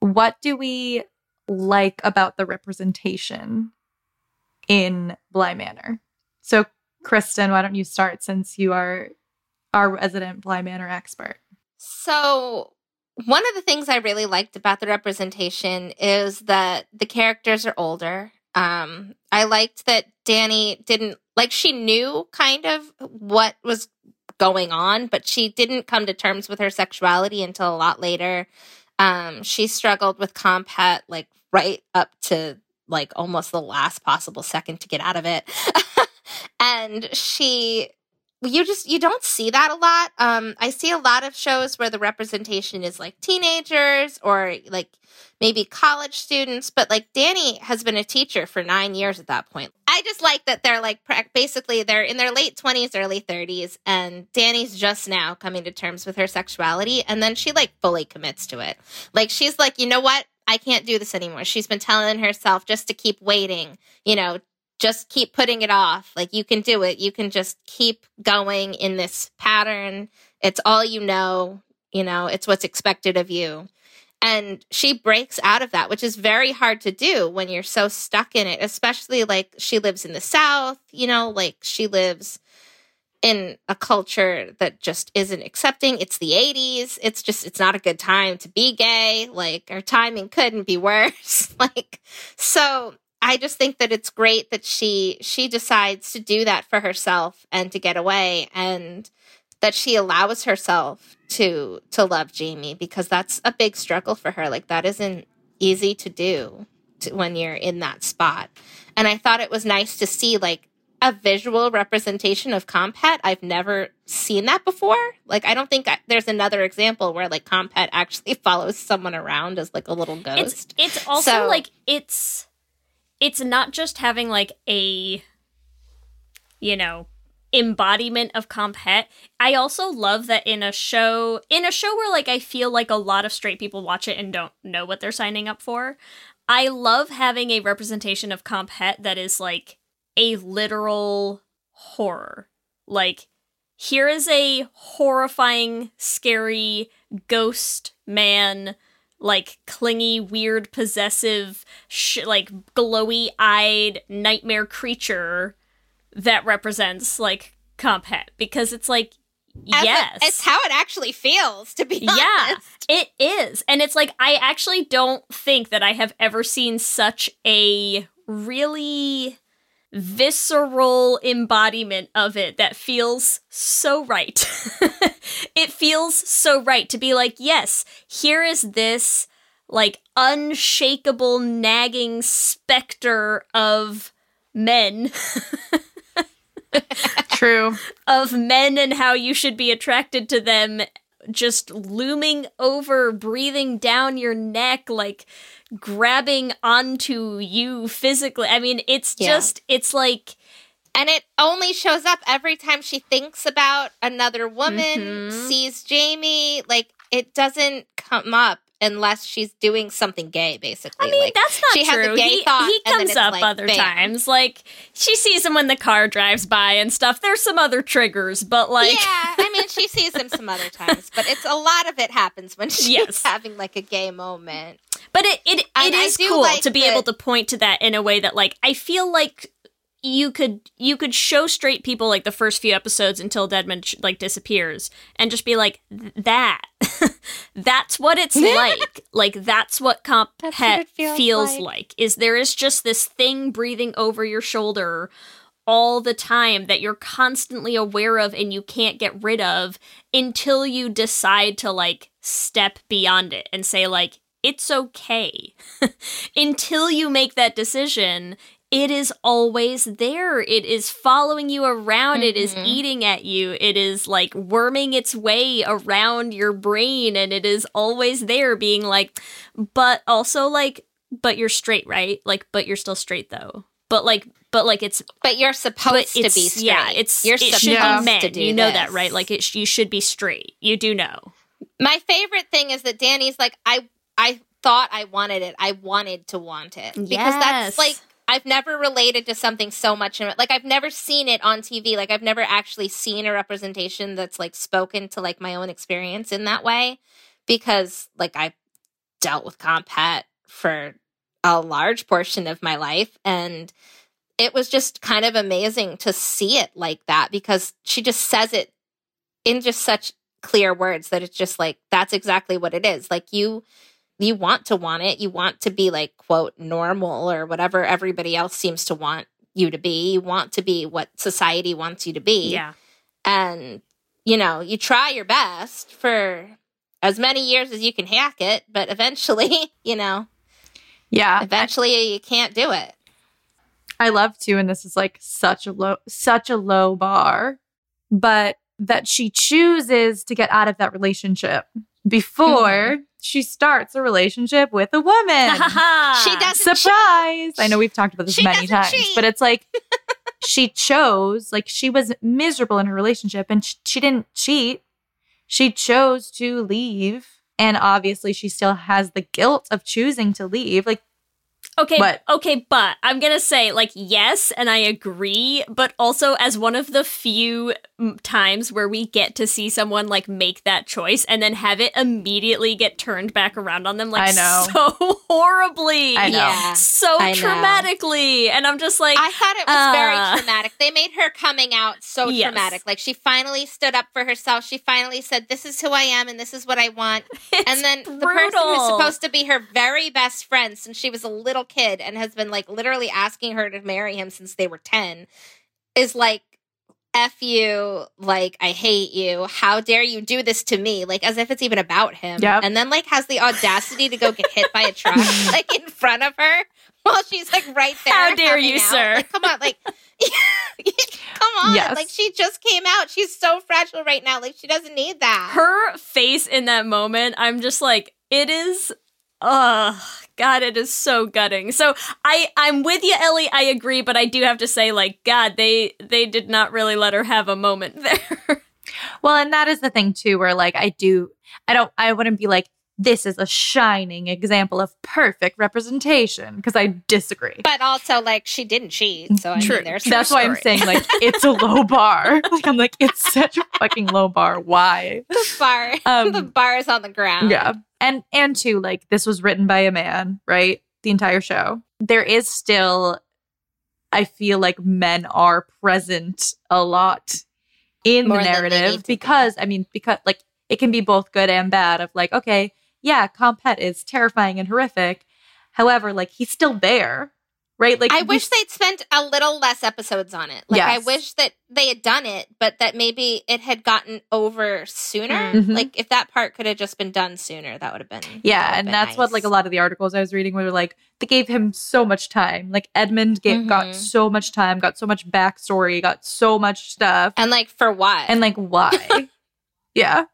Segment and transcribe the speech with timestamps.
[0.00, 1.04] what do we
[1.48, 3.72] like about the representation
[4.68, 6.00] in Bly Manor?
[6.40, 6.66] So,
[7.04, 9.08] Kristin, why don't you start since you are
[9.74, 11.40] our resident Bly Manor expert?
[11.78, 12.72] So,
[13.24, 17.74] one of the things I really liked about the representation is that the characters are
[17.76, 18.32] older.
[18.54, 23.88] Um, I liked that Dani didn't like she knew kind of what was
[24.38, 28.46] going on, but she didn't come to terms with her sexuality until a lot later.
[28.98, 32.58] Um, she struggled with Comphet like right up to
[32.88, 35.48] like almost the last possible second to get out of it.
[36.60, 37.90] and she
[38.42, 40.12] you just you don't see that a lot.
[40.18, 44.88] Um i see a lot of shows where the representation is like teenagers or like
[45.40, 49.50] maybe college students but like dani has been a teacher for nine years at that
[49.50, 49.72] point.
[49.88, 51.00] I just like that they're like
[51.34, 56.06] basically they're in their late 20s early 30s and dani's just now coming to terms
[56.06, 58.78] with her sexuality and then she like fully commits to it.
[59.12, 60.26] Like she's like you know what?
[60.50, 61.44] I can't do this anymore.
[61.44, 64.38] She's been telling herself just to keep waiting you know
[64.78, 66.12] just keep putting it off.
[66.16, 66.98] Like you can do it.
[66.98, 70.08] You can just keep going in this pattern.
[70.40, 71.60] It's all you know,
[71.92, 73.68] you know, it's what's expected of you.
[74.20, 77.86] And she breaks out of that, which is very hard to do when you're so
[77.86, 82.40] stuck in it, especially like she lives in the South, you know, like she lives
[83.22, 85.98] in a culture that just isn't accepting.
[85.98, 86.98] It's the 80s.
[87.02, 89.28] It's just, it's not a good time to be gay.
[89.30, 91.54] Like, our timing couldn't be worse.
[91.60, 92.00] like,
[92.36, 96.80] so I just think that it's great that she she decides to do that for
[96.80, 99.10] herself and to get away and
[99.60, 104.48] that she allows herself to to love Jamie because that's a big struggle for her
[104.48, 105.26] like that isn't
[105.58, 106.66] easy to do
[107.00, 108.50] to, when you're in that spot.
[108.96, 110.68] And I thought it was nice to see like
[111.00, 113.20] a visual representation of Comphet.
[113.22, 114.96] I've never seen that before.
[115.26, 119.58] Like I don't think I, there's another example where like Comphet actually follows someone around
[119.58, 120.74] as like a little ghost.
[120.78, 122.47] It's it's also So- like it's
[123.20, 125.22] it's not just having like a
[126.60, 127.06] you know
[127.52, 129.08] embodiment of comp het.
[129.40, 132.90] I also love that in a show in a show where like I feel like
[132.90, 135.96] a lot of straight people watch it and don't know what they're signing up for.
[136.48, 139.78] I love having a representation of comp het that is like
[140.16, 142.48] a literal horror.
[142.86, 143.28] Like
[143.76, 146.90] here is a horrifying, scary
[147.28, 148.76] ghost man
[149.20, 155.56] like clingy, weird, possessive, sh- like glowy eyed nightmare creature
[156.14, 159.12] that represents like comp het because it's like
[159.74, 160.16] As yes.
[160.22, 162.18] it- it's how it actually feels, to be honest.
[162.18, 162.56] yeah
[162.88, 163.62] it is.
[163.68, 169.38] And it's like i actually don't think that i have ever seen such a really
[169.92, 174.44] visceral embodiment of it that feels so right
[175.54, 179.26] it feels so right to be like yes here is this
[179.68, 184.12] like unshakable nagging specter of
[184.52, 185.10] men
[187.30, 187.76] True.
[188.06, 190.82] of men and how you should be attracted to them
[191.30, 195.26] just looming over, breathing down your neck, like
[195.78, 198.48] grabbing onto you physically.
[198.48, 199.28] I mean, it's Yeah.
[199.36, 200.36] just, it's like,
[200.94, 205.32] And it only shows up every time she thinks about another woman, Mhm.
[205.48, 206.62] sees Jamie.
[206.66, 211.08] Like, it doesn't come up unless she's doing something gay, basically.
[211.08, 211.98] I mean, like, that's not she true.
[212.02, 212.66] has a gay he, thought.
[212.66, 213.76] he comes up like, other bam.
[213.76, 214.28] times.
[214.28, 214.62] Like,
[214.92, 217.20] she sees him when the car drives by and stuff.
[217.20, 218.98] There's some other triggers, but like, yeah,
[219.38, 222.56] I mean, she sees him some other times, but it's a lot of it happens
[222.56, 223.22] when she's Yes.
[223.22, 224.78] having like a gay moment.
[225.12, 227.80] But it it, it is cool like to be that- able to point to that
[227.82, 229.50] in a way that like I feel like
[230.02, 234.18] you could you could show straight people like the first few episodes until Deadmond like
[234.18, 236.62] disappears and just be like that
[237.56, 241.60] that's what it's like like that's what comp That's what feels feels like.
[241.60, 245.10] like is there is just this thing breathing over your shoulder
[245.66, 249.78] all the time that you're constantly aware of and you can't get rid of
[250.14, 255.54] until you decide to like step beyond it and say like it's okay
[256.36, 258.36] until you make that decision
[258.70, 262.66] it is always there it is following you around it is Mhm.
[262.66, 267.66] eating at you it is like worming its way around your brain and it is
[267.74, 269.20] always there being like
[269.74, 274.28] but also like but you're straight right like but you're still straight though but like
[274.50, 276.64] but like it's But you're but supposed to be straight.
[276.64, 279.54] yeah it's you're it supposed men to do you know that right like it sh-
[279.56, 281.32] you should be straight you do know
[281.80, 285.54] My favorite thing is that Dani's like, I I thought I wanted it.
[285.60, 286.94] I wanted to want it.
[286.94, 287.44] Because Yes.
[287.44, 287.96] that's like
[288.28, 290.32] I've never related to something so much in.
[290.38, 291.96] Like I've never seen it on TV.
[291.96, 296.30] Like I've never actually seen a representation that's like spoken to like my own experience
[296.30, 297.00] in that way.
[297.46, 298.52] Because like I
[299.20, 300.94] dealt with comphet for
[301.42, 303.72] a large portion of my life and
[304.38, 308.52] it was just kind of amazing to see it like that because she just says
[308.52, 308.72] it
[309.44, 310.12] in just such
[310.42, 313.62] clear words that it's just like that's exactly what it is like you
[314.18, 315.20] you want to want it.
[315.20, 319.70] You want to be like quote normal or whatever everybody else seems to want you
[319.70, 320.12] to be.
[320.12, 322.52] You want to be what society wants you to be.
[322.52, 322.72] Yeah.
[323.24, 323.82] And
[324.24, 326.48] you know you try your best for
[327.02, 330.26] as many years as you can hack it but eventually you know
[331.10, 331.42] Yeah.
[331.42, 332.94] eventually you can't do it.
[334.00, 337.58] I love to, and this is like such a low, such a low bar,
[338.12, 341.66] but that she chooses to get out of that relationship
[342.06, 343.02] before mm-hmm.
[343.20, 345.54] she starts a relationship with a woman.
[346.24, 347.54] she doesn't Surprise!
[347.58, 349.14] I know we've talked about this She many times, cheat.
[349.14, 349.66] but it's like
[350.44, 354.82] she chose, like she was miserable in her relationship and sh- she didn't cheat.
[355.46, 357.26] She chose to leave.
[357.58, 360.86] And obviously, she still has the guilt of choosing to leave.
[360.86, 361.02] Like,
[361.78, 362.22] Okay, What?
[362.28, 366.92] okay, but I'm gonna say like yes, and I agree, but also as one of
[366.92, 367.74] the few
[368.22, 371.92] times where we get to see someone like make that choice and then have it
[371.96, 374.66] immediately get turned back around on them like I know.
[374.72, 376.38] so horribly, I know.
[376.38, 378.48] Yeah, so I know.
[378.52, 380.72] and I'm just like, I thought it was uh, very traumatic.
[380.78, 382.46] They made her coming out so Yes.
[382.46, 382.82] traumatic.
[382.86, 384.64] Like she finally stood up for herself.
[384.64, 387.70] She finally said, "This is who I am, and this is what I want." it's
[387.70, 391.24] and then the person who's supposed to be her very best friend since she was
[391.24, 394.66] a little kid and has been like literally asking her to marry him since they
[394.66, 395.26] were 10
[395.94, 396.42] is like
[397.14, 399.46] F you, like, I hate you.
[399.46, 401.04] How dare you do this to me?
[401.04, 402.40] Like, as if it's even about him.
[402.42, 402.62] Yep.
[402.64, 405.16] And then, like, has the audacity to go get hit by a truck,
[405.52, 406.64] like, in front of her
[407.02, 408.14] while she's, like, right there.
[408.14, 408.80] How dare you, out.
[408.82, 409.14] sir.
[409.16, 411.74] Like, come on, like, come on.
[411.74, 411.96] Yes.
[411.96, 413.08] Like, she just came out.
[413.08, 414.40] She's so fragile right now.
[414.40, 415.52] Like, she doesn't need that.
[415.54, 418.92] her face in that moment, I'm just like, it is,
[419.40, 419.98] uh,
[420.36, 421.72] God, it is so gutting.
[421.72, 423.48] So I I'm with you, Ellie.
[423.52, 426.96] I agree, but I do have to say, like, God, they they did not really
[426.96, 428.62] let her have a moment there.
[429.22, 431.30] Well, and that is the thing too, where like I do,
[431.66, 432.66] I don't, I wouldn't be like,
[432.98, 437.60] this is a shining example of perfect representation because I disagree.
[437.62, 439.38] But also, like, she didn't cheat.
[439.38, 439.76] So, I True.
[439.76, 442.42] mean, there's That's why I'm saying like it's a low bar.
[442.50, 444.58] Like I'm like it's such a fucking low bar.
[444.58, 445.22] Why?
[445.28, 445.94] the bar.
[446.06, 447.50] Um, the bar is on the ground.
[447.50, 447.74] Yeah.
[448.00, 450.82] And and two, like this was written by a man, right?
[451.02, 451.82] The entire show.
[452.00, 453.20] There is still
[454.12, 457.36] I feel like men are present a lot
[458.04, 461.70] in More the narrative because I mean because like it can be both good and
[461.70, 462.72] bad of like okay,
[463.02, 465.24] yeah, Comphet is terrifying and horrific.
[465.72, 467.32] However, like he's still there.
[467.80, 468.00] Right?
[468.00, 470.64] Like I wish they'd spent a little less episodes on it.
[470.68, 474.84] Like, I wish that they had done it, but that maybe it had gotten over
[474.84, 475.52] sooner.
[475.52, 475.76] Mhm.
[475.76, 478.40] Like, if that part could have just been done sooner, that would have been.
[478.42, 480.72] Yeah, and been that's what like a lot of the articles I was reading were
[480.72, 482.72] like they gave him so much time.
[482.72, 483.68] Like Edmund ga- Mhm.
[483.68, 487.92] got so much time, got so much backstory, got so much stuff, And, like, for
[487.92, 488.28] what?
[488.28, 488.90] and like why?
[489.94, 490.24] yeah,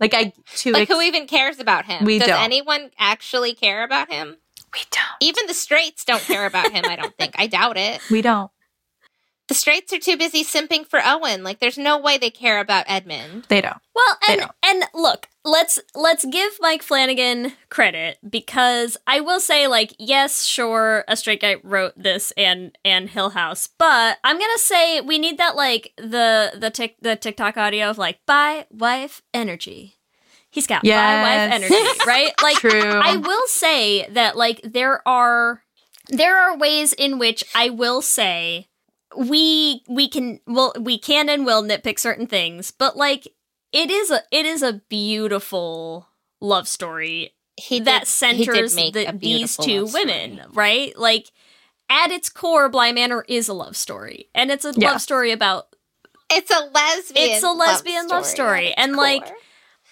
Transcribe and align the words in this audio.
like 0.00 0.14
I 0.14 0.32
to 0.56 0.72
like, 0.72 0.82
ex- 0.82 0.90
who 0.92 1.00
even 1.02 1.26
cares 1.26 1.58
about 1.60 1.84
him? 1.84 2.04
We 2.04 2.18
Does 2.18 2.28
don't. 2.28 2.40
anyone 2.42 2.90
actually 2.98 3.54
care 3.54 3.84
about 3.84 4.10
him? 4.10 4.36
we 4.72 4.80
don't, 4.90 5.04
Even 5.20 5.46
the 5.46 5.54
straights 5.54 6.04
don't 6.04 6.22
care 6.22 6.46
about 6.46 6.70
him, 6.72 6.84
I 6.86 6.94
don't 6.96 7.16
think. 7.16 7.34
I 7.38 7.46
doubt 7.48 7.76
it. 7.76 8.00
we 8.10 8.22
don't, 8.22 8.50
The 9.50 9.54
straights 9.54 9.92
are 9.92 9.98
too 9.98 10.16
busy 10.16 10.44
simping 10.44 10.86
for 10.86 11.00
Owen. 11.04 11.42
Like, 11.42 11.58
there's 11.58 11.76
no 11.76 11.98
way 11.98 12.16
they 12.16 12.30
care 12.30 12.60
about 12.60 12.84
Edmund. 12.86 13.46
they 13.48 13.60
don't. 13.60 13.78
Well, 13.96 14.16
and 14.28 14.40
don't. 14.42 14.52
and 14.64 14.84
look, 14.94 15.26
let's 15.44 15.80
let's 15.92 16.24
give 16.24 16.52
Mike 16.60 16.84
Flanagan 16.84 17.54
credit 17.68 18.18
because 18.30 18.96
I 19.08 19.18
will 19.18 19.40
say, 19.40 19.66
like, 19.66 19.92
yes, 19.98 20.44
sure, 20.44 21.04
a 21.08 21.16
straight 21.16 21.40
guy 21.40 21.56
wrote 21.64 21.94
this 21.96 22.32
and 22.36 22.78
and 22.84 23.10
Hill 23.10 23.30
House, 23.30 23.68
but 23.76 24.18
I'm 24.22 24.38
gonna 24.38 24.56
say 24.58 25.00
we 25.00 25.18
need 25.18 25.36
that 25.38 25.56
like 25.56 25.94
the 25.96 26.52
the 26.56 26.70
tick 26.70 26.94
the 27.02 27.16
TikTok 27.16 27.56
audio 27.56 27.90
of 27.90 27.98
like 27.98 28.20
by 28.26 28.66
wife 28.70 29.20
energy. 29.34 29.96
He's 30.48 30.68
got 30.68 30.84
by 30.84 31.22
wife 31.22 31.52
energy, 31.54 31.74
right? 32.06 32.32
Like, 32.40 32.58
True. 32.58 33.00
I 33.02 33.16
will 33.16 33.48
say 33.48 34.08
that 34.10 34.36
like 34.36 34.60
there 34.62 35.06
are 35.08 35.64
there 36.08 36.38
are 36.38 36.56
ways 36.56 36.92
in 36.92 37.18
which 37.18 37.42
I 37.52 37.70
will 37.70 38.00
say 38.00 38.68
we 39.16 39.82
we 39.88 40.08
can 40.08 40.40
well 40.46 40.72
we 40.80 40.98
can 40.98 41.28
and 41.28 41.44
will 41.44 41.62
nitpick 41.62 41.98
certain 41.98 42.26
things, 42.26 42.70
but 42.70 42.96
like 42.96 43.28
it 43.72 43.90
is 43.90 44.10
a 44.10 44.22
it 44.30 44.46
is 44.46 44.62
a 44.62 44.80
beautiful 44.88 46.08
love 46.40 46.68
story 46.68 47.34
He 47.56 47.80
that 47.80 48.00
did, 48.00 48.08
he 48.08 48.44
centers 48.44 48.76
make 48.76 48.94
the, 48.94 49.18
these 49.18 49.56
two 49.56 49.86
women, 49.86 50.40
right? 50.52 50.96
Like 50.98 51.30
at 51.88 52.10
its 52.10 52.28
core, 52.28 52.68
Bly 52.68 52.92
Manor 52.92 53.24
is 53.28 53.48
a 53.48 53.52
love 53.54 53.76
story, 53.76 54.28
and 54.34 54.50
it's 54.50 54.64
a 54.64 54.72
Yeah. 54.76 54.92
love 54.92 55.00
story 55.02 55.32
about 55.32 55.74
It's 56.30 56.50
a 56.50 56.70
lesbian. 56.72 57.30
it's 57.30 57.42
a 57.42 57.50
lesbian 57.50 58.08
love 58.08 58.26
story, 58.26 58.68
at 58.68 58.72
its 58.72 58.76
and 58.78 58.96
like. 58.96 59.30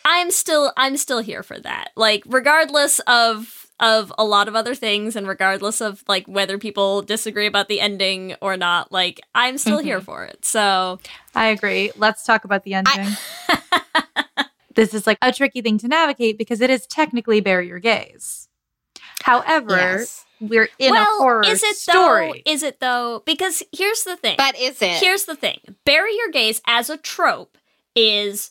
I'm 0.04 0.30
still 0.30 0.72
I'm 0.76 0.96
still 0.96 1.18
here 1.18 1.42
for 1.42 1.58
that. 1.60 1.90
Like 1.94 2.22
regardless 2.26 2.98
of 3.00 3.66
of 3.80 4.12
a 4.18 4.24
lot 4.24 4.48
of 4.48 4.56
other 4.56 4.74
things 4.74 5.14
and 5.14 5.28
regardless 5.28 5.80
of 5.80 6.02
like 6.08 6.26
whether 6.26 6.58
people 6.58 7.02
disagree 7.02 7.46
about 7.46 7.68
the 7.68 7.80
ending 7.80 8.34
or 8.40 8.56
not, 8.56 8.90
like 8.90 9.20
I'm 9.34 9.58
still 9.58 9.78
here 9.78 9.98
mm-hmm. 9.98 10.04
for 10.04 10.24
it. 10.24 10.44
So 10.44 10.98
I 11.34 11.48
agree. 11.48 11.92
Let's 11.96 12.24
talk 12.24 12.44
about 12.44 12.64
the 12.64 12.74
ending. 12.74 13.16
this 14.74 14.94
is 14.94 15.06
like 15.06 15.18
a 15.22 15.32
tricky 15.32 15.62
thing 15.62 15.78
to 15.78 15.88
navigate 15.88 16.38
because 16.38 16.60
it 16.60 16.70
is 16.70 16.86
technically 16.86 17.40
bury 17.40 17.68
your 17.68 17.78
gays. 17.78 18.48
However, 19.22 19.76
Yes. 19.76 20.24
we're 20.40 20.68
in 20.78 20.92
well, 20.92 21.02
a 21.02 21.22
horror 21.22 21.42
is 21.44 21.62
it 21.62 21.76
story. 21.76 22.42
though? 22.44 22.52
Is 22.52 22.62
it 22.62 22.80
though? 22.80 23.22
Because 23.26 23.62
here's 23.72 24.04
the 24.04 24.16
thing. 24.16 24.36
But 24.38 24.58
is 24.58 24.80
it? 24.82 25.00
Here's 25.02 25.24
the 25.24 25.36
thing. 25.36 25.60
Bury 25.84 26.16
your 26.16 26.30
gays 26.30 26.60
as 26.66 26.90
a 26.90 26.96
trope 26.96 27.58
is 27.94 28.50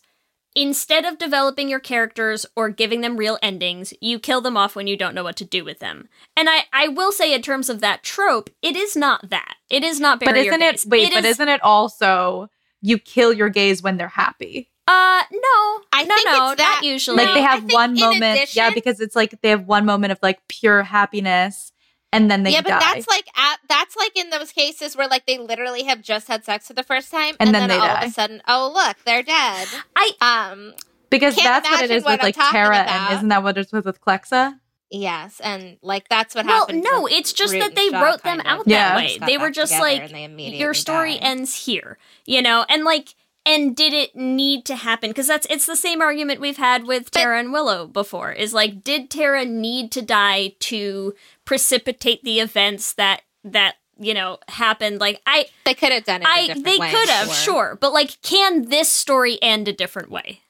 instead 0.58 1.06
of 1.06 1.20
developing 1.20 1.70
your 1.70 1.80
characters 1.80 2.46
or 2.56 2.68
giving 2.70 3.02
them 3.02 3.16
real 3.16 3.38
endings, 3.44 3.94
you 4.02 4.18
kill 4.18 4.42
them 4.42 4.58
off 4.58 4.76
when 4.76 4.88
you 4.88 4.98
don't 4.98 5.14
know 5.14 5.24
what 5.24 5.36
to 5.38 5.46
do 5.46 5.64
with 5.64 5.78
them. 5.78 6.10
And 6.36 6.50
I, 6.50 6.64
I 6.74 6.88
will 6.88 7.12
say 7.12 7.32
in 7.34 7.44
terms 7.44 7.70
of 7.70 7.80
that 7.82 8.02
trope, 8.04 8.50
it 8.64 8.76
is 8.76 8.96
not 8.96 9.30
that. 9.30 9.54
It 9.70 9.84
is 9.84 10.00
not 10.00 10.20
bury 10.20 10.32
but 10.34 10.38
isn't 10.48 10.62
it 10.64 10.72
gaze. 10.72 10.86
wait, 10.88 11.14
but 11.14 11.24
is- 11.24 11.36
isn't 11.36 11.48
it 11.48 11.62
also 11.62 12.50
you 12.82 12.98
kill 12.98 13.32
your 13.32 13.50
gays 13.50 13.82
when 13.84 13.98
they're 13.98 14.08
happy? 14.08 14.72
uh 14.90 15.22
no. 15.32 15.82
I 15.92 16.06
no, 16.08 16.16
think 16.16 16.26
no, 16.30 16.52
it's 16.52 16.58
that- 16.62 16.82
usually 16.82 17.18
like 17.18 17.34
they 17.36 17.42
have 17.42 17.60
think 17.60 17.74
one 17.74 17.92
in 17.92 18.00
moment 18.00 18.56
yeah 18.56 18.70
because 18.74 19.02
it's 19.02 19.18
like 19.18 19.40
they 19.42 19.50
have 19.50 19.68
one 19.68 19.86
moment 19.86 20.14
of 20.14 20.20
like 20.24 20.40
pure 20.48 20.82
happiness 20.82 21.74
and 22.14 22.30
then 22.32 22.44
they 22.44 22.52
yeah, 22.52 22.62
but 22.62 22.70
die 22.70 22.80
that's 22.80 23.08
like 23.08 23.28
at, 23.36 23.60
that's 23.68 23.96
like 23.96 24.18
in 24.18 24.30
those 24.30 24.52
cases 24.52 24.96
where 24.96 25.08
like 25.08 25.26
they 25.26 25.38
literally 25.38 25.84
have 25.84 26.02
just 26.02 26.28
had 26.28 26.44
sex 26.46 26.68
for 26.68 26.74
the 26.74 26.84
first 26.84 27.12
time, 27.12 27.36
And 27.40 27.48
and, 27.50 27.56
then 27.56 27.68
then, 27.68 27.80
they 27.80 27.86
all 27.86 27.98
of 27.98 28.04
a 28.04 28.12
sudden, 28.12 28.42
oh 28.48 28.72
look, 28.74 28.98
they're 29.06 29.24
dead. 29.24 29.68
I 29.96 30.12
Um, 30.22 30.74
because 31.10 31.36
that's 31.36 31.70
what 31.70 31.84
it 31.84 31.92
is 31.92 32.04
what 32.04 32.14
with 32.14 32.22
I'm 32.22 32.26
like 32.42 32.52
Tara 32.52 32.82
about. 32.82 32.88
and 32.90 33.16
isn't 33.18 33.30
that 33.30 33.44
what 33.44 33.58
it's 33.58 33.72
with 33.72 33.86
with 33.86 34.02
Clexa? 34.02 34.60
yes, 34.90 35.42
and 35.44 35.78
like 35.82 36.08
that's 36.10 36.34
what 36.34 36.46
well, 36.46 36.62
happened. 36.62 36.84
Well, 36.84 37.02
no, 37.02 37.08
it's 37.08 37.34
just 37.34 37.54
that 37.54 37.76
they 37.76 37.90
Shaw, 37.90 38.02
wrote 38.02 38.24
them 38.24 38.38
kind 38.40 38.42
of. 38.42 38.46
out 38.62 38.68
Yeah. 38.68 38.90
that 38.90 38.98
way. 38.98 39.18
They 39.26 39.38
were 39.38 39.52
just 39.52 39.74
like 39.80 40.02
and 40.02 40.12
they 40.12 40.24
immediately 40.24 40.60
your 40.60 40.74
story 40.74 41.14
died. 41.16 41.24
ends 41.24 41.66
here, 41.66 41.98
you 42.26 42.42
know, 42.42 42.66
and 42.70 42.84
like 42.86 43.14
and 43.48 43.76
did 43.76 43.94
it 43.94 44.16
need 44.16 44.66
to 44.66 44.76
happen? 44.76 45.10
Because 45.10 45.28
that's 45.28 45.48
it's 45.50 45.66
the 45.66 45.76
same 45.78 46.02
argument 46.02 46.42
we've 46.42 46.58
had 46.58 46.84
with 46.84 47.10
Tara 47.10 47.40
and 47.40 47.52
Willow 47.54 47.88
before. 47.88 48.32
Is 48.34 48.54
like, 48.54 48.84
did 48.84 49.10
Tara 49.10 49.46
need 49.46 49.92
to 49.94 50.02
die 50.02 50.56
to 50.60 51.16
precipitate 51.46 52.24
the 52.24 52.40
events 52.42 52.94
that 52.94 53.22
that 53.46 53.76
you 53.98 54.14
know 54.14 54.38
happened? 54.50 55.00
Like 55.00 55.22
I, 55.26 55.48
They 55.66 55.74
could 55.74 55.92
have 55.94 56.04
done 56.04 56.22
it. 56.22 56.28
a 56.28 56.30
I 56.30 56.48
different 56.48 56.66
they 56.66 56.78
could 56.78 57.10
have 57.10 57.28
sure. 57.28 57.36
sure, 57.36 57.78
but 57.80 57.94
like, 57.94 58.22
can 58.22 58.70
this 58.70 58.90
story 58.90 59.40
end 59.42 59.68
a 59.68 59.74
different 59.74 60.12
way? 60.12 60.42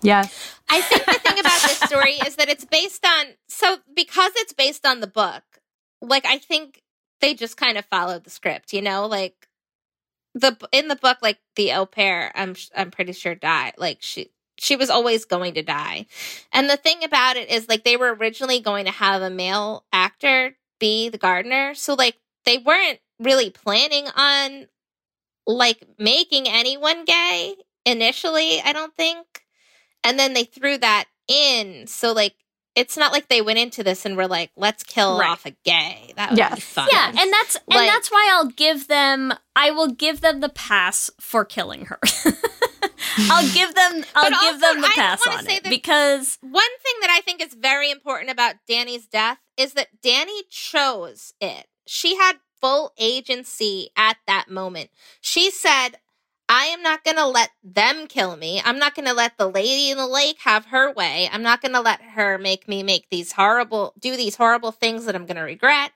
Yes. 0.00 0.56
I 0.68 0.80
think 0.80 1.04
the 1.04 1.12
thing 1.12 1.38
about 1.38 1.62
this 1.62 1.78
story 1.80 2.12
is 2.26 2.36
that 2.36 2.48
it's 2.48 2.64
based 2.64 3.06
on 3.06 3.26
so 3.48 3.76
because 3.94 4.32
it's 4.36 4.52
based 4.52 4.86
on 4.86 5.00
the 5.00 5.06
book. 5.06 5.42
Like 6.00 6.26
I 6.26 6.38
think 6.38 6.82
they 7.20 7.34
just 7.34 7.56
kind 7.56 7.78
of 7.78 7.84
followed 7.84 8.24
the 8.24 8.30
script, 8.30 8.72
you 8.72 8.82
know, 8.82 9.06
like 9.06 9.48
the 10.34 10.56
in 10.72 10.88
the 10.88 10.96
book, 10.96 11.18
like 11.22 11.38
the 11.56 11.72
au 11.72 11.86
pair, 11.86 12.32
I'm 12.34 12.54
I'm 12.76 12.90
pretty 12.90 13.12
sure 13.12 13.34
died. 13.34 13.74
Like 13.78 13.98
she 14.00 14.30
she 14.58 14.76
was 14.76 14.90
always 14.90 15.24
going 15.24 15.54
to 15.54 15.62
die, 15.62 16.06
and 16.52 16.68
the 16.70 16.76
thing 16.76 17.04
about 17.04 17.36
it 17.36 17.50
is 17.50 17.68
like 17.68 17.84
they 17.84 17.96
were 17.96 18.14
originally 18.14 18.60
going 18.60 18.86
to 18.86 18.92
have 18.92 19.22
a 19.22 19.30
male 19.30 19.84
actor 19.92 20.56
be 20.80 21.08
the 21.08 21.18
gardener, 21.18 21.74
so 21.74 21.94
like 21.94 22.16
they 22.44 22.58
weren't 22.58 23.00
really 23.20 23.50
planning 23.50 24.06
on 24.16 24.66
like 25.46 25.84
making 25.98 26.48
anyone 26.48 27.04
gay 27.04 27.54
initially. 27.86 28.60
I 28.62 28.72
don't 28.72 28.96
think 28.96 29.26
and 30.04 30.18
then 30.18 30.34
they 30.34 30.44
threw 30.44 30.78
that 30.78 31.06
in 31.28 31.86
so 31.86 32.12
like 32.12 32.34
it's 32.74 32.96
not 32.96 33.12
like 33.12 33.28
they 33.28 33.42
went 33.42 33.58
into 33.58 33.82
this 33.84 34.04
and 34.06 34.16
were 34.16 34.26
like 34.28 34.50
let's 34.56 34.82
kill 34.82 35.18
Right. 35.18 35.30
off 35.30 35.46
a 35.46 35.50
gay 35.64 36.12
that 36.16 36.30
would 36.30 36.38
Yes. 36.38 36.54
be 36.54 36.60
fun 36.60 36.88
Yeah, 36.92 37.08
and 37.08 37.32
that's 37.32 37.56
and 37.56 37.88
that's 37.88 38.10
why 38.10 38.28
I'll 38.32 38.48
give 38.48 38.88
them 38.88 39.34
I 39.54 39.70
will 39.70 39.88
give 39.88 40.20
them 40.20 40.40
the 40.40 40.48
pass 40.48 41.10
for 41.20 41.44
killing 41.44 41.86
her. 41.86 41.98
I'll 43.30 43.48
give 43.52 43.74
them 43.74 44.04
I'll 44.14 44.30
But 44.30 44.40
give 44.40 44.54
also, 44.54 44.58
them 44.58 44.80
the 44.80 44.86
I 44.88 44.92
pass 44.94 45.20
wanna 45.26 45.38
on 45.38 45.44
say 45.44 45.56
it 45.56 45.64
that- 45.64 45.70
because 45.70 46.38
one 46.40 46.52
thing 46.82 46.94
that 47.02 47.10
i 47.10 47.20
think 47.20 47.42
is 47.42 47.52
very 47.54 47.90
important 47.90 48.30
about 48.30 48.54
dani's 48.68 49.06
death 49.06 49.38
is 49.56 49.74
that 49.74 49.88
dani 50.04 50.40
chose 50.50 51.34
it 51.40 51.66
she 51.86 52.16
had 52.16 52.36
full 52.60 52.92
agency 52.96 53.90
at 53.96 54.16
that 54.26 54.48
moment 54.48 54.88
she 55.20 55.50
said 55.50 55.96
I 56.54 56.66
am 56.66 56.82
not 56.82 57.02
going 57.02 57.16
to 57.16 57.26
let 57.26 57.48
them 57.64 58.06
kill 58.06 58.36
me. 58.36 58.60
I'm 58.62 58.78
not 58.78 58.94
going 58.94 59.08
to 59.08 59.14
let 59.14 59.38
the 59.38 59.48
lady 59.48 59.88
in 59.88 59.96
the 59.96 60.06
lake 60.06 60.36
have 60.40 60.66
her 60.66 60.92
way. 60.92 61.26
I'm 61.32 61.42
not 61.42 61.62
going 61.62 61.72
to 61.72 61.80
let 61.80 62.02
her 62.02 62.36
make 62.36 62.68
me 62.68 62.82
make 62.82 63.08
these 63.08 63.32
horrible, 63.32 63.94
do 63.98 64.18
these 64.18 64.36
horrible 64.36 64.70
things 64.70 65.06
that 65.06 65.14
I'm 65.14 65.24
going 65.24 65.38
to 65.38 65.42
regret. 65.44 65.92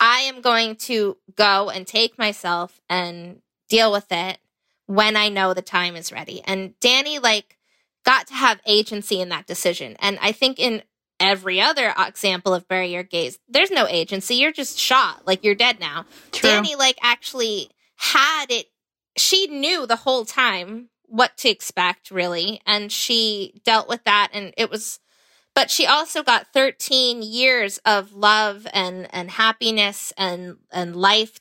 I 0.00 0.22
am 0.22 0.40
going 0.40 0.74
to 0.88 1.18
go 1.36 1.70
and 1.70 1.86
take 1.86 2.18
myself 2.18 2.80
and 2.90 3.42
deal 3.68 3.92
with 3.92 4.10
it 4.10 4.38
when 4.86 5.16
I 5.16 5.28
know 5.28 5.54
the 5.54 5.62
time 5.62 5.94
is 5.94 6.10
ready. 6.10 6.42
And 6.44 6.74
Dani, 6.80 7.22
like, 7.22 7.56
got 8.04 8.26
to 8.26 8.34
have 8.34 8.60
agency 8.66 9.20
in 9.20 9.28
that 9.28 9.46
decision. 9.46 9.94
And 10.00 10.18
I 10.20 10.32
think 10.32 10.58
in 10.58 10.82
every 11.20 11.60
other 11.60 11.94
example 11.96 12.52
of 12.54 12.66
bury 12.66 12.92
your 12.92 13.04
gays, 13.04 13.38
there's 13.48 13.70
no 13.70 13.86
agency. 13.86 14.34
You're 14.34 14.50
just 14.50 14.76
shot. 14.76 15.28
Like 15.28 15.44
you're 15.44 15.54
dead 15.54 15.78
now. 15.78 16.06
True. 16.32 16.50
Dani, 16.50 16.76
like, 16.76 16.98
actually 17.02 17.70
had 17.94 18.46
it. 18.50 18.66
She 19.16 19.46
knew 19.46 19.86
the 19.86 19.96
whole 19.96 20.24
time 20.24 20.88
what 21.06 21.36
to 21.36 21.50
expect, 21.50 22.10
really. 22.10 22.60
And 22.66 22.90
she 22.90 23.60
dealt 23.64 23.86
with 23.86 24.02
that. 24.04 24.30
And 24.32 24.54
it 24.56 24.70
was, 24.70 24.98
but 25.54 25.70
she 25.70 25.86
also 25.86 26.22
got 26.22 26.54
13 26.54 27.22
years 27.22 27.78
of 27.84 28.14
love 28.14 28.66
and, 28.72 29.14
and 29.14 29.30
happiness 29.30 30.14
and, 30.16 30.56
and 30.72 30.96
life 30.96 31.38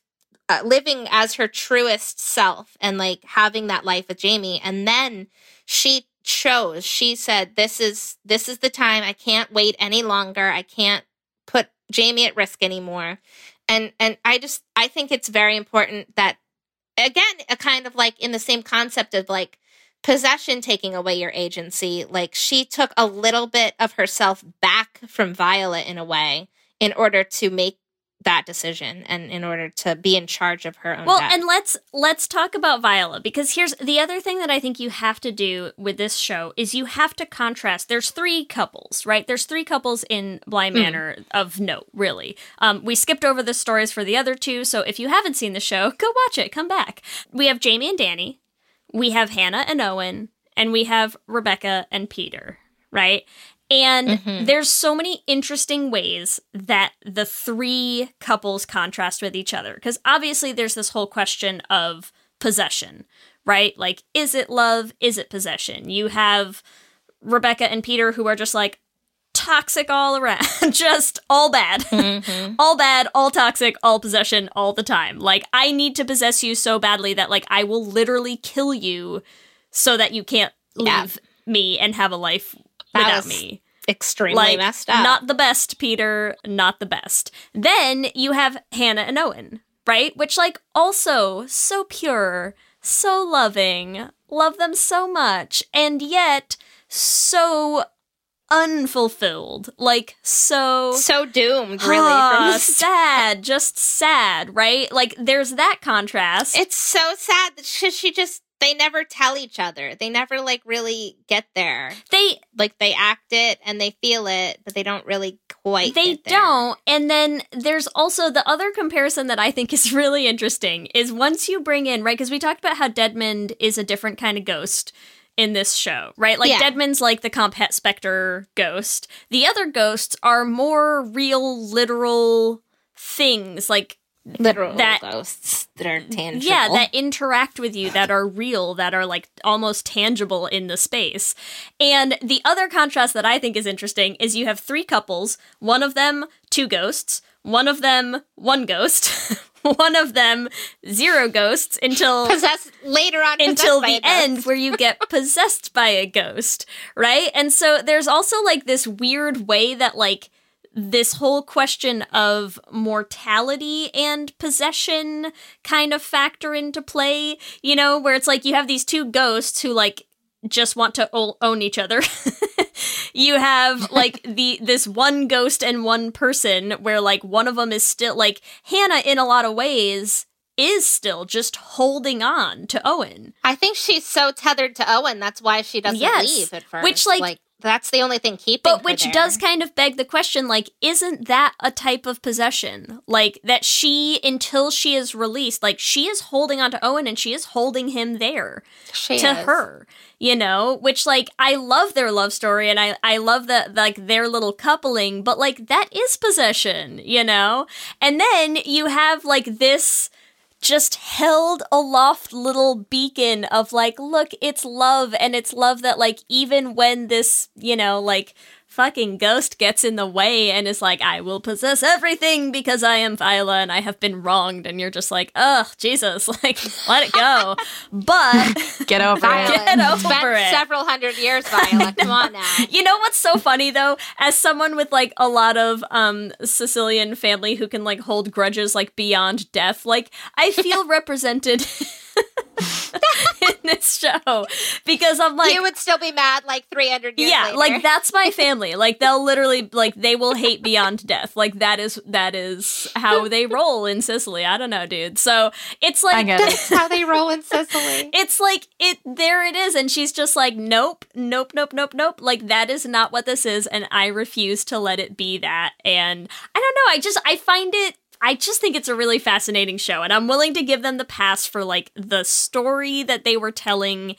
uh, 0.50 0.62
living 0.66 1.08
as 1.10 1.36
her 1.36 1.48
truest 1.48 2.20
self 2.20 2.76
and 2.82 2.98
like 2.98 3.24
having 3.24 3.68
that 3.68 3.86
life 3.86 4.10
with 4.10 4.18
Jamie. 4.18 4.60
And 4.62 4.86
then 4.86 5.28
she 5.66 6.08
chose, 6.24 6.86
she 6.86 7.16
said, 7.16 7.56
this 7.56 7.80
is, 7.80 8.18
this 8.26 8.50
is 8.50 8.58
the 8.60 8.70
time. 8.70 9.04
I 9.04 9.14
can't 9.14 9.54
wait 9.54 9.78
any 9.80 10.04
longer. 10.04 10.50
I 10.50 10.64
can't 10.64 11.06
put 11.48 11.70
Jamie 11.90 12.26
at 12.26 12.36
risk 12.36 12.62
anymore. 12.62 13.20
And, 13.70 13.94
and 14.02 14.18
I 14.26 14.38
just, 14.38 14.64
I 14.76 14.90
think 14.90 15.14
it's 15.14 15.30
very 15.30 15.56
important 15.56 16.18
that 16.18 16.36
again, 17.06 17.36
a 17.50 17.56
kind 17.56 17.86
of 17.86 17.96
like 17.96 18.20
in 18.20 18.32
the 18.32 18.40
same 18.40 18.64
concept 18.64 19.14
of 19.14 19.30
like 19.30 19.58
possession 20.04 20.62
taking 20.62 20.96
away 20.96 21.16
your 21.16 21.32
agency. 21.34 22.06
Like 22.08 22.34
she 22.34 22.66
took 22.66 22.92
a 22.98 23.06
little 23.06 23.48
bit 23.48 23.76
of 23.80 23.94
herself 23.94 24.44
back 24.62 25.00
from 25.08 25.34
Viola 25.34 25.82
in 25.82 25.98
a 25.98 26.06
way 26.06 26.50
in 26.80 26.94
order 26.94 27.24
to 27.24 27.50
make 27.50 27.78
that 28.24 28.46
decision 28.46 29.04
and 29.08 29.32
in 29.32 29.44
order 29.44 29.70
to 29.70 29.96
be 29.96 30.16
in 30.16 30.28
charge 30.28 30.66
of 30.66 30.76
her 30.78 30.98
own 30.98 31.06
Well, 31.06 31.20
death. 31.20 31.32
and 31.34 31.44
let's 31.46 31.76
let's 31.92 32.28
talk 32.28 32.54
about 32.56 32.82
Viola 32.82 33.20
because 33.20 33.56
here's 33.56 33.74
the 33.76 34.00
other 34.00 34.20
thing 34.20 34.40
that 34.40 34.50
I 34.52 34.60
think 34.60 34.80
you 34.80 34.90
have 34.92 35.20
to 35.22 35.32
do 35.32 35.72
with 35.78 35.98
this 35.98 36.16
show 36.18 36.54
is 36.56 36.76
you 36.76 36.86
have 36.86 37.16
to 37.16 37.26
contrast. 37.26 37.90
There's 37.90 38.12
three 38.12 38.46
couples, 38.46 39.06
right? 39.06 39.26
There's 39.26 39.46
three 39.46 39.64
couples 39.64 40.04
in 40.10 40.40
Bly 40.46 40.70
Hmm. 40.70 40.76
Manor 40.76 41.16
of 41.32 41.60
note, 41.60 41.88
really. 41.94 42.38
Um, 42.60 42.84
we 42.84 42.96
skipped 42.96 43.26
over 43.26 43.42
the 43.42 43.54
stories 43.54 43.92
for 43.92 44.04
the 44.04 44.16
other 44.18 44.36
two, 44.36 44.64
so 44.66 44.82
if 44.82 45.00
you 45.00 45.08
haven't 45.10 45.36
seen 45.36 45.54
the 45.54 45.60
show, 45.60 45.92
go 45.98 46.08
watch 46.28 46.38
it. 46.38 46.52
Come 46.52 46.68
back. 46.68 47.02
We 47.32 47.48
have 47.48 47.60
Jamie 47.60 47.90
and 47.90 47.98
Dani, 48.00 48.38
we 48.94 49.12
have 49.12 49.32
Hannah 49.32 49.66
and 49.68 49.82
Owen, 49.82 50.30
and 50.58 50.72
we 50.72 50.84
have 50.84 51.16
Rebecca 51.28 51.88
and 51.92 52.10
Peter, 52.10 52.60
right? 52.92 53.24
And 53.72 54.08
Mm-hmm. 54.10 54.46
there's 54.46 54.70
so 54.70 54.94
many 54.94 55.24
interesting 55.28 55.90
ways 55.92 56.40
that 56.54 56.94
the 57.06 57.26
three 57.26 58.12
couples 58.20 58.66
contrast 58.66 59.22
with 59.22 59.36
each 59.36 59.54
other. 59.54 59.76
Because 59.76 60.00
obviously, 60.06 60.52
there's 60.52 60.76
this 60.76 60.90
whole 60.90 61.08
question 61.08 61.62
of 61.70 62.12
possession, 62.40 63.06
right? 63.46 63.78
Like, 63.78 64.04
is 64.14 64.36
it 64.36 64.50
love? 64.50 64.94
Is 65.00 65.18
it 65.18 65.30
possession? 65.30 65.90
You 65.90 66.08
have 66.08 66.62
Rebecca 67.22 67.72
and 67.72 67.84
Peter 67.84 68.14
who 68.14 68.28
are 68.28 68.36
just 68.36 68.54
like 68.56 68.80
toxic 69.34 69.90
all 69.90 70.18
around, 70.18 70.46
just 70.72 71.20
all 71.30 71.50
bad. 71.50 71.82
Mm-hmm. 71.86 72.56
all 72.60 72.76
bad, 72.76 73.08
all 73.16 73.32
toxic, 73.32 73.76
all 73.82 74.00
possession 74.00 74.50
all 74.56 74.74
the 74.74 74.84
time. 74.84 75.20
Like, 75.20 75.46
I 75.54 75.72
need 75.72 75.96
to 75.96 76.06
possess 76.06 76.44
you 76.44 76.56
so 76.56 76.80
badly 76.80 77.14
that, 77.14 77.30
like, 77.30 77.46
I 77.50 77.64
will 77.64 77.86
literally 77.86 78.36
kill 78.38 78.74
you 78.74 79.22
so 79.72 79.96
that 79.98 80.12
you 80.14 80.24
can't 80.24 80.54
Yeah. 80.76 81.02
leave 81.04 81.18
me 81.46 81.80
and 81.80 81.96
have 81.96 82.12
a 82.12 82.18
life 82.18 82.56
That 82.94 83.08
without 83.08 83.28
me. 83.28 83.62
extremely 83.88 84.36
Like, 84.36 84.58
messed 84.58 84.90
up. 84.90 85.04
not 85.04 85.28
the 85.28 85.34
best, 85.34 85.78
Peter, 85.78 86.36
not 86.46 86.80
the 86.80 86.86
best. 86.86 87.32
Then 87.54 88.08
you 88.14 88.34
have 88.34 88.58
Hannah 88.72 89.02
and 89.02 89.18
Owen, 89.18 89.62
right? 89.88 90.16
Which, 90.16 90.38
like, 90.38 90.62
also 90.76 91.46
so 91.48 91.86
pure, 91.86 92.56
so 92.82 93.24
loving, 93.24 94.10
love 94.30 94.58
them 94.58 94.76
so 94.76 95.08
much, 95.08 95.64
and 95.74 96.02
yet 96.02 96.58
so 96.88 97.86
unfulfilled. 98.50 99.70
Like, 99.78 100.18
so. 100.22 100.94
so 100.94 101.26
doomed, 101.26 101.84
really. 101.84 102.10
Start. 102.10 102.62
sad, 102.62 103.44
just 103.44 103.80
sad, 103.80 104.56
right? 104.56 104.92
Like, 104.92 105.16
there's 105.18 105.52
that 105.56 105.80
contrast. 105.82 106.58
It's 106.58 106.76
so 106.76 107.14
sad 107.18 107.54
that 107.56 107.66
she, 107.66 107.90
she 107.90 108.12
just 108.12 108.44
they 108.62 108.74
never 108.74 109.04
tell 109.04 109.36
each 109.36 109.60
other. 109.60 109.96
They 109.96 110.10
never 110.10 110.40
like 110.40 110.62
really 110.66 111.18
get 111.28 111.46
there. 111.56 111.92
they 112.12 112.40
Like 112.58 112.78
they 112.78 112.94
act 112.94 113.32
it 113.34 113.60
and 113.66 113.82
they 113.82 113.92
feel 114.02 114.28
it, 114.28 114.60
but 114.64 114.74
they 114.74 114.84
don't 114.84 115.06
really 115.06 115.40
quite. 115.64 115.94
they 115.94 116.16
get 116.16 116.24
there. 116.24 116.40
don't 116.40 116.80
and 116.88 117.10
then 117.10 117.42
there's 117.52 117.88
also 117.88 118.32
the 118.32 118.48
other 118.50 118.72
comparison 118.72 119.28
that 119.28 119.38
i 119.38 119.52
think 119.52 119.72
is 119.72 119.94
really 120.02 120.26
interesting 120.28 120.88
is 120.88 121.12
once 121.14 121.48
you 121.50 121.60
bring 121.62 121.86
in 121.86 122.04
right 122.04 122.18
because 122.18 122.32
we 122.32 122.40
talked 122.40 122.60
about 122.64 122.78
how 122.78 122.88
deadmond 122.90 123.56
is 123.60 123.78
a 123.78 123.84
different 123.84 124.18
kind 124.18 124.38
of 124.40 124.46
ghost 124.46 124.92
in 125.38 125.54
this 125.54 125.74
show 125.74 126.14
right 126.18 126.40
like 126.40 126.50
Yeah. 126.50 126.60
deadmond's 126.60 127.00
like 127.02 127.22
the 127.22 127.30
comphet 127.30 127.74
specter 127.74 128.48
ghost 128.56 129.08
the 129.30 129.46
other 129.46 129.68
ghosts 129.68 130.16
are 130.24 130.46
more 130.46 131.04
real 131.04 131.64
literal 131.64 132.64
things 132.96 133.70
like 133.70 133.98
literal 134.26 134.76
that- 134.76 135.02
ghosts 135.02 135.68
that 135.78 135.88
are 135.88 136.02
tangible. 136.02 136.46
yeah, 136.48 136.68
that 136.70 136.94
interact 136.94 137.60
with 137.60 137.76
you, 137.76 137.90
that 137.92 138.12
are 138.12 138.28
real, 138.28 138.74
that 138.76 138.94
are 138.94 139.06
like 139.06 139.30
almost 139.44 139.86
tangible 139.86 140.46
in 140.48 140.68
the 140.68 140.78
space. 140.78 141.34
And 141.80 142.18
the 142.22 142.42
other 142.46 142.68
contrast 142.68 143.14
that 143.16 143.26
I 143.26 143.40
think 143.40 143.56
is 143.56 143.66
interesting 143.66 144.16
is 144.16 144.36
you 144.36 144.46
have 144.46 144.60
three 144.60 144.84
couples, 144.84 145.38
one 145.60 145.82
of 145.82 145.96
them, 145.96 146.26
two 146.50 146.68
ghosts, 146.68 147.22
one 147.42 147.68
of 147.68 147.82
them, 147.82 148.22
one 148.36 148.66
ghost, 148.68 149.40
one 149.64 149.96
of 149.96 150.14
them, 150.14 150.50
zero 150.88 151.28
ghosts 151.28 151.80
until 151.82 152.28
possessed 152.30 152.72
later 152.84 153.20
on 153.20 153.42
until 153.42 153.82
the 153.82 154.00
end 154.04 154.46
where 154.46 154.56
you 154.56 154.78
get 154.78 155.00
possessed 155.10 155.74
by 155.74 155.88
a 155.88 156.06
ghost, 156.06 156.66
right? 156.96 157.30
And 157.34 157.52
so 157.52 157.80
there's 157.84 158.08
also 158.08 158.44
like 158.44 158.66
this 158.66 158.86
weird 158.86 159.48
way 159.48 159.74
that 159.74 159.98
like 159.98 160.30
this 160.74 161.14
whole 161.14 161.42
question 161.44 162.04
of 162.14 162.60
mortality 162.72 163.94
and 163.94 164.38
possession 164.38 165.32
kind 165.64 165.94
of 165.94 166.02
factor 166.02 166.54
into 166.56 166.82
play, 166.82 167.38
you 167.62 167.76
know, 167.76 168.00
where 168.00 168.16
it's 168.16 168.28
like 168.28 168.46
you 168.46 168.54
have 168.54 168.68
these 168.68 168.86
two 168.86 169.06
ghosts 169.06 169.62
who 169.62 169.74
like 169.74 170.04
just 170.48 170.76
want 170.76 170.96
to 170.96 171.10
o- 171.14 171.36
own 171.42 171.62
each 171.62 171.78
other. 171.78 172.02
you 173.14 173.36
have 173.38 173.92
like 173.92 174.22
the 174.24 174.60
this 174.62 174.88
one 174.88 175.28
ghost 175.28 175.64
and 175.64 175.84
one 175.84 176.12
person 176.12 176.72
where 176.74 177.02
like 177.02 177.24
one 177.24 177.48
of 177.48 177.56
them 177.56 177.72
is 177.72 177.84
still 177.86 178.16
like 178.16 178.42
Hannah 178.64 179.02
in 179.06 179.18
a 179.18 179.26
lot 179.26 179.46
of 179.46 179.54
ways 179.54 180.26
is 180.58 180.86
still 180.86 181.26
just 181.26 181.56
holding 181.56 182.22
on 182.22 182.68
to 182.68 182.82
Owen. 182.86 183.34
I 183.44 183.56
think 183.56 183.76
she's 183.78 184.06
so 184.06 184.32
tethered 184.32 184.76
to 184.76 184.86
Owen. 184.88 185.20
That's 185.20 185.42
why 185.42 185.62
she 185.64 185.82
doesn't 185.82 186.00
Yes. 186.00 186.28
leave 186.28 186.54
at 186.54 186.64
first. 186.64 186.84
Which, 186.84 187.08
like- 187.08 187.40
that's 187.62 187.90
the 187.90 188.02
only 188.02 188.18
thing 188.18 188.38
keeping. 188.38 188.62
But 188.64 188.84
which 188.84 189.04
there. 189.04 189.14
does 189.14 189.38
kind 189.38 189.62
of 189.64 189.76
beg 189.76 189.98
the 189.98 190.06
question 190.06 190.48
like 190.48 190.70
isn't 190.82 191.28
that 191.28 191.54
a 191.60 191.72
type 191.72 192.06
of 192.06 192.22
possession? 192.22 193.00
Like 193.08 193.40
that 193.44 193.64
she 193.64 194.20
until 194.24 194.72
she 194.72 194.96
is 194.96 195.16
released, 195.16 195.64
like 195.64 195.80
she 195.80 196.08
is 196.08 196.22
holding 196.22 196.60
on 196.60 196.72
to 196.72 196.86
Owen 196.86 197.08
and 197.08 197.18
she 197.18 197.34
is 197.34 197.46
holding 197.46 197.90
him 197.90 198.18
there 198.18 198.64
She 198.94 199.18
to 199.20 199.28
is. 199.32 199.38
her. 199.46 199.88
You 200.20 200.36
know, 200.36 200.78
which 200.82 201.06
like 201.06 201.30
I 201.40 201.56
love 201.56 201.94
their 201.96 202.12
love 202.12 202.34
story 202.34 202.70
and 202.70 202.80
I 202.80 202.96
I 203.04 203.18
love 203.18 203.48
that 203.48 203.74
like 203.76 204.08
their 204.08 204.28
little 204.28 204.54
coupling, 204.54 205.24
but 205.24 205.40
like 205.40 205.68
that 205.68 205.90
is 205.92 206.18
possession, 206.18 207.00
you 207.04 207.24
know? 207.24 207.66
And 208.00 208.20
then 208.20 208.58
you 208.66 208.88
have 208.88 209.26
like 209.26 209.46
this 209.60 210.10
just 210.62 210.96
held 210.96 211.64
aloft 211.72 212.32
little 212.34 212.76
beacon 212.76 213.46
of 213.46 213.74
like, 213.74 214.00
look, 214.00 214.32
it's 214.42 214.64
love, 214.64 215.14
and 215.20 215.36
it's 215.36 215.54
love 215.54 215.82
that 215.82 216.00
like 216.00 216.20
even 216.30 216.76
when 216.76 217.08
this, 217.08 217.50
you 217.56 217.76
know, 217.76 218.00
like 218.00 218.34
fucking 218.72 219.18
ghost 219.18 219.58
gets 219.58 219.84
in 219.84 219.98
the 219.98 220.08
way 220.08 220.50
and 220.50 220.66
is 220.66 220.82
like, 220.82 221.02
I 221.02 221.20
will 221.20 221.42
possess 221.42 221.84
everything 221.84 222.54
because 222.54 222.84
I 222.84 222.96
am 222.96 223.18
Viola 223.18 223.58
and 223.60 223.70
I 223.72 223.82
have 223.82 224.00
been 224.00 224.24
wronged, 224.24 224.66
and 224.66 224.80
you're 224.80 224.90
just 224.90 225.12
like, 225.12 225.30
ugh, 225.36 225.68
Jesus, 225.78 226.28
like 226.44 226.58
let 226.88 227.04
it 227.08 227.12
go. 227.12 227.56
But 227.92 228.58
Get 228.88 229.02
over 229.02 229.20
Viola, 229.20 229.54
it. 229.54 229.66
Get 229.66 229.80
over 229.80 230.00
spent 230.00 230.38
it. 230.38 230.52
several 230.52 230.86
hundred 230.86 231.18
years, 231.18 231.46
Viola. 231.48 231.94
Come 231.98 232.10
on 232.10 232.32
now. 232.32 232.56
you 232.70 232.84
know 232.84 232.98
what's 233.00 233.18
so 233.18 233.38
funny 233.38 233.70
though? 233.72 233.98
As 234.18 234.36
someone 234.36 234.76
with 234.78 234.92
like 234.92 235.12
a 235.18 235.28
lot 235.28 235.58
of 235.58 235.84
um 235.92 236.32
Sicilian 236.44 237.16
family 237.16 237.56
who 237.56 237.68
can 237.68 237.84
like 237.84 238.00
hold 238.00 238.32
grudges 238.32 238.74
like 238.76 238.96
beyond 238.96 239.52
death, 239.52 239.86
like 239.86 240.10
I 240.36 240.52
feel 240.52 240.88
represented 240.88 241.66
in 243.42 243.56
this 243.64 243.98
show 243.98 244.46
because 244.86 245.20
I'm 245.20 245.36
like 245.36 245.54
you 245.54 245.62
would 245.62 245.78
still 245.78 245.98
be 245.98 246.12
mad 246.12 246.44
like 246.46 246.68
300 246.70 247.20
years 247.20 247.32
yeah, 247.32 247.46
later. 247.46 247.58
like 247.58 247.84
that's 247.84 248.14
my 248.14 248.32
family. 248.32 248.76
Like 248.76 249.00
they'll 249.00 249.24
literally 249.24 249.70
like 249.72 249.96
they 249.96 250.16
will 250.16 250.36
hate 250.36 250.62
beyond 250.62 251.06
death. 251.08 251.36
Like 251.36 251.60
that 251.60 251.80
is 251.80 252.02
that 252.06 252.36
is 252.36 252.88
how 252.96 253.28
they 253.28 253.46
roll 253.46 253.86
in 253.86 254.02
Sicily. 254.02 254.46
I 254.46 254.58
don't 254.58 254.70
know, 254.70 254.86
dude. 254.86 255.18
So 255.18 255.52
it's 255.82 256.04
like 256.04 256.16
I 256.16 256.24
get 256.24 256.40
it. 256.40 256.46
That's 256.46 256.70
how 256.70 256.88
they 256.88 257.04
roll 257.04 257.30
in 257.30 257.44
Sicily. 257.44 258.10
it's 258.14 258.40
like 258.40 258.68
it 258.80 259.00
there 259.06 259.46
it 259.46 259.56
is 259.56 259.76
and 259.76 259.90
she's 259.90 260.12
just 260.12 260.36
like 260.36 260.56
nope 260.56 261.06
nope 261.16 261.52
nope 261.54 261.74
nope 261.74 261.94
nope 261.94 262.22
like 262.22 262.48
that 262.48 262.70
is 262.70 262.86
not 262.86 263.12
what 263.12 263.26
this 263.26 263.46
is 263.46 263.68
and 263.68 263.88
i 263.92 264.08
refuse 264.08 264.64
to 264.66 264.80
let 264.80 265.00
it 265.00 265.18
be 265.18 265.38
that 265.38 265.74
and 265.84 266.30
i 266.56 266.60
don't 266.60 266.76
know 266.76 266.92
i 266.94 267.00
just 267.00 267.20
i 267.26 267.36
find 267.36 267.74
it 267.76 267.96
i 268.22 268.34
just 268.36 268.62
think 268.62 268.76
it's 268.76 268.88
a 268.88 268.96
really 268.96 269.20
fascinating 269.20 269.78
show 269.78 270.04
and 270.04 270.14
i'm 270.14 270.28
willing 270.28 270.54
to 270.54 270.64
give 270.64 270.82
them 270.82 270.98
the 270.98 271.06
pass 271.06 271.46
for 271.46 271.64
like 271.64 271.92
the 271.96 272.24
story 272.24 273.04
that 273.04 273.24
they 273.24 273.38
were 273.38 273.52
telling 273.52 274.16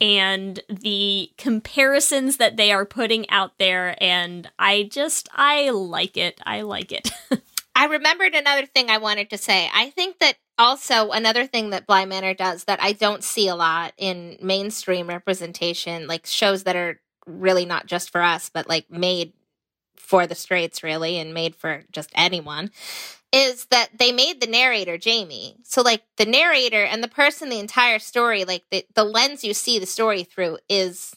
and 0.00 0.60
the 0.68 1.30
comparisons 1.38 2.36
that 2.36 2.56
they 2.56 2.72
are 2.72 2.84
putting 2.84 3.28
out 3.30 3.52
there 3.58 3.96
and 4.02 4.50
I 4.58 4.82
just 4.90 5.28
I 5.32 5.70
like 5.70 6.16
it. 6.16 6.40
I 6.44 6.62
like 6.62 6.92
it. 6.92 7.10
I 7.76 7.86
remembered 7.86 8.34
another 8.34 8.66
thing 8.66 8.90
I 8.90 8.98
wanted 8.98 9.30
to 9.30 9.38
say. 9.38 9.70
I 9.74 9.90
think 9.90 10.18
that 10.18 10.36
also 10.58 11.10
another 11.10 11.46
thing 11.46 11.70
that 11.70 11.86
Bly 11.86 12.04
Manor 12.04 12.34
does 12.34 12.64
that 12.64 12.82
I 12.82 12.92
don't 12.92 13.24
see 13.24 13.48
a 13.48 13.56
lot 13.56 13.94
in 13.96 14.36
mainstream 14.40 15.08
representation, 15.08 16.06
like 16.06 16.26
shows 16.26 16.64
that 16.64 16.76
are 16.76 17.00
really 17.26 17.64
not 17.64 17.86
just 17.86 18.10
for 18.10 18.20
us, 18.20 18.50
but 18.52 18.68
like 18.68 18.90
made 18.90 19.32
for 20.14 20.28
the 20.28 20.34
straights 20.36 20.84
really 20.84 21.18
and 21.18 21.34
made 21.34 21.56
for 21.56 21.82
just 21.90 22.12
anyone 22.14 22.70
is 23.32 23.64
that 23.72 23.88
they 23.98 24.12
made 24.12 24.40
the 24.40 24.46
narrator 24.46 24.96
Jamie. 24.96 25.56
So 25.64 25.82
like 25.82 26.04
the 26.18 26.24
narrator 26.24 26.84
and 26.84 27.02
the 27.02 27.08
person 27.08 27.48
the 27.48 27.58
entire 27.58 27.98
story 27.98 28.44
like 28.44 28.62
the 28.70 28.86
the 28.94 29.02
lens 29.02 29.42
you 29.42 29.52
see 29.52 29.80
the 29.80 29.86
story 29.86 30.22
through 30.22 30.58
is 30.68 31.16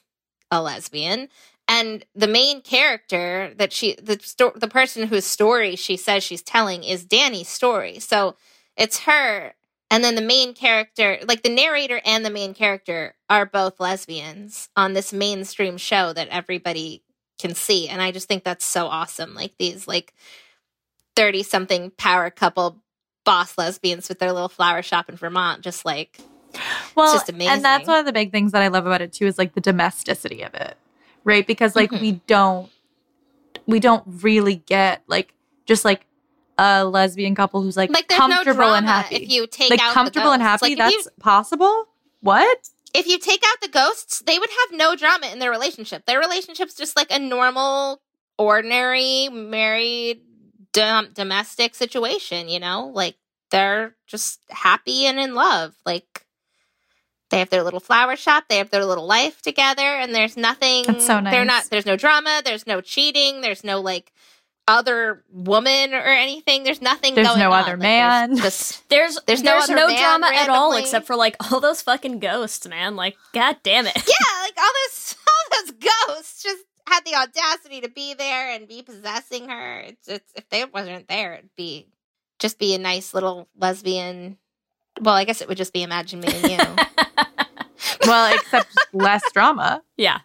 a 0.49 0.63
lesbian 0.63 1.29
and 1.67 2.05
the 2.15 2.27
main 2.27 2.61
character 2.61 3.53
that 3.57 3.71
she 3.71 3.93
the 4.01 4.17
sto- 4.19 4.53
the 4.55 4.67
person 4.67 5.09
whose 5.09 5.25
story 5.25 5.75
she 5.75 5.95
says 5.95 6.23
she's 6.23 6.41
telling 6.41 6.83
is 6.83 7.05
Dani's 7.05 7.49
story. 7.49 7.99
So 7.99 8.35
it's 8.75 9.01
her 9.01 9.53
and 9.91 10.03
then 10.03 10.15
the 10.15 10.23
main 10.23 10.55
character 10.55 11.19
like 11.27 11.43
the 11.43 11.53
narrator 11.53 12.01
and 12.03 12.25
the 12.25 12.31
main 12.31 12.55
character 12.55 13.13
are 13.29 13.45
both 13.45 13.79
lesbians 13.79 14.69
on 14.75 14.93
this 14.93 15.13
mainstream 15.13 15.77
show 15.77 16.13
that 16.13 16.29
everybody 16.29 17.03
can 17.39 17.53
see 17.55 17.87
and 17.87 18.01
I 18.01 18.11
just 18.11 18.27
think 18.27 18.43
that's 18.43 18.65
so 18.65 18.87
awesome. 18.87 19.33
Like 19.33 19.53
these 19.57 19.87
like 19.87 20.13
30 21.15 21.43
something 21.43 21.91
power 21.91 22.29
couple 22.29 22.77
boss 23.25 23.57
lesbians 23.57 24.07
with 24.09 24.19
their 24.19 24.31
little 24.31 24.49
flower 24.49 24.81
shop 24.81 25.09
in 25.09 25.15
Vermont 25.15 25.61
just 25.61 25.85
like 25.85 26.19
well, 26.95 27.13
just 27.13 27.29
amazing. 27.29 27.53
and 27.53 27.65
that's 27.65 27.87
one 27.87 27.99
of 27.99 28.05
the 28.05 28.13
big 28.13 28.31
things 28.31 28.51
that 28.53 28.61
I 28.61 28.69
love 28.69 28.85
about 28.85 29.01
it 29.01 29.13
too 29.13 29.25
is 29.27 29.37
like 29.37 29.53
the 29.53 29.61
domesticity 29.61 30.41
of 30.43 30.53
it, 30.55 30.75
right? 31.23 31.45
Because 31.45 31.75
like 31.75 31.91
Mhm. 31.91 32.01
we 32.01 32.11
don't, 32.25 32.71
we 33.67 33.79
don't 33.79 34.03
really 34.23 34.55
get 34.55 35.03
like 35.07 35.33
just 35.65 35.83
like 35.85 36.05
a 36.57 36.85
lesbian 36.85 37.35
couple 37.35 37.61
who's 37.61 37.77
like, 37.77 37.91
Like, 37.91 38.07
there's 38.07 38.17
no 38.19 38.27
comfortable 38.37 38.73
and 38.73 38.87
happy. 38.87 39.15
if 39.17 39.29
you 39.29 39.45
take 39.45 39.69
like 39.69 39.79
out 39.81 39.89
the 39.89 39.93
comfortable 39.93 40.31
and 40.31 40.41
happy. 40.41 40.69
Like, 40.75 40.77
that's 40.77 41.07
possible. 41.19 41.85
What? 42.21 42.69
If 42.93 43.07
you 43.07 43.19
take 43.19 43.43
out 43.45 43.61
the 43.61 43.67
ghosts, 43.69 44.21
they 44.25 44.39
would 44.39 44.49
have 44.49 44.77
no 44.77 44.95
drama 44.95 45.27
in 45.27 45.39
their 45.39 45.51
relationship. 45.51 46.05
Their 46.05 46.19
relationship's 46.19 46.75
just 46.75 46.95
like 46.95 47.11
a 47.11 47.19
normal, 47.19 48.01
ordinary, 48.37 49.29
married, 49.29 50.21
dom- 50.73 51.11
domestic 51.13 51.75
situation, 51.75 52.49
you 52.49 52.59
know? 52.59 52.91
Like 52.93 53.15
they're 53.51 53.95
just 54.07 54.39
happy 54.49 55.05
and 55.05 55.19
in 55.19 55.35
love. 55.35 55.75
Like 55.85 56.25
they 57.29 57.39
have 57.39 57.49
their 57.49 57.63
little 57.63 57.79
flower 57.79 58.15
shop, 58.15 58.45
they 58.47 58.57
have 58.57 58.69
their 58.69 58.85
little 58.85 59.05
life 59.05 59.41
together, 59.41 59.81
and 59.81 60.15
there's 60.15 60.37
nothing. 60.37 60.83
That's 60.87 61.05
so 61.05 61.21
They're 61.21 61.45
not. 61.45 61.65
There's 61.69 61.85
no 61.85 61.97
drama. 61.97 62.41
There's 62.43 62.65
no 62.67 62.81
cheating. 62.81 63.41
There's 63.41 63.63
no 63.63 63.81
like 63.81 64.13
other 64.67 65.23
woman 65.31 65.93
or 65.93 66.01
anything. 66.01 66.63
There's 66.63 66.81
nothing. 66.81 67.15
Going 67.15 67.25
on. 67.25 67.39
There's 67.39 67.43
no 67.43 67.51
on. 67.51 67.63
other 67.63 67.71
Like, 67.71 67.79
man. 67.79 68.29
There's 68.35 68.41
just 68.41 68.89
There's 68.89 69.19
There's 69.25 69.43
no 69.43 69.87
man 69.87 69.97
drama 69.97 70.31
at 70.35 70.49
all 70.49 70.75
except 70.75 71.07
for 71.07 71.15
like 71.15 71.35
all 71.51 71.59
those 71.59 71.81
fucking 71.81 72.19
ghosts, 72.19 72.67
man. 72.67 72.95
Like, 72.95 73.15
god 73.33 73.57
damn 73.63 73.87
it. 73.87 73.95
yeah, 73.95 74.41
like 74.43 74.57
all 74.57 74.71
those 74.85 75.15
all 75.27 75.61
those 75.61 75.71
ghosts 75.71 76.43
just 76.43 76.63
had 76.87 77.03
the 77.05 77.15
audacity 77.15 77.81
to 77.81 77.89
be 77.89 78.13
there 78.13 78.51
and 78.51 78.67
be 78.67 78.81
possessing 78.81 79.49
her. 79.49 79.79
It's, 79.79 80.07
it's 80.07 80.31
if 80.35 80.49
they 80.49 80.65
wasn't 80.65 81.07
there, 81.07 81.35
it'd 81.35 81.49
be 81.55 81.87
just 82.39 82.59
be 82.59 82.75
a 82.75 82.77
nice 82.77 83.13
little 83.13 83.47
lesbian. 83.57 84.37
Well, 85.01 85.15
I 85.15 85.25
guess 85.25 85.41
it 85.41 85.47
would 85.47 85.57
just 85.57 85.73
be 85.73 85.83
Imagine 85.83 86.21
Me 86.21 86.27
and 86.31 86.51
You. 86.51 86.85
well, 88.07 88.33
except 88.33 88.69
less 88.93 89.21
drama. 89.31 89.83
Yeah. 89.95 90.19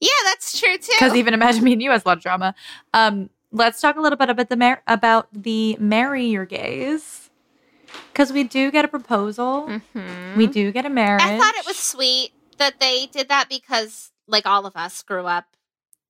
yeah, 0.00 0.10
that's 0.24 0.58
true 0.58 0.76
too. 0.76 0.92
Because 0.92 1.14
even 1.14 1.34
Imagine 1.34 1.64
Me 1.64 1.72
and 1.72 1.82
You 1.82 1.90
has 1.90 2.04
a 2.04 2.08
lot 2.08 2.18
of 2.18 2.22
drama. 2.22 2.54
Um, 2.92 3.30
let's 3.52 3.80
talk 3.80 3.96
a 3.96 4.00
little 4.00 4.18
bit 4.18 4.30
about 4.30 4.48
the 4.48 4.56
mar- 4.56 4.82
about 4.86 5.28
the 5.32 5.76
marry 5.78 6.26
your 6.26 6.46
gays. 6.46 7.30
Because 8.12 8.32
we 8.32 8.44
do 8.44 8.70
get 8.70 8.84
a 8.84 8.88
proposal. 8.88 9.68
Mm-hmm. 9.68 10.36
We 10.36 10.46
do 10.46 10.72
get 10.72 10.86
a 10.86 10.90
marriage. 10.90 11.22
I 11.22 11.38
thought 11.38 11.54
it 11.56 11.66
was 11.66 11.76
sweet 11.76 12.32
that 12.58 12.80
they 12.80 13.06
did 13.06 13.28
that 13.28 13.48
because, 13.48 14.10
like 14.26 14.46
all 14.46 14.66
of 14.66 14.76
us, 14.76 15.02
grew 15.02 15.26
up 15.26 15.44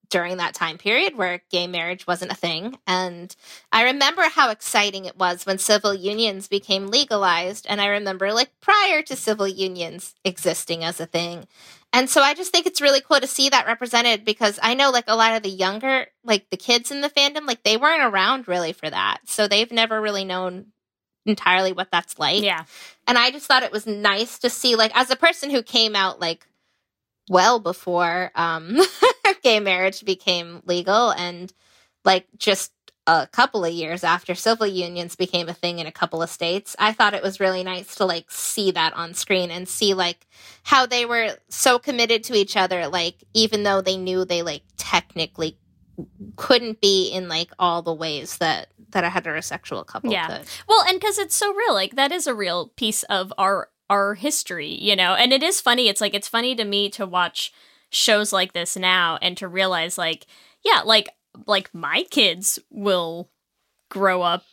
during 0.08 0.36
that 0.36 0.54
time 0.54 0.78
period 0.78 1.16
where 1.16 1.42
gay 1.50 1.66
marriage 1.66 2.06
wasn't 2.06 2.30
a 2.30 2.36
thing. 2.36 2.78
And 2.86 3.34
I 3.72 3.84
remember 3.84 4.22
how 4.22 4.50
exciting 4.50 5.06
it 5.06 5.16
was 5.16 5.46
when 5.46 5.58
civil 5.58 5.94
unions 5.94 6.48
became 6.48 6.88
legalized. 6.88 7.66
And 7.68 7.80
I 7.80 7.86
remember, 7.86 8.32
like, 8.32 8.50
prior 8.60 9.02
to 9.02 9.16
civil 9.16 9.48
unions 9.48 10.14
existing 10.24 10.84
as 10.84 11.00
a 11.00 11.06
thing. 11.06 11.46
And 11.92 12.08
so 12.08 12.22
I 12.22 12.34
just 12.34 12.52
think 12.52 12.66
it's 12.66 12.80
really 12.80 13.00
cool 13.00 13.20
to 13.20 13.26
see 13.26 13.50
that 13.50 13.66
represented 13.66 14.24
because 14.24 14.58
I 14.62 14.74
know, 14.74 14.90
like, 14.90 15.04
a 15.08 15.16
lot 15.16 15.36
of 15.36 15.42
the 15.42 15.50
younger, 15.50 16.06
like, 16.24 16.48
the 16.50 16.56
kids 16.56 16.90
in 16.90 17.02
the 17.02 17.10
fandom, 17.10 17.46
like, 17.46 17.62
they 17.64 17.76
weren't 17.76 18.02
around 18.02 18.48
really 18.48 18.72
for 18.72 18.88
that. 18.88 19.18
So 19.26 19.46
they've 19.46 19.70
never 19.70 20.00
really 20.00 20.24
known 20.24 20.66
entirely 21.26 21.72
what 21.72 21.90
that's 21.90 22.18
like. 22.18 22.42
Yeah. 22.42 22.64
And 23.06 23.18
I 23.18 23.30
just 23.30 23.46
thought 23.46 23.62
it 23.62 23.72
was 23.72 23.86
nice 23.86 24.38
to 24.40 24.50
see, 24.50 24.74
like, 24.74 24.96
as 24.96 25.10
a 25.10 25.16
person 25.16 25.50
who 25.50 25.62
came 25.62 25.94
out 25.94 26.18
like 26.18 26.46
well 27.28 27.58
before 27.60 28.30
um 28.34 28.78
gay 29.42 29.60
marriage 29.60 30.04
became 30.04 30.62
legal 30.66 31.10
and 31.10 31.52
like 32.04 32.26
just 32.36 32.72
a 33.06 33.28
couple 33.32 33.64
of 33.64 33.72
years 33.72 34.04
after 34.04 34.34
civil 34.34 34.66
unions 34.66 35.16
became 35.16 35.48
a 35.48 35.54
thing 35.54 35.78
in 35.78 35.86
a 35.86 35.92
couple 35.92 36.22
of 36.22 36.30
states 36.30 36.76
i 36.78 36.92
thought 36.92 37.14
it 37.14 37.22
was 37.22 37.40
really 37.40 37.64
nice 37.64 37.96
to 37.96 38.04
like 38.04 38.30
see 38.30 38.70
that 38.70 38.94
on 38.94 39.12
screen 39.12 39.50
and 39.50 39.68
see 39.68 39.92
like 39.92 40.26
how 40.62 40.86
they 40.86 41.04
were 41.04 41.36
so 41.48 41.78
committed 41.78 42.22
to 42.22 42.34
each 42.34 42.56
other 42.56 42.86
like 42.86 43.16
even 43.34 43.64
though 43.64 43.80
they 43.80 43.96
knew 43.96 44.24
they 44.24 44.42
like 44.42 44.62
technically 44.76 45.58
couldn't 46.36 46.80
be 46.80 47.10
in 47.10 47.28
like 47.28 47.50
all 47.58 47.82
the 47.82 47.92
ways 47.92 48.38
that 48.38 48.68
that 48.92 49.04
a 49.04 49.08
heterosexual 49.08 49.86
couple 49.86 50.12
Yeah. 50.12 50.26
could 50.26 50.46
Well, 50.68 50.84
and 50.86 50.98
because 50.98 51.18
it's 51.18 51.34
so 51.34 51.52
real, 51.52 51.74
like 51.74 51.96
that 51.96 52.12
is 52.12 52.26
a 52.26 52.34
real 52.34 52.68
piece 52.76 53.02
of 53.04 53.32
our 53.36 53.68
our 53.90 54.14
history, 54.14 54.68
you 54.80 54.96
know. 54.96 55.14
And 55.14 55.32
it 55.32 55.42
is 55.42 55.60
funny. 55.60 55.88
It's 55.88 56.00
like 56.00 56.14
it's 56.14 56.28
funny 56.28 56.54
to 56.54 56.64
me 56.64 56.88
to 56.90 57.06
watch 57.06 57.52
shows 57.90 58.32
like 58.32 58.52
this 58.52 58.76
now 58.76 59.18
and 59.20 59.36
to 59.38 59.48
realize, 59.48 59.98
like, 59.98 60.26
yeah, 60.64 60.82
like 60.84 61.08
like 61.46 61.72
my 61.74 62.04
kids 62.10 62.58
will 62.70 63.28
grow 63.90 64.22
up 64.22 64.44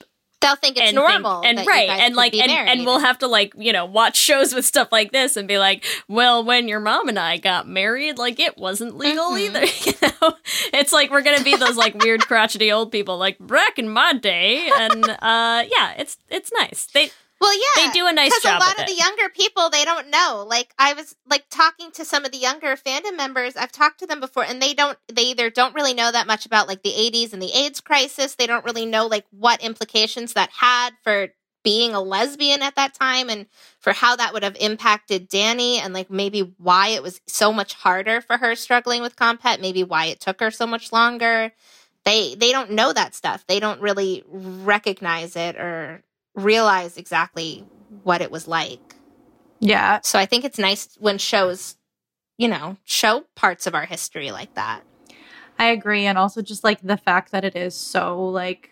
they'll 0.42 0.56
think 0.56 0.78
it's 0.78 0.88
and 0.88 0.96
normal 0.96 1.42
think- 1.42 1.58
and 1.60 1.68
right 1.68 1.90
and 1.90 2.16
like 2.16 2.34
and, 2.34 2.50
and 2.50 2.86
we'll 2.86 3.00
have 3.00 3.18
to 3.18 3.28
like 3.28 3.52
you 3.58 3.74
know 3.74 3.86
watch 3.86 4.16
shows 4.18 4.54
with 4.56 4.66
stuff 4.66 4.88
like 4.92 5.12
this 5.12 5.36
and 5.36 5.48
be 5.50 5.58
like 5.58 5.84
well 6.08 6.44
when 6.46 6.68
your 6.70 6.80
mom 6.80 7.10
and 7.10 7.20
i 7.20 7.36
got 7.38 7.68
married 7.68 8.18
like 8.18 8.40
it 8.40 8.58
wasn't 8.58 8.98
legal 8.98 9.32
Mm-hmm. 9.32 9.56
either 9.58 9.66
you 9.86 9.94
know? 10.22 10.36
It's 10.74 10.94
like 10.94 11.10
we're 11.12 11.22
gonna 11.24 11.44
be 11.44 11.56
those 11.58 11.76
like 11.76 11.94
weird 12.02 12.26
crotchety 12.26 12.72
old 12.72 12.90
people 12.92 13.18
like 13.18 13.36
back 13.40 13.78
in 13.78 13.90
my 13.90 14.14
day 14.14 14.70
and 14.74 15.04
uh 15.10 15.64
yeah 15.70 15.94
it's 15.98 16.18
it's 16.30 16.52
nice. 16.58 16.88
They 16.94 17.12
Well, 17.42 17.54
yeah, 17.54 17.86
They 17.88 17.92
do 17.92 18.08
a 18.08 18.12
nice 18.14 18.32
job. 18.32 18.42
because 18.42 18.56
a 18.56 18.66
lot 18.68 18.76
of 18.78 18.84
it. 18.84 18.88
the 18.88 18.96
younger 18.96 19.30
people 19.30 19.70
they 19.70 19.86
don't 19.86 20.10
know. 20.10 20.46
Like 20.48 20.74
I 20.78 20.94
was 20.94 21.16
like 21.30 21.46
talking 21.50 21.92
to 21.92 22.04
some 22.04 22.26
of 22.26 22.32
the 22.32 22.38
younger 22.38 22.76
fandom 22.76 23.16
members. 23.16 23.56
I've 23.56 23.72
talked 23.72 24.00
to 24.00 24.08
them 24.08 24.20
before, 24.20 24.44
and 24.44 24.62
they 24.62 24.74
don't. 24.74 24.98
They 25.12 25.24
either 25.24 25.50
don't 25.50 25.74
really 25.74 25.94
know 25.94 26.12
that 26.12 26.28
much 26.28 26.46
about 26.46 26.68
like 26.68 26.84
the 26.84 26.92
'80s 26.92 27.32
and 27.34 27.42
the 27.42 27.52
AIDS 27.58 27.80
crisis. 27.80 28.36
They 28.36 28.48
don't 28.48 28.66
really 28.66 28.86
know 28.86 29.08
like 29.08 29.26
what 29.32 29.62
implications 29.64 30.34
that 30.34 30.50
had 30.52 30.92
for 31.04 31.30
being 31.64 31.94
a 31.94 32.02
lesbian 32.02 32.62
at 32.62 32.76
that 32.76 32.94
time, 32.94 33.30
and 33.30 33.46
for 33.80 33.94
how 33.94 34.16
that 34.18 34.34
would 34.34 34.44
have 34.44 34.58
impacted 34.60 35.30
Dani, 35.30 35.78
and 35.78 35.94
like 35.94 36.10
maybe 36.10 36.54
why 36.58 36.90
it 36.90 37.04
was 37.04 37.22
so 37.28 37.54
much 37.54 37.74
harder 37.74 38.20
for 38.22 38.38
her 38.38 38.56
struggling 38.56 39.02
with 39.02 39.16
Comphet. 39.16 39.62
Maybe 39.62 39.84
why 39.84 40.06
it 40.06 40.20
took 40.20 40.42
her 40.42 40.52
so 40.52 40.68
much 40.68 40.92
longer. 40.92 41.54
They 42.04 42.36
they 42.36 42.52
don't 42.52 42.72
know 42.72 42.92
that 42.92 43.16
stuff. 43.16 43.46
They 43.48 43.60
don't 43.62 43.82
really 43.82 44.24
recognize 44.28 45.36
it 45.38 45.56
or 45.56 46.04
realize 46.44 46.98
exactly 46.98 47.66
what 48.04 48.22
it 48.22 48.32
was 48.32 48.48
like. 48.48 48.96
Yeah. 49.60 50.00
So 50.04 50.18
I 50.18 50.26
think 50.26 50.46
it's 50.46 50.58
nice 50.58 50.96
when 51.00 51.18
shows, 51.18 51.76
you 52.38 52.48
know, 52.48 52.78
show 52.86 53.26
parts 53.36 53.68
of 53.68 53.76
our 53.76 53.86
history 53.86 54.32
like 54.32 54.54
that. 54.56 54.82
I 55.58 55.68
agree. 55.68 56.06
And 56.06 56.18
also 56.18 56.42
just 56.42 56.64
like 56.64 56.82
the 56.82 56.98
fact 56.98 57.32
that 57.32 57.44
it 57.44 57.56
is 57.56 57.76
so 57.76 58.24
like 58.24 58.72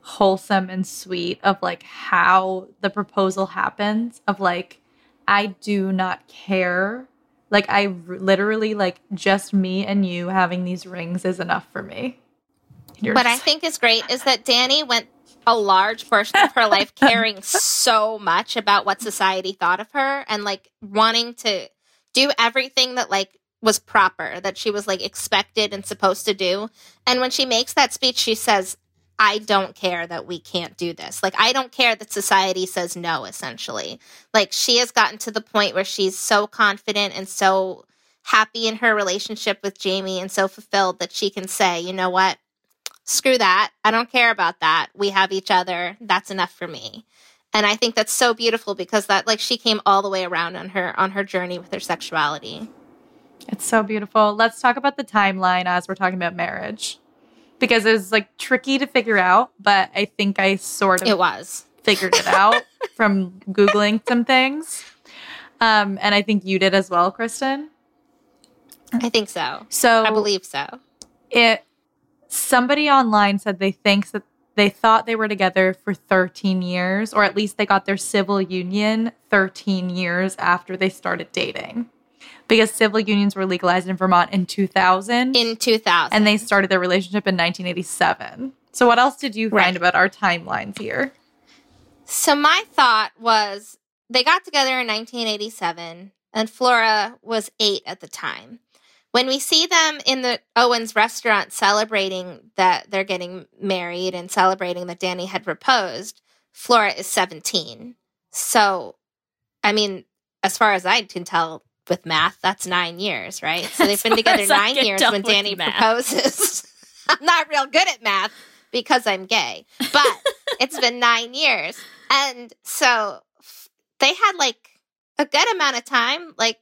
wholesome 0.00 0.68
and 0.68 0.86
sweet 0.86 1.38
of 1.44 1.56
like 1.62 1.84
how 1.84 2.68
the 2.80 2.90
proposal 2.90 3.46
happens 3.46 4.20
of 4.26 4.40
like 4.40 4.80
I 5.28 5.46
do 5.46 5.92
not 5.92 6.26
care. 6.26 7.06
Like 7.50 7.66
I 7.68 7.86
r- 7.86 8.18
literally 8.18 8.74
like 8.74 9.00
just 9.14 9.52
me 9.52 9.86
and 9.86 10.04
you 10.04 10.28
having 10.28 10.64
these 10.64 10.86
rings 10.86 11.24
is 11.24 11.38
enough 11.38 11.66
for 11.70 11.82
me. 11.82 12.18
You're 13.00 13.14
what 13.14 13.26
I 13.26 13.36
think 13.36 13.62
is 13.62 13.78
great 13.78 14.02
is 14.10 14.24
that 14.24 14.44
Dani 14.44 14.86
went 14.86 15.06
a 15.46 15.56
large 15.56 16.08
portion 16.08 16.38
of 16.40 16.52
her 16.52 16.66
life 16.66 16.94
caring 16.96 17.42
so 17.42 18.18
much 18.18 18.56
about 18.56 18.86
what 18.86 19.00
society 19.00 19.52
thought 19.52 19.80
of 19.80 19.90
her 19.92 20.24
and 20.28 20.44
like 20.44 20.70
wanting 20.80 21.34
to 21.34 21.68
do 22.14 22.30
everything 22.38 22.96
that 22.96 23.10
like 23.10 23.38
was 23.60 23.78
proper 23.78 24.40
that 24.40 24.58
she 24.58 24.70
was 24.70 24.86
like 24.86 25.04
expected 25.04 25.72
and 25.72 25.86
supposed 25.86 26.26
to 26.26 26.34
do. 26.34 26.68
And 27.06 27.20
when 27.20 27.30
she 27.30 27.46
makes 27.46 27.74
that 27.74 27.92
speech 27.92 28.16
she 28.16 28.34
says 28.34 28.76
I 29.18 29.38
don't 29.38 29.76
care 29.76 30.04
that 30.06 30.26
we 30.26 30.40
can't 30.40 30.76
do 30.76 30.92
this. 30.92 31.22
Like, 31.22 31.34
I 31.38 31.52
don't 31.52 31.70
care 31.70 31.94
that 31.94 32.10
society 32.10 32.66
says 32.66 32.96
no, 32.96 33.24
essentially. 33.24 34.00
Like, 34.34 34.50
she 34.52 34.78
has 34.78 34.90
gotten 34.90 35.16
to 35.18 35.30
the 35.30 35.40
point 35.40 35.74
where 35.74 35.84
she's 35.84 36.18
so 36.18 36.48
confident 36.48 37.16
and 37.16 37.28
so 37.28 37.84
happy 38.24 38.66
in 38.66 38.76
her 38.76 38.94
relationship 38.94 39.60
with 39.62 39.78
Jamie 39.78 40.20
and 40.20 40.30
so 40.30 40.48
fulfilled 40.48 40.98
that 40.98 41.12
she 41.12 41.30
can 41.30 41.46
say, 41.46 41.80
you 41.80 41.92
know 41.92 42.10
what? 42.10 42.38
Screw 43.04 43.36
that. 43.38 43.72
I 43.84 43.90
don't 43.90 44.10
care 44.10 44.30
about 44.30 44.60
that. 44.60 44.88
We 44.94 45.10
have 45.10 45.32
each 45.32 45.50
other. 45.50 45.96
That's 46.00 46.30
enough 46.30 46.52
for 46.52 46.68
me. 46.68 47.04
And 47.54 47.66
I 47.66 47.76
think 47.76 47.94
that's 47.94 48.12
so 48.12 48.32
beautiful 48.32 48.74
because 48.74 49.06
that 49.06 49.26
like 49.26 49.40
she 49.40 49.58
came 49.58 49.80
all 49.84 50.00
the 50.02 50.08
way 50.08 50.24
around 50.24 50.56
on 50.56 50.70
her 50.70 50.98
on 50.98 51.10
her 51.10 51.24
journey 51.24 51.58
with 51.58 51.72
her 51.72 51.80
sexuality. 51.80 52.70
It's 53.48 53.64
so 53.64 53.82
beautiful. 53.82 54.34
Let's 54.34 54.60
talk 54.60 54.76
about 54.76 54.96
the 54.96 55.04
timeline 55.04 55.66
as 55.66 55.88
we're 55.88 55.94
talking 55.96 56.16
about 56.16 56.34
marriage. 56.34 56.98
Because 57.58 57.84
it 57.84 57.92
was 57.92 58.10
like 58.10 58.36
tricky 58.38 58.78
to 58.78 58.86
figure 58.86 59.18
out, 59.18 59.50
but 59.60 59.90
I 59.94 60.06
think 60.06 60.38
I 60.38 60.56
sort 60.56 61.02
of 61.02 61.08
It 61.08 61.18
was. 61.18 61.66
figured 61.82 62.14
it 62.14 62.26
out 62.26 62.62
from 62.96 63.32
Googling 63.50 64.00
some 64.08 64.24
things. 64.24 64.84
Um, 65.60 65.98
and 66.00 66.14
I 66.14 66.22
think 66.22 66.44
you 66.44 66.58
did 66.58 66.74
as 66.74 66.90
well, 66.90 67.12
Kristin. 67.12 67.68
I 68.92 69.08
think 69.10 69.28
so. 69.28 69.66
So 69.68 70.04
I 70.04 70.10
believe 70.10 70.44
so. 70.44 70.66
it 71.30 71.64
somebody 72.32 72.88
online 72.88 73.38
said 73.38 73.58
they 73.58 73.72
thinks 73.72 74.10
that 74.10 74.22
they 74.54 74.68
thought 74.68 75.06
they 75.06 75.16
were 75.16 75.28
together 75.28 75.74
for 75.74 75.92
13 75.94 76.62
years 76.62 77.12
or 77.12 77.24
at 77.24 77.36
least 77.36 77.56
they 77.58 77.66
got 77.66 77.84
their 77.84 77.96
civil 77.96 78.40
union 78.40 79.12
13 79.30 79.90
years 79.90 80.34
after 80.38 80.76
they 80.76 80.88
started 80.88 81.30
dating 81.32 81.88
because 82.48 82.70
civil 82.70 83.00
unions 83.00 83.36
were 83.36 83.44
legalized 83.46 83.88
in 83.88 83.96
Vermont 83.96 84.30
in 84.32 84.46
2000 84.46 85.36
In 85.36 85.56
2000. 85.56 86.14
and 86.16 86.26
they 86.26 86.36
started 86.38 86.70
their 86.70 86.80
relationship 86.80 87.26
in 87.26 87.36
1987 87.36 88.52
so 88.72 88.86
what 88.86 88.98
else 88.98 89.16
did 89.16 89.36
you 89.36 89.50
find 89.50 89.60
Right. 89.60 89.76
about 89.76 89.94
our 89.94 90.08
timelines 90.08 90.78
here 90.78 91.12
So 92.06 92.34
my 92.34 92.64
thought 92.72 93.12
was 93.20 93.76
they 94.08 94.24
got 94.24 94.44
together 94.44 94.80
in 94.80 94.86
1987 94.86 96.12
and 96.34 96.48
Flora 96.50 97.18
was 97.22 97.50
8 97.60 97.82
at 97.86 98.00
the 98.00 98.08
time. 98.08 98.60
When 99.12 99.26
we 99.26 99.38
see 99.38 99.66
them 99.66 99.98
in 100.06 100.22
the 100.22 100.40
Owens 100.56 100.96
restaurant 100.96 101.52
celebrating 101.52 102.50
that 102.56 102.90
they're 102.90 103.04
getting 103.04 103.46
married 103.60 104.14
and 104.14 104.30
celebrating 104.30 104.86
that 104.88 105.00
Dani 105.00 105.26
had 105.26 105.44
proposed, 105.44 106.20
Flora 106.52 106.92
is 106.92 107.06
17. 107.06 107.94
So 108.32 108.96
I 109.64 109.72
mean, 109.72 110.04
as 110.42 110.58
far 110.58 110.72
as 110.72 110.84
I 110.84 111.02
can 111.02 111.24
tell 111.24 111.62
with 111.88 112.04
math, 112.06 112.38
that's 112.42 112.66
9 112.66 112.98
years, 112.98 113.42
right? 113.42 113.64
So 113.64 113.86
they've 113.86 114.02
been 114.02 114.16
together 114.16 114.46
9 114.46 114.76
years 114.76 115.00
when 115.02 115.22
Dani 115.22 115.56
math. 115.56 115.74
proposes. 115.76 116.66
I'm 117.08 117.24
not 117.24 117.48
real 117.48 117.66
good 117.66 117.88
at 117.88 118.02
math 118.02 118.32
because 118.70 119.06
I'm 119.06 119.26
gay, 119.26 119.66
but 119.92 120.20
it's 120.60 120.78
been 120.80 120.98
nine 120.98 121.34
years. 121.34 121.76
And 122.10 122.52
so 122.62 123.18
f- 123.40 123.68
they 123.98 124.14
had 124.14 124.32
like 124.38 124.70
a 125.18 125.26
good 125.26 125.54
amount 125.54 125.76
of 125.76 125.84
time, 125.84 126.32
like 126.38 126.58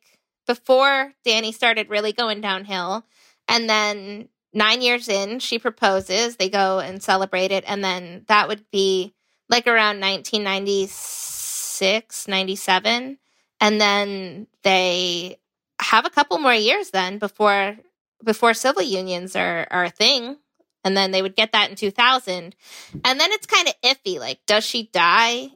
before 0.50 1.14
Dani 1.24 1.54
started 1.54 1.88
really 1.88 2.12
going 2.12 2.40
downhill. 2.40 3.06
And 3.46 3.70
then 3.70 4.28
nine 4.52 4.82
years 4.82 5.08
in, 5.08 5.38
she 5.38 5.60
proposes, 5.60 6.34
they 6.34 6.48
go 6.48 6.80
and 6.80 7.00
celebrate 7.00 7.52
it. 7.52 7.62
And 7.68 7.84
then 7.84 8.24
that 8.26 8.48
would 8.48 8.68
be 8.72 9.14
like 9.48 9.68
around 9.68 10.00
1996, 10.00 12.26
97. 12.26 13.18
And 13.60 13.80
then 13.80 14.48
they 14.64 15.38
have 15.80 16.04
a 16.04 16.10
couple 16.10 16.38
more 16.38 16.52
years 16.52 16.90
then 16.90 17.18
before 17.18 17.76
before 18.24 18.52
civil 18.52 18.82
unions 18.82 19.36
are, 19.36 19.68
are 19.70 19.84
a 19.84 19.90
thing 19.90 20.36
and 20.84 20.96
then 20.96 21.12
they 21.12 21.22
would 21.22 21.36
get 21.36 21.52
that 21.52 21.70
in 21.70 21.76
2000 21.76 22.56
and 23.02 23.20
then 23.20 23.32
it's 23.32 23.46
kind 23.46 23.66
of 23.66 23.72
iffy 23.82 24.18
like 24.18 24.40
does 24.46 24.62
she 24.62 24.90
die 24.92 25.48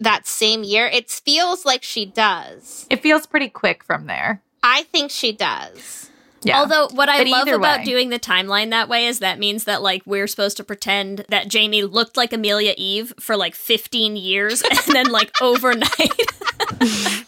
that 0.00 0.26
same 0.26 0.62
year 0.62 0.86
it 0.86 1.10
feels 1.10 1.64
like 1.64 1.82
she 1.82 2.04
does 2.06 2.86
it 2.90 3.02
feels 3.02 3.26
pretty 3.26 3.48
quick 3.48 3.82
from 3.84 4.06
there 4.06 4.40
i 4.62 4.82
think 4.84 5.10
she 5.10 5.32
does 5.32 6.10
yeah 6.42 6.60
Although 6.60 6.88
what 6.94 7.08
I 7.08 7.18
But 7.24 7.26
love 7.28 7.48
about 7.48 7.80
way. 7.80 7.84
doing 7.84 8.10
the 8.10 8.18
timeline 8.20 8.70
that 8.70 8.88
way 8.88 9.06
is 9.06 9.18
that 9.18 9.40
means 9.40 9.64
that 9.64 9.82
like 9.82 10.02
we're 10.06 10.28
supposed 10.28 10.56
to 10.58 10.62
pretend 10.64 11.24
that 11.30 11.48
Jamie 11.48 11.82
looked 11.82 12.16
like 12.16 12.32
Amelia 12.32 12.74
Eve 12.76 13.12
for 13.18 13.36
like 13.36 13.56
15 13.56 14.14
years 14.16 14.62
and 14.62 14.78
then 14.94 15.06
like 15.10 15.32
overnight 15.42 15.90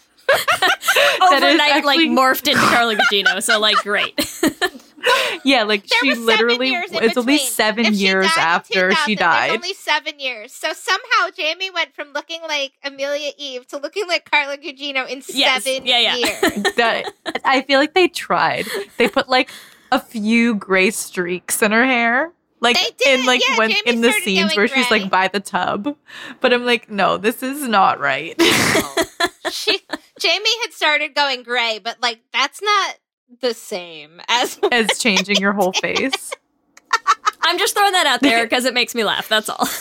overnight 1.21 1.61
actually- 1.61 1.83
like 1.83 1.99
morphed 2.11 2.47
into 2.49 2.61
Carla 2.61 2.95
Gugino. 2.97 3.43
So 3.43 3.59
like 3.59 3.77
great. 3.79 4.15
yeah 5.45 5.63
like 5.65 5.87
There 5.87 5.99
she 6.01 6.15
literally 6.15 6.71
it's 6.73 7.17
only 7.17 7.35
between. 7.35 7.39
seven 7.39 7.87
If 7.87 7.95
years 7.95 8.31
after 8.37 8.93
she 8.93 9.15
died 9.15 9.51
only 9.51 9.75
seven 9.75 10.19
years 10.19 10.53
so 10.53 10.73
somehow 10.73 11.31
jamie 11.37 11.71
went 11.71 11.95
from 11.95 12.13
looking 12.13 12.41
like 12.43 12.73
amelia 12.85 13.31
eve 13.39 13.67
to 13.69 13.79
looking 13.79 14.07
like 14.09 14.29
carla 14.31 14.57
gugino 14.59 15.09
in 15.09 15.23
Yes. 15.29 15.65
seven 15.65 15.87
Yeah, 15.87 15.99
yeah. 15.99 16.17
years 16.17 16.41
that 16.77 17.13
I 17.45 17.63
feel 17.63 17.79
like 17.81 17.95
they 17.95 18.09
tried. 18.09 18.67
They 18.99 19.09
put 19.09 19.29
like 19.29 19.51
a 19.93 20.01
few 20.01 20.55
gray 20.55 20.91
streaks 20.91 21.63
in 21.63 21.73
her 21.73 21.85
hair. 21.85 22.33
Like 22.61 22.77
They 22.77 22.91
did, 22.99 23.21
in 23.21 23.27
like 23.27 23.41
yeah, 23.49 23.57
when 23.59 23.71
Jamie 23.71 23.81
in 23.87 24.01
the 24.03 24.13
scenes 24.13 24.55
where 24.55 24.69
she's 24.69 24.91
like 24.91 25.09
by 25.11 25.29
the 25.29 25.41
tub. 25.41 25.97
But 26.41 26.53
I'm 26.53 26.65
like, 26.67 26.91
no, 26.91 27.17
this 27.17 27.43
is 27.43 27.67
not 27.67 27.99
right. 28.01 28.41
she 29.51 29.81
jamie 30.21 30.51
had 30.63 30.73
started 30.73 31.15
going 31.15 31.43
gray 31.43 31.79
but 31.83 31.97
like 32.03 32.21
that's 32.33 32.61
not 32.63 32.95
the 33.41 33.55
same 33.55 34.21
as 34.29 34.59
As 34.73 34.99
changing 34.99 35.37
your 35.37 35.53
whole 35.53 35.73
face. 35.73 36.33
I'm 37.43 37.59
just 37.59 37.75
throwing 37.75 37.93
that 37.93 38.07
out 38.07 38.21
there 38.21 38.45
because 38.47 38.65
it 38.65 38.75
makes 38.75 38.95
me 38.95 39.05
laugh. 39.05 39.29
That's 39.29 39.49
all. 39.49 39.69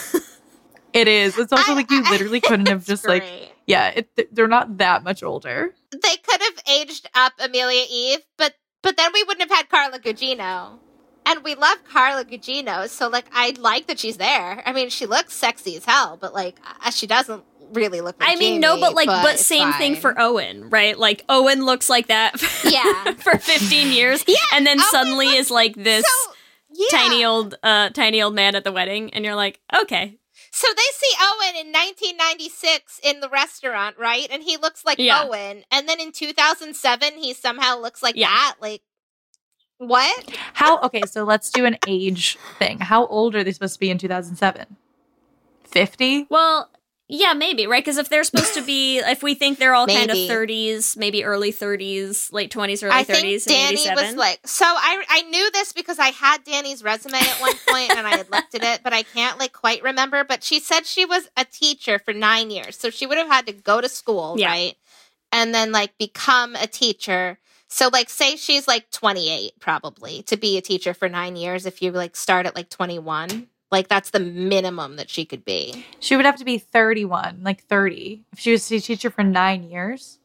It 0.92 1.06
is. 1.06 1.38
It's 1.38 1.52
also 1.52 1.70
I- 1.70 1.74
like 1.76 1.90
you 1.92 2.02
I- 2.04 2.10
literally 2.10 2.40
couldn't 2.40 2.66
have 2.66 2.84
just 2.84 3.06
like 3.06 3.22
yeah, 3.66 3.90
it, 3.94 4.34
they're 4.34 4.48
not 4.48 4.78
that 4.78 5.04
much 5.04 5.22
older. 5.22 5.72
they 5.92 6.16
could 6.16 6.40
have 6.42 6.62
aged 6.68 7.08
up 7.14 7.34
Amelia 7.38 7.84
Eve, 7.88 8.18
but 8.36 8.54
but 8.82 8.96
then 8.96 9.12
we 9.14 9.22
wouldn't 9.22 9.48
have 9.48 9.56
had 9.56 9.68
Carla 9.68 10.00
Gugino. 10.00 10.78
And 11.24 11.44
we 11.44 11.54
love 11.54 11.78
Carla 11.84 12.24
Gugino, 12.24 12.88
so 12.88 13.06
like 13.08 13.26
I 13.32 13.54
like 13.56 13.86
that 13.86 14.00
she's 14.00 14.16
there. 14.16 14.64
I 14.66 14.72
mean, 14.72 14.88
she 14.90 15.06
looks 15.06 15.34
sexy 15.34 15.76
as 15.76 15.84
hell, 15.84 16.18
but 16.20 16.34
like 16.34 16.56
uh, 16.84 16.90
she 16.90 17.06
doesn't 17.06 17.44
really 17.72 18.00
look. 18.00 18.18
Like 18.20 18.28
I 18.30 18.36
mean, 18.36 18.60
no, 18.60 18.78
but 18.78 18.94
like, 18.94 19.06
but, 19.06 19.34
it's 19.34 19.46
same 19.46 19.72
thing 19.74 19.96
for 19.96 20.18
Owen, 20.20 20.70
right? 20.70 20.98
Like 20.98 21.24
Owen 21.28 21.64
looks 21.64 21.88
like 21.88 22.08
that 22.08 22.40
Yeah. 22.64 23.12
for 23.14 23.38
15 23.38 23.92
years, 23.92 24.24
Yeah, 24.26 24.36
and 24.54 24.66
then 24.66 24.78
Owen 24.78 24.86
suddenly 24.90 25.26
looks 25.26 25.38
is 25.38 25.50
like 25.50 25.74
this 25.76 26.04
So, 26.06 26.32
yeah. 26.72 26.98
tiny 26.98 27.24
old, 27.24 27.54
uh, 27.62 27.90
tiny 27.90 28.22
old 28.22 28.34
man 28.34 28.54
at 28.54 28.64
the 28.64 28.72
wedding, 28.72 29.12
and 29.14 29.24
you're 29.24 29.34
like, 29.34 29.60
okay, 29.82 30.18
So 30.52 30.66
they 30.76 30.82
see 30.94 31.14
Owen 31.22 31.56
in 31.66 31.72
1996 31.72 33.00
in 33.02 33.20
the 33.20 33.28
restaurant, 33.28 33.96
right? 33.98 34.26
And 34.30 34.42
he 34.42 34.56
looks 34.56 34.84
like 34.84 34.98
Yeah. 34.98 35.24
Owen. 35.24 35.64
And 35.70 35.88
then 35.88 36.00
in 36.00 36.12
2007, 36.12 37.14
he 37.14 37.32
somehow 37.34 37.78
looks 37.78 38.02
like 38.02 38.16
Yeah. 38.16 38.28
that. 38.28 38.56
Like, 38.60 38.82
what? 39.78 40.28
How 40.54 40.78
okay, 40.80 41.02
so 41.06 41.24
let's 41.24 41.50
do 41.50 41.64
an 41.64 41.78
age 41.86 42.36
thing. 42.58 42.80
How 42.80 43.06
old 43.06 43.34
are 43.34 43.42
they 43.44 43.52
supposed 43.52 43.74
to 43.74 43.80
be 43.80 43.90
in 43.90 43.96
2007? 43.98 44.76
50? 45.64 46.26
well. 46.28 46.68
Yeah, 47.12 47.32
maybe, 47.32 47.66
right? 47.66 47.82
Because 47.84 47.98
if 47.98 48.08
they're 48.08 48.22
supposed 48.22 48.54
to 48.54 48.62
be, 48.62 48.98
if 49.04 49.20
we 49.22 49.34
think 49.34 49.58
they're 49.58 49.74
all 49.74 49.86
kind 49.86 50.10
of 50.10 50.16
30s, 50.16 50.96
maybe 50.96 51.24
early 51.24 51.52
30s, 51.52 52.32
late 52.32 52.52
20s, 52.52 52.84
early 52.84 52.92
I 52.94 53.02
30s, 53.04 53.44
think 53.44 53.70
in 53.72 53.76
Dani 53.76 53.96
was 53.96 54.14
like, 54.14 54.38
so 54.46 54.64
I 54.64 55.02
I 55.08 55.22
knew 55.22 55.50
this 55.50 55.72
because 55.72 55.98
I 55.98 56.08
had 56.08 56.44
Dani's 56.44 56.84
resume 56.84 57.18
at 57.18 57.40
one 57.40 57.54
point 57.68 57.90
and 57.96 58.06
I 58.06 58.16
had 58.16 58.30
looked 58.30 58.54
at 58.54 58.62
it, 58.62 58.82
but 58.84 58.92
I 58.92 59.02
can't 59.02 59.38
like 59.40 59.52
quite 59.52 59.82
remember. 59.82 60.22
But 60.22 60.44
she 60.44 60.60
said 60.60 60.86
she 60.86 61.04
was 61.04 61.28
a 61.36 61.44
teacher 61.44 61.98
for 61.98 62.14
nine 62.14 62.50
years, 62.50 62.76
so 62.78 62.90
she 62.90 63.06
would 63.06 63.18
have 63.18 63.28
had 63.28 63.46
to 63.46 63.52
go 63.52 63.80
to 63.80 63.88
school, 63.88 64.36
Yeah. 64.38 64.46
right, 64.48 64.74
and 65.32 65.52
then 65.52 65.72
like 65.72 65.98
become 65.98 66.54
a 66.54 66.68
teacher. 66.68 67.38
So 67.66 67.88
like, 67.92 68.08
say 68.08 68.36
she's 68.36 68.68
like 68.68 68.90
twenty 68.92 69.30
eight, 69.30 69.52
probably 69.58 70.22
to 70.24 70.36
be 70.36 70.56
a 70.58 70.60
teacher 70.60 70.94
for 70.94 71.08
nine 71.08 71.34
years. 71.36 71.66
If 71.66 71.82
you 71.82 71.90
like 71.90 72.14
start 72.14 72.46
at 72.46 72.54
like 72.54 72.68
twenty 72.68 72.98
one, 73.00 73.48
like 73.70 73.88
that's 73.88 74.10
the 74.10 74.20
minimum 74.20 74.96
that 74.96 75.08
she 75.10 75.24
could 75.24 75.44
be. 75.44 75.84
She 76.00 76.16
would 76.16 76.24
have 76.24 76.36
to 76.36 76.44
be 76.44 76.58
31, 76.58 77.40
like 77.42 77.64
30. 77.64 78.24
If 78.32 78.38
she 78.40 78.52
was 78.52 78.70
a 78.70 78.80
teacher 78.80 79.10
for 79.10 79.22
9 79.22 79.62
years. 79.64 80.18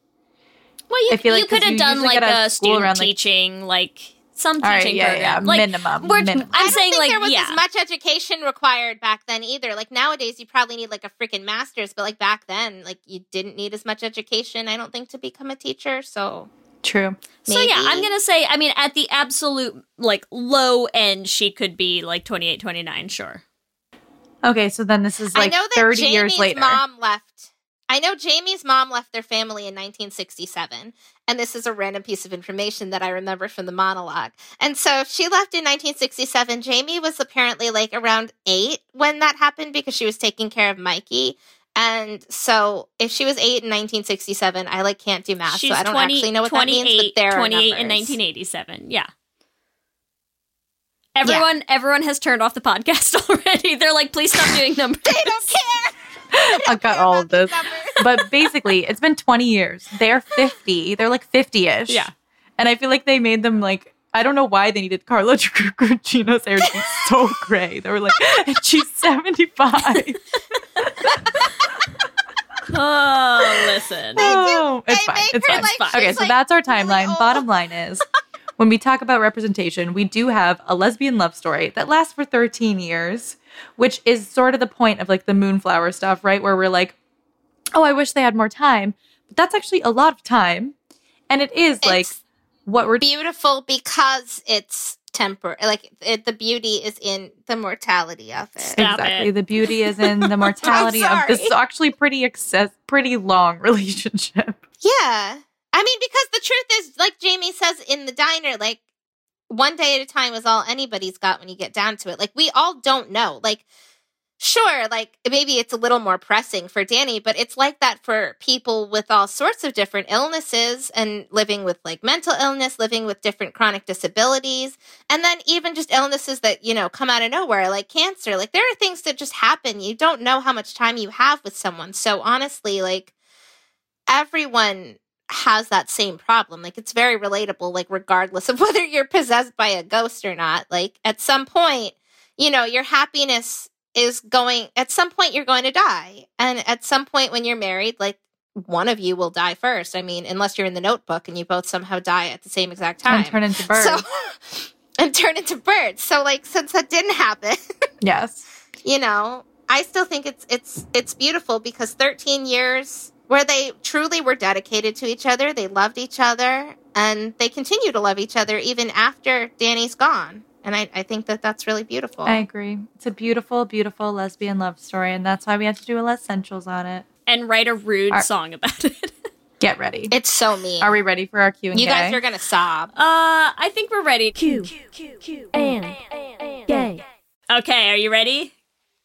well, 0.90 1.00
you, 1.04 1.10
I 1.12 1.16
feel 1.16 1.32
like 1.34 1.42
you 1.42 1.48
could 1.48 1.62
have 1.64 1.78
done 1.78 2.02
like 2.02 2.20
get 2.20 2.22
a 2.46 2.50
school 2.50 2.68
student 2.70 2.82
around, 2.82 2.94
teaching, 2.96 3.62
like 3.62 4.00
some 4.32 4.56
All 4.56 4.68
right, 4.68 4.82
teaching 4.82 4.96
yeah, 4.96 5.06
program. 5.12 5.22
yeah, 5.22 5.38
like, 5.48 5.58
minimum, 5.58 6.08
we're- 6.08 6.22
minimum. 6.22 6.48
I'm 6.52 6.60
I 6.60 6.62
don't 6.64 6.72
saying 6.72 6.92
think 6.92 7.00
like 7.00 7.10
there 7.10 7.20
was 7.20 7.32
yeah. 7.32 7.46
as 7.48 7.56
much 7.56 7.76
education 7.80 8.40
required 8.42 9.00
back 9.00 9.24
then 9.26 9.42
either. 9.42 9.74
Like 9.74 9.90
nowadays, 9.90 10.38
you 10.38 10.46
probably 10.46 10.76
need 10.76 10.90
like 10.90 11.04
a 11.04 11.10
freaking 11.20 11.44
master's, 11.44 11.92
but 11.94 12.02
like 12.02 12.18
back 12.18 12.46
then, 12.46 12.82
like 12.84 12.98
you 13.06 13.20
didn't 13.30 13.56
need 13.56 13.72
as 13.72 13.84
much 13.86 14.02
education. 14.02 14.68
I 14.68 14.76
don't 14.76 14.92
think 14.92 15.08
to 15.10 15.18
become 15.18 15.50
a 15.50 15.56
teacher. 15.56 16.02
So 16.02 16.50
True. 16.86 17.16
So 17.42 17.60
yeah, 17.60 17.74
I'm 17.76 18.02
gonna 18.02 18.20
say. 18.20 18.46
I 18.46 18.56
mean, 18.56 18.72
at 18.76 18.94
the 18.94 19.08
absolute 19.10 19.84
like 19.98 20.26
low 20.30 20.86
end, 20.94 21.28
she 21.28 21.50
could 21.50 21.76
be 21.76 22.02
like 22.02 22.24
28, 22.24 22.60
29, 22.60 23.08
Sure. 23.08 23.42
Okay, 24.44 24.68
so 24.68 24.84
then 24.84 25.02
this 25.02 25.18
is 25.18 25.34
like 25.36 25.52
I 25.52 25.56
know 25.56 25.62
that 25.62 25.74
30 25.74 25.96
Jamie's 25.96 26.12
years 26.12 26.38
later. 26.38 26.60
mom 26.60 26.98
left 27.00 27.52
I 27.88 28.00
know 28.00 28.16
Jamie's 28.16 28.64
mom 28.64 28.90
left 28.90 29.12
their 29.12 29.22
family 29.22 29.62
in 29.62 29.74
1967, 29.74 30.92
and 31.28 31.38
this 31.38 31.54
is 31.54 31.66
a 31.66 31.72
random 31.72 32.02
piece 32.02 32.26
of 32.26 32.32
information 32.32 32.90
that 32.90 33.02
I 33.02 33.10
remember 33.10 33.46
from 33.46 33.66
the 33.66 33.72
monologue. 33.72 34.32
And 34.58 34.76
so 34.76 35.00
if 35.00 35.08
she 35.08 35.24
left 35.24 35.54
in 35.54 35.62
1967, 35.62 36.62
Jamie 36.62 36.98
was 36.98 37.20
apparently 37.20 37.70
like 37.70 37.90
around 37.92 38.32
eight 38.44 38.80
when 38.92 39.20
that 39.20 39.36
happened 39.36 39.72
because 39.72 39.94
she 39.94 40.06
was 40.06 40.18
taking 40.18 40.50
care 40.50 40.70
of 40.70 40.78
Mikey. 40.78 41.38
And 41.78 42.24
so 42.32 42.88
if 42.98 43.10
she 43.10 43.26
was 43.26 43.36
eight 43.36 43.62
in 43.62 43.68
1967, 43.70 44.66
I 44.66 44.80
like 44.80 44.98
can't 44.98 45.24
do 45.26 45.36
math, 45.36 45.58
She's 45.58 45.70
so 45.70 45.76
I 45.76 45.82
don't 45.82 45.92
20 45.92 46.14
actually 46.14 46.30
know 46.32 46.40
what 46.42 46.50
that 46.52 46.66
means. 46.66 46.88
28 46.88 47.12
But 47.14 47.20
there 47.20 47.32
are 47.32 47.38
28 47.38 47.58
in 47.60 47.88
1987. 47.88 48.90
Yeah. 48.90 49.06
Everyone 51.14 51.62
everyone 51.68 52.02
has 52.02 52.18
turned 52.18 52.42
off 52.42 52.54
the 52.54 52.60
podcast 52.60 53.14
already. 53.30 53.74
They're 53.74 53.92
like, 53.94 54.12
please 54.12 54.32
stop 54.32 54.56
doing 54.56 54.74
numbers. 54.78 55.02
they 55.02 55.12
don't 55.24 55.46
care. 55.46 55.92
I've 56.68 56.80
got 56.80 56.98
all 56.98 57.20
of 57.20 57.28
this. 57.28 57.50
But 58.02 58.30
basically, 58.30 58.86
it's 58.86 59.00
been 59.00 59.14
20 59.14 59.44
years. 59.44 59.88
They're 59.98 60.20
50. 60.20 60.94
They're 60.94 61.08
like 61.08 61.24
50 61.24 61.68
ish. 61.68 61.90
Yeah. 61.90 62.08
And 62.58 62.68
I 62.68 62.74
feel 62.74 62.90
like 62.90 63.04
they 63.04 63.18
made 63.18 63.42
them 63.42 63.60
like, 63.60 63.94
I 64.16 64.22
don't 64.22 64.34
know 64.34 64.46
why 64.46 64.70
they 64.70 64.80
needed 64.80 65.04
Carla 65.04 65.36
Gugino's 65.36 66.44
hair 66.46 66.56
to 66.56 66.72
be 66.72 66.80
so 67.06 67.28
gray. 67.42 67.80
They 67.80 67.90
were 67.90 68.00
like, 68.00 68.14
and 68.46 68.56
she's 68.64 68.90
75. 68.94 69.84
Oh, 72.74 73.64
listen. 73.68 74.16
Oh, 74.18 74.82
it's 74.88 75.04
fine. 75.04 75.14
make 75.14 75.34
It's 75.34 75.46
her, 75.46 75.54
fine. 75.54 75.62
like, 75.80 75.94
okay, 75.94 76.12
so 76.12 76.20
like, 76.22 76.28
that's 76.28 76.50
our 76.50 76.60
timeline. 76.62 77.16
Bottom 77.16 77.46
line 77.46 77.70
is 77.70 78.02
when 78.56 78.68
we 78.68 78.76
talk 78.76 79.02
about 79.02 79.20
representation, 79.20 79.94
we 79.94 80.02
do 80.02 80.28
have 80.28 80.60
a 80.66 80.74
lesbian 80.74 81.16
love 81.16 81.36
story 81.36 81.70
that 81.70 81.88
lasts 81.88 82.12
for 82.12 82.24
13 82.24 82.80
years, 82.80 83.36
which 83.76 84.00
is 84.04 84.26
sort 84.26 84.52
of 84.52 84.58
the 84.60 84.66
point 84.66 84.98
of 85.00 85.08
like 85.08 85.26
the 85.26 85.32
moonflower 85.32 85.92
stuff, 85.92 86.24
right? 86.24 86.42
Where 86.42 86.56
we're 86.56 86.68
like, 86.68 86.96
oh, 87.72 87.84
I 87.84 87.92
wish 87.92 88.12
they 88.12 88.22
had 88.22 88.34
more 88.34 88.48
time. 88.48 88.94
But 89.28 89.36
that's 89.36 89.54
actually 89.54 89.82
a 89.82 89.90
lot 89.90 90.12
of 90.14 90.24
time. 90.24 90.74
And 91.30 91.40
it 91.40 91.52
is 91.52 91.84
like 91.84 92.00
It's 92.06 92.24
what 92.66 92.88
we're 92.88 92.98
beautiful 92.98 93.62
because 93.62 94.42
it's 94.46 94.98
temper. 95.12 95.56
Like 95.62 95.92
it, 96.02 96.24
the 96.24 96.32
beauty 96.32 96.74
is 96.84 96.98
in 97.00 97.30
the 97.46 97.56
mortality 97.56 98.34
of 98.34 98.50
it. 98.54 98.60
Stop 98.60 98.98
exactly 98.98 99.28
it. 99.28 99.32
the 99.32 99.42
beauty 99.42 99.82
is 99.82 99.98
in 99.98 100.20
the 100.20 100.36
mortality 100.36 101.02
of 101.04 101.20
this 101.28 101.46
sorry. 101.46 101.62
actually 101.62 101.90
pretty 101.92 102.24
excess, 102.24 102.70
pretty 102.86 103.16
long 103.16 103.58
relationship. 103.60 104.66
Yeah. 104.80 105.38
I 105.72 105.82
mean, 105.82 105.98
because 106.00 106.26
the 106.32 106.40
truth 106.42 106.80
is, 106.80 106.96
like 106.98 107.18
Jamie 107.20 107.52
says 107.52 107.80
in 107.88 108.04
the 108.04 108.12
diner, 108.12 108.56
like 108.58 108.80
one 109.48 109.76
day 109.76 110.00
at 110.00 110.02
a 110.02 110.06
time 110.06 110.34
is 110.34 110.44
all 110.44 110.64
anybody's 110.68 111.18
got 111.18 111.38
when 111.38 111.48
you 111.48 111.56
get 111.56 111.72
down 111.72 111.96
to 111.98 112.10
it. 112.10 112.18
Like 112.18 112.32
we 112.34 112.50
all 112.54 112.80
don't 112.80 113.12
know. 113.12 113.40
Like, 113.44 113.64
sure, 114.38 114.88
like 114.88 115.18
maybe 115.28 115.58
it's 115.58 115.72
a 115.72 115.76
little 115.78 115.98
more 115.98 116.18
pressing 116.18 116.68
for 116.68 116.84
Dani, 116.84 117.22
but 117.22 117.38
it's 117.38 117.56
like 117.56 117.80
that 117.80 118.04
for 118.04 118.36
people 118.40 118.88
with 118.90 119.10
all 119.10 119.26
sorts 119.26 119.64
of 119.64 119.72
different 119.72 120.08
illnesses 120.10 120.90
and 120.90 121.26
living 121.30 121.64
with 121.64 121.78
like 121.84 122.04
mental 122.04 122.34
illness, 122.34 122.78
living 122.78 123.06
with 123.06 123.22
different 123.22 123.54
chronic 123.54 123.86
disabilities, 123.86 124.76
and 125.08 125.24
then 125.24 125.38
even 125.46 125.74
just 125.74 125.92
illnesses 125.92 126.40
that, 126.40 126.64
you 126.64 126.74
know, 126.74 126.88
come 126.88 127.08
out 127.10 127.22
of 127.22 127.30
nowhere, 127.30 127.70
like 127.70 127.88
cancer. 127.88 128.36
Like 128.36 128.52
there 128.52 128.62
are 128.62 128.74
things 128.76 129.02
that 129.02 129.16
just 129.16 129.34
happen. 129.34 129.80
You 129.80 129.94
don't 129.94 130.22
know 130.22 130.40
how 130.40 130.52
much 130.52 130.74
time 130.74 130.96
you 130.98 131.10
have 131.10 131.42
with 131.44 131.56
someone. 131.56 131.92
So 131.92 132.20
honestly, 132.20 132.82
like, 132.82 133.14
everyone 134.08 134.96
has 135.30 135.68
that 135.68 135.90
same 135.90 136.18
problem. 136.18 136.62
Like 136.62 136.78
it's 136.78 136.92
very 136.92 137.18
relatable, 137.18 137.72
like 137.72 137.86
regardless 137.90 138.48
of 138.50 138.60
whether 138.60 138.84
you're 138.84 139.06
possessed 139.06 139.56
by 139.56 139.68
a 139.68 139.82
ghost 139.82 140.24
or 140.24 140.34
not. 140.34 140.66
Like 140.70 140.98
at 141.04 141.20
some 141.20 141.46
point, 141.46 141.94
you 142.36 142.50
know, 142.50 142.64
your 142.64 142.82
happiness 142.82 143.68
is 143.96 144.20
going 144.20 144.68
at 144.76 144.92
some 144.92 145.10
point 145.10 145.32
you're 145.32 145.44
going 145.44 145.64
to 145.64 145.72
die. 145.72 146.26
And 146.38 146.62
at 146.68 146.84
some 146.84 147.06
point 147.06 147.32
when 147.32 147.44
you're 147.44 147.56
married, 147.56 147.96
like 147.98 148.18
one 148.52 148.88
of 148.88 149.00
you 149.00 149.16
will 149.16 149.30
die 149.30 149.54
first. 149.54 149.96
I 149.96 150.02
mean, 150.02 150.26
unless 150.26 150.56
you're 150.56 150.66
in 150.66 150.74
the 150.74 150.80
notebook 150.80 151.26
and 151.26 151.36
you 151.36 151.44
both 151.44 151.66
somehow 151.66 151.98
die 151.98 152.28
at 152.28 152.42
the 152.42 152.48
same 152.48 152.70
exact 152.70 153.00
time. 153.00 153.20
And 153.20 153.26
turn 153.26 153.42
into 153.42 153.66
birds. 153.66 153.84
So 153.84 153.98
and 154.98 155.14
turn 155.14 155.36
into 155.36 155.56
birds. 155.56 156.02
So 156.02 156.22
like 156.22 156.46
since 156.46 156.72
that 156.72 156.90
didn't 156.90 157.14
happen, 157.14 157.56
yes. 158.00 158.68
you 158.84 158.98
know, 158.98 159.44
I 159.68 159.82
still 159.82 160.04
think 160.04 160.26
it's 160.26 160.46
it's 160.48 160.86
it's 160.94 161.14
beautiful 161.14 161.58
because 161.58 161.94
13 161.94 162.46
years 162.46 163.12
where 163.28 163.44
they 163.44 163.72
truly 163.82 164.20
were 164.20 164.36
dedicated 164.36 164.94
to 164.96 165.06
each 165.06 165.26
other, 165.26 165.52
they 165.52 165.66
loved 165.66 165.98
each 165.98 166.20
other, 166.20 166.76
and 166.94 167.34
they 167.38 167.48
continue 167.48 167.90
to 167.90 168.00
love 168.00 168.18
each 168.18 168.36
other 168.36 168.58
even 168.58 168.90
after 168.90 169.48
Dani's 169.58 169.96
gone. 169.96 170.44
And 170.66 170.74
I, 170.74 170.90
I 170.92 171.04
think 171.04 171.26
that 171.26 171.42
that's 171.42 171.68
really 171.68 171.84
beautiful. 171.84 172.24
I 172.24 172.38
agree. 172.38 172.80
It's 172.96 173.06
a 173.06 173.12
beautiful, 173.12 173.64
beautiful 173.64 174.12
lesbian 174.12 174.58
love 174.58 174.80
story, 174.80 175.12
and 175.14 175.24
that's 175.24 175.46
why 175.46 175.56
we 175.56 175.64
had 175.64 175.76
to 175.76 175.84
do 175.84 175.96
a 175.96 176.02
Lez-ssentials 176.02 176.66
on 176.66 176.86
it. 176.86 177.04
And 177.24 177.48
write 177.48 177.68
a 177.68 177.74
rude 177.74 178.12
Are- 178.12 178.22
song 178.22 178.52
about 178.52 178.84
it. 178.84 179.12
Get 179.58 179.78
ready. 179.78 180.06
it's 180.12 180.28
so 180.28 180.56
mean. 180.58 180.82
Are 180.82 180.90
we 180.90 181.00
ready 181.00 181.24
for 181.24 181.40
our 181.40 181.50
Q 181.50 181.70
and 181.70 181.80
you 181.80 181.86
guys 181.86 182.12
are 182.12 182.20
gonna 182.20 182.38
sob. 182.38 182.90
Uh, 182.90 182.92
I 183.56 183.70
think 183.72 183.90
we're 183.90 184.04
ready. 184.04 184.30
Q, 184.30 184.62
Q, 184.62 185.48
and, 185.54 185.96
gay. 186.68 187.02
Okay, 187.50 187.88
are 187.88 187.96
you 187.96 188.12
ready? 188.12 188.52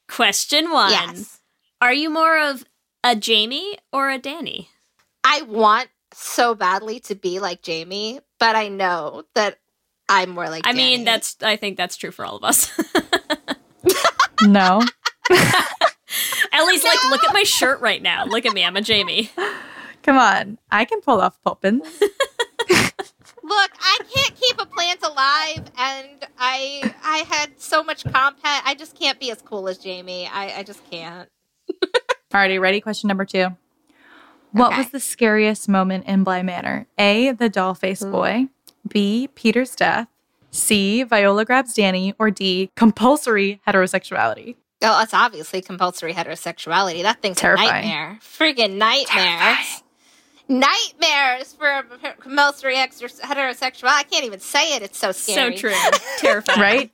Question 0.10 0.70
one. 0.72 0.92
Yes. 0.92 1.40
Are 1.80 1.94
you 1.94 2.10
more 2.10 2.38
of 2.38 2.66
a 3.02 3.16
Jamie 3.16 3.78
or 3.94 4.10
a 4.10 4.20
Dani? 4.20 4.68
I 5.24 5.44
want 5.44 5.88
so 6.14 6.54
badly 6.54 7.00
to 7.02 7.16
be 7.16 7.40
like 7.40 7.62
Jamie, 7.62 8.20
but 8.38 8.58
I 8.58 8.68
know 8.68 9.24
that 9.36 9.58
I'm 10.14 10.32
more 10.32 10.50
like 10.50 10.68
I 10.68 10.74
Dani. 10.74 10.76
mean, 10.76 11.04
that's 11.06 11.38
I 11.42 11.56
think 11.56 11.78
that's 11.78 11.96
true 11.98 12.12
for 12.12 12.26
all 12.26 12.36
of 12.38 12.44
us. 12.44 12.72
No. 14.48 14.82
Ellie's 16.52 16.84
like, 16.84 17.04
look 17.12 17.24
at 17.24 17.32
my 17.34 17.44
shirt 17.46 17.80
right 17.80 18.02
now. 18.02 18.26
Look 18.26 18.46
at 18.48 18.54
me, 18.54 18.66
I'm 18.66 18.76
a 18.76 18.82
Jamie. 18.82 19.30
Come 20.02 20.18
on. 20.18 20.58
I 20.72 20.84
can 20.84 21.00
pull 21.02 21.22
off 21.22 21.40
Poppins. 21.44 21.84
Look, 23.44 23.72
I 23.80 24.00
can't 24.14 24.36
keep 24.36 24.60
a 24.60 24.66
plant 24.66 25.02
alive, 25.04 25.72
and 25.78 26.28
I 26.40 26.94
I 27.04 27.18
had 27.30 27.60
so 27.62 27.84
much 27.84 28.04
comphet. 28.04 28.62
I 28.66 28.76
just 28.78 28.98
can't 28.98 29.20
be 29.20 29.30
as 29.32 29.42
cool 29.42 29.68
as 29.68 29.78
Jamie. 29.78 30.28
I, 30.32 30.60
I 30.60 30.64
just 30.64 30.90
can't. 30.90 31.30
Alrighty, 32.32 32.60
ready? 32.60 32.82
Question 32.82 33.10
number 33.10 33.26
two. 33.26 33.48
What 34.52 34.72
Okay. 34.72 34.78
was 34.78 34.90
the 34.90 35.00
scariest 35.00 35.70
moment 35.70 36.06
in 36.08 36.24
Bly 36.24 36.42
Manor? 36.44 36.88
A. 36.98 37.32
The 37.32 37.50
doll 37.50 37.74
face 37.76 38.02
hmm. 38.02 38.12
boy. 38.12 38.48
B. 38.94 39.30
Peter's 39.36 39.76
death. 39.76 40.08
C. 40.52 41.04
Viola 41.04 41.46
grabs 41.46 41.74
Dani. 41.76 42.14
Or 42.20 42.30
D. 42.32 42.70
Compulsory 42.76 43.62
heterosexuality. 43.68 44.56
Well, 44.82 45.00
it's 45.02 45.14
obviously 45.14 45.62
compulsory 45.62 46.14
heterosexuality. 46.14 47.04
That 47.04 47.22
thing's 47.22 47.38
Terrifying. 47.38 47.86
a 47.86 47.88
nightmare. 47.88 48.20
Friggin' 48.22 48.78
nightmares. 48.78 49.84
Nightmares 50.48 51.54
for 51.54 51.84
compulsory 52.20 52.76
heterosexual. 52.76 53.88
I 53.88 54.04
can't 54.04 54.26
even 54.26 54.40
say 54.40 54.76
it. 54.76 54.82
It's 54.82 54.98
so 54.98 55.12
scary. 55.12 55.56
So 55.56 55.70
true. 55.70 55.76
Terrifying. 56.18 56.60
Right? 56.60 56.92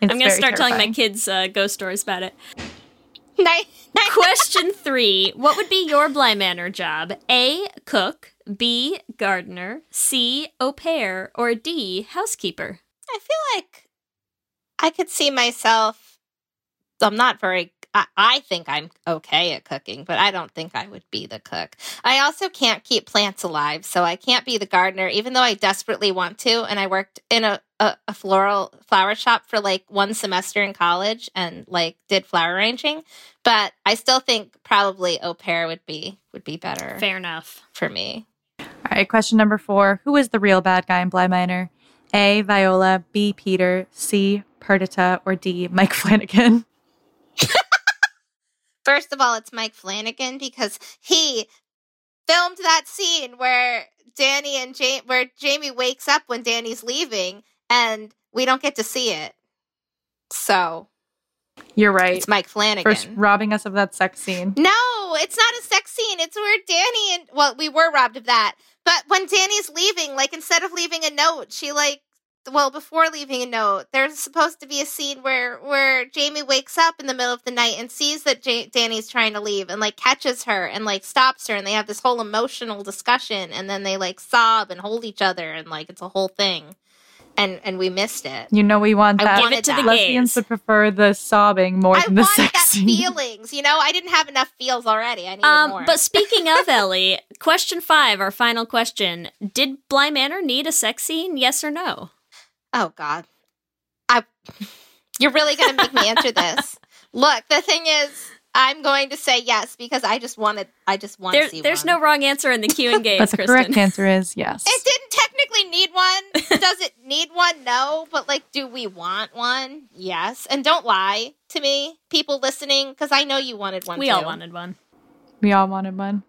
It's 0.00 0.12
I'm 0.12 0.18
gonna 0.18 0.24
very 0.30 0.32
start 0.40 0.56
telling 0.56 0.76
my 0.76 0.88
kids 0.88 1.26
uh, 1.26 1.46
ghost 1.46 1.74
stories 1.74 2.02
about 2.02 2.22
it. 2.22 2.34
Night- 3.38 3.66
night- 3.94 4.10
Question 4.10 4.72
three 4.72 5.32
What 5.36 5.56
would 5.56 5.68
be 5.70 5.86
your 5.88 6.08
Bly 6.08 6.34
Manor 6.34 6.70
job? 6.70 7.14
A. 7.30 7.66
Cook. 7.86 8.32
B. 8.56 9.00
Gardener. 9.16 9.82
C. 9.90 10.48
Au 10.60 10.72
pair. 10.72 11.30
Or 11.34 11.54
D. 11.54 12.02
Housekeeper. 12.02 12.80
I 13.10 13.18
feel 13.18 13.56
like 13.56 13.88
I 14.80 14.90
could 14.90 15.08
see 15.08 15.30
myself. 15.30 16.18
I'm 17.00 17.16
not 17.16 17.40
very. 17.40 17.72
I, 17.94 18.04
I 18.16 18.40
think 18.40 18.68
I'm 18.68 18.90
okay 19.06 19.54
at 19.54 19.64
cooking, 19.64 20.04
but 20.04 20.18
I 20.18 20.30
don't 20.30 20.50
think 20.50 20.72
I 20.74 20.86
would 20.86 21.04
be 21.10 21.26
the 21.26 21.40
cook. 21.40 21.74
I 22.04 22.18
also 22.20 22.50
can't 22.50 22.84
keep 22.84 23.06
plants 23.06 23.44
alive, 23.44 23.86
so 23.86 24.04
I 24.04 24.16
can't 24.16 24.44
be 24.44 24.58
the 24.58 24.66
gardener, 24.66 25.08
even 25.08 25.32
though 25.32 25.40
I 25.40 25.54
desperately 25.54 26.12
want 26.12 26.38
to. 26.40 26.64
And 26.64 26.78
I 26.78 26.86
worked 26.86 27.20
in 27.30 27.44
a, 27.44 27.62
a, 27.80 27.96
a 28.06 28.12
floral 28.14 28.74
flower 28.86 29.14
shop 29.14 29.44
for 29.46 29.58
like 29.58 29.84
one 29.88 30.12
semester 30.12 30.62
in 30.62 30.74
college 30.74 31.30
and 31.34 31.64
like 31.66 31.96
did 32.08 32.26
flower 32.26 32.54
arranging. 32.54 33.04
But 33.42 33.72
I 33.86 33.94
still 33.94 34.20
think 34.20 34.56
probably 34.64 35.18
au 35.22 35.32
pair 35.32 35.66
would 35.66 35.84
be 35.86 36.18
would 36.34 36.44
be 36.44 36.58
better 36.58 36.98
Fair 37.00 37.16
enough. 37.16 37.62
for 37.72 37.88
me. 37.88 38.26
All 38.84 38.96
right, 38.96 39.08
question 39.08 39.38
number 39.38 39.58
four. 39.58 40.00
Who 40.04 40.16
is 40.16 40.30
the 40.30 40.40
real 40.40 40.60
bad 40.60 40.86
guy 40.86 41.00
in 41.00 41.08
Bly 41.08 41.28
Manor? 41.28 41.70
A. 42.14 42.42
Viola. 42.42 43.04
B. 43.12 43.32
Peter. 43.32 43.86
C. 43.90 44.42
Perdita. 44.60 45.20
Or 45.24 45.34
D. 45.34 45.68
Mike 45.68 45.92
Flanagan. 45.94 46.64
First 48.84 49.12
of 49.12 49.20
all, 49.20 49.34
it's 49.34 49.52
Mike 49.52 49.74
Flanagan 49.74 50.38
because 50.38 50.78
he 51.00 51.46
filmed 52.26 52.56
that 52.58 52.84
scene 52.86 53.36
where 53.36 53.86
Dani 54.18 54.54
and 54.54 54.74
where 55.06 55.26
Jamie 55.38 55.70
wakes 55.70 56.08
up 56.08 56.22
when 56.26 56.42
Dani's 56.42 56.82
leaving, 56.82 57.42
and 57.68 58.14
we 58.32 58.44
don't 58.44 58.62
get 58.62 58.76
to 58.76 58.82
see 58.82 59.12
it. 59.12 59.34
So 60.32 60.88
You're 61.74 61.92
right. 61.92 62.16
it's 62.16 62.28
Mike 62.28 62.48
Flanagan. 62.48 62.94
For 62.94 63.10
robbing 63.14 63.52
us 63.52 63.66
of 63.66 63.72
that 63.74 63.94
sex 63.94 64.20
scene. 64.20 64.54
no, 64.56 64.70
it's 65.14 65.36
not 65.36 65.54
a 65.54 65.62
sex 65.62 65.92
scene. 65.92 66.20
It's 66.20 66.36
where 66.36 66.58
Dani 66.68 67.14
and 67.20 67.28
well, 67.34 67.54
we 67.56 67.68
were 67.68 67.90
robbed 67.90 68.16
of 68.16 68.24
that. 68.24 68.56
But 68.84 69.04
when 69.08 69.26
Dani's 69.26 69.70
leaving, 69.70 70.14
like 70.14 70.32
instead 70.32 70.62
of 70.62 70.72
leaving 70.72 71.04
a 71.04 71.10
note, 71.10 71.52
she 71.52 71.72
like 71.72 72.00
well, 72.50 72.70
before 72.70 73.08
leaving 73.08 73.42
a 73.42 73.46
note, 73.46 73.86
there's 73.92 74.18
supposed 74.18 74.60
to 74.60 74.66
be 74.66 74.80
a 74.80 74.86
scene 74.86 75.22
where 75.22 75.58
where 75.58 76.06
Jamie 76.06 76.42
wakes 76.42 76.78
up 76.78 76.94
in 76.98 77.06
the 77.06 77.14
middle 77.14 77.32
of 77.34 77.44
the 77.44 77.50
night 77.50 77.74
and 77.78 77.90
sees 77.90 78.22
that 78.22 78.42
J- 78.42 78.66
Dani's 78.68 79.08
trying 79.08 79.34
to 79.34 79.40
leave 79.40 79.68
and 79.68 79.80
like 79.80 79.96
catches 79.96 80.44
her 80.44 80.66
and 80.66 80.84
like 80.84 81.04
stops 81.04 81.48
her 81.48 81.54
and 81.54 81.66
they 81.66 81.72
have 81.72 81.86
this 81.86 82.00
whole 82.00 82.20
emotional 82.20 82.82
discussion 82.82 83.52
and 83.52 83.68
then 83.68 83.82
they 83.82 83.96
like 83.96 84.18
sob 84.20 84.70
and 84.70 84.80
hold 84.80 85.04
each 85.04 85.20
other 85.20 85.52
and 85.52 85.68
like 85.68 85.90
it's 85.90 86.02
a 86.02 86.08
whole 86.08 86.28
thing. 86.28 86.74
And 87.38 87.60
and 87.64 87.78
we 87.78 87.88
missed 87.88 88.26
it. 88.26 88.48
You 88.50 88.62
know 88.64 88.80
we 88.80 88.94
want 88.94 89.18
that. 89.18 89.26
I 89.28 89.34
that. 89.36 89.40
wanted 89.42 89.64
that. 89.66 89.84
Lesbians 89.84 90.34
would 90.36 90.48
prefer 90.48 90.90
the 90.90 91.12
sobbing 91.14 91.78
more 91.80 91.98
than 92.00 92.16
the 92.16 92.22
wanted 92.22 92.34
sex 92.34 92.52
that 92.52 92.66
scene. 92.66 92.88
feelings, 92.98 93.52
you 93.52 93.62
know. 93.62 93.78
I 93.78 93.92
didn't 93.92 94.10
have 94.10 94.28
enough 94.28 94.52
feels 94.58 94.86
already. 94.86 95.26
I 95.26 95.36
needed 95.36 95.44
Um, 95.44 95.70
more. 95.70 95.84
but 95.86 96.00
speaking 96.00 96.48
of 96.48 96.68
Ellie, 96.68 97.20
question 97.38 97.80
five, 97.80 98.20
our 98.20 98.30
final 98.32 98.66
question: 98.66 99.28
Did 99.54 99.78
Bly 99.88 100.10
Manor 100.10 100.42
need 100.42 100.66
a 100.66 100.72
sex 100.72 101.04
scene? 101.04 101.36
Yes 101.36 101.62
or 101.62 101.70
no? 101.70 102.10
Oh 102.74 102.92
God, 102.96 103.24
I. 104.08 104.24
You're 105.20 105.32
really 105.32 105.56
gonna 105.56 105.74
make 105.74 105.92
me 105.94 106.08
answer 106.08 106.32
this. 106.32 106.78
Look, 107.12 107.44
the 107.48 107.60
thing 107.62 107.84
is, 107.86 108.30
I'm 108.60 108.82
going 108.82 109.10
to 109.10 109.16
say 109.16 109.40
yes 109.40 109.76
because 109.76 110.02
I 110.02 110.18
just 110.18 110.36
wanted. 110.36 110.66
I 110.86 110.96
just 110.96 111.20
want 111.20 111.34
There, 111.34 111.44
to 111.44 111.48
see. 111.48 111.60
there's 111.60 111.84
one. 111.84 111.94
no 111.94 112.00
wrong 112.00 112.24
answer 112.24 112.50
in 112.50 112.60
the 112.60 112.66
Q 112.66 112.92
and 112.96 113.04
games, 113.04 113.20
But 113.20 113.30
the 113.30 113.36
Kristin. 113.36 113.46
correct 113.46 113.76
answer 113.76 114.04
is 114.04 114.36
yes. 114.36 114.64
It 114.66 114.84
didn't 114.84 115.10
technically 115.12 115.70
need 115.70 115.90
one. 115.92 116.58
Does 116.60 116.80
it 116.80 116.92
need 117.04 117.28
one? 117.32 117.62
No. 117.64 118.08
But 118.10 118.26
like, 118.26 118.50
do 118.50 118.66
we 118.66 118.88
want 118.88 119.32
one? 119.34 119.84
Yes. 119.94 120.46
And 120.50 120.64
don't 120.64 120.84
lie 120.84 121.34
to 121.50 121.60
me, 121.60 122.00
people 122.10 122.40
listening, 122.42 122.90
because 122.90 123.12
I 123.12 123.22
know 123.22 123.36
you 123.38 123.56
wanted 123.56 123.86
one. 123.86 123.98
we 124.00 124.06
too. 124.08 124.12
all 124.14 124.24
wanted 124.24 124.52
one. 124.52 124.74
We 125.40 125.52
all 125.52 125.68
wanted 125.68 125.96
one. 125.96 126.24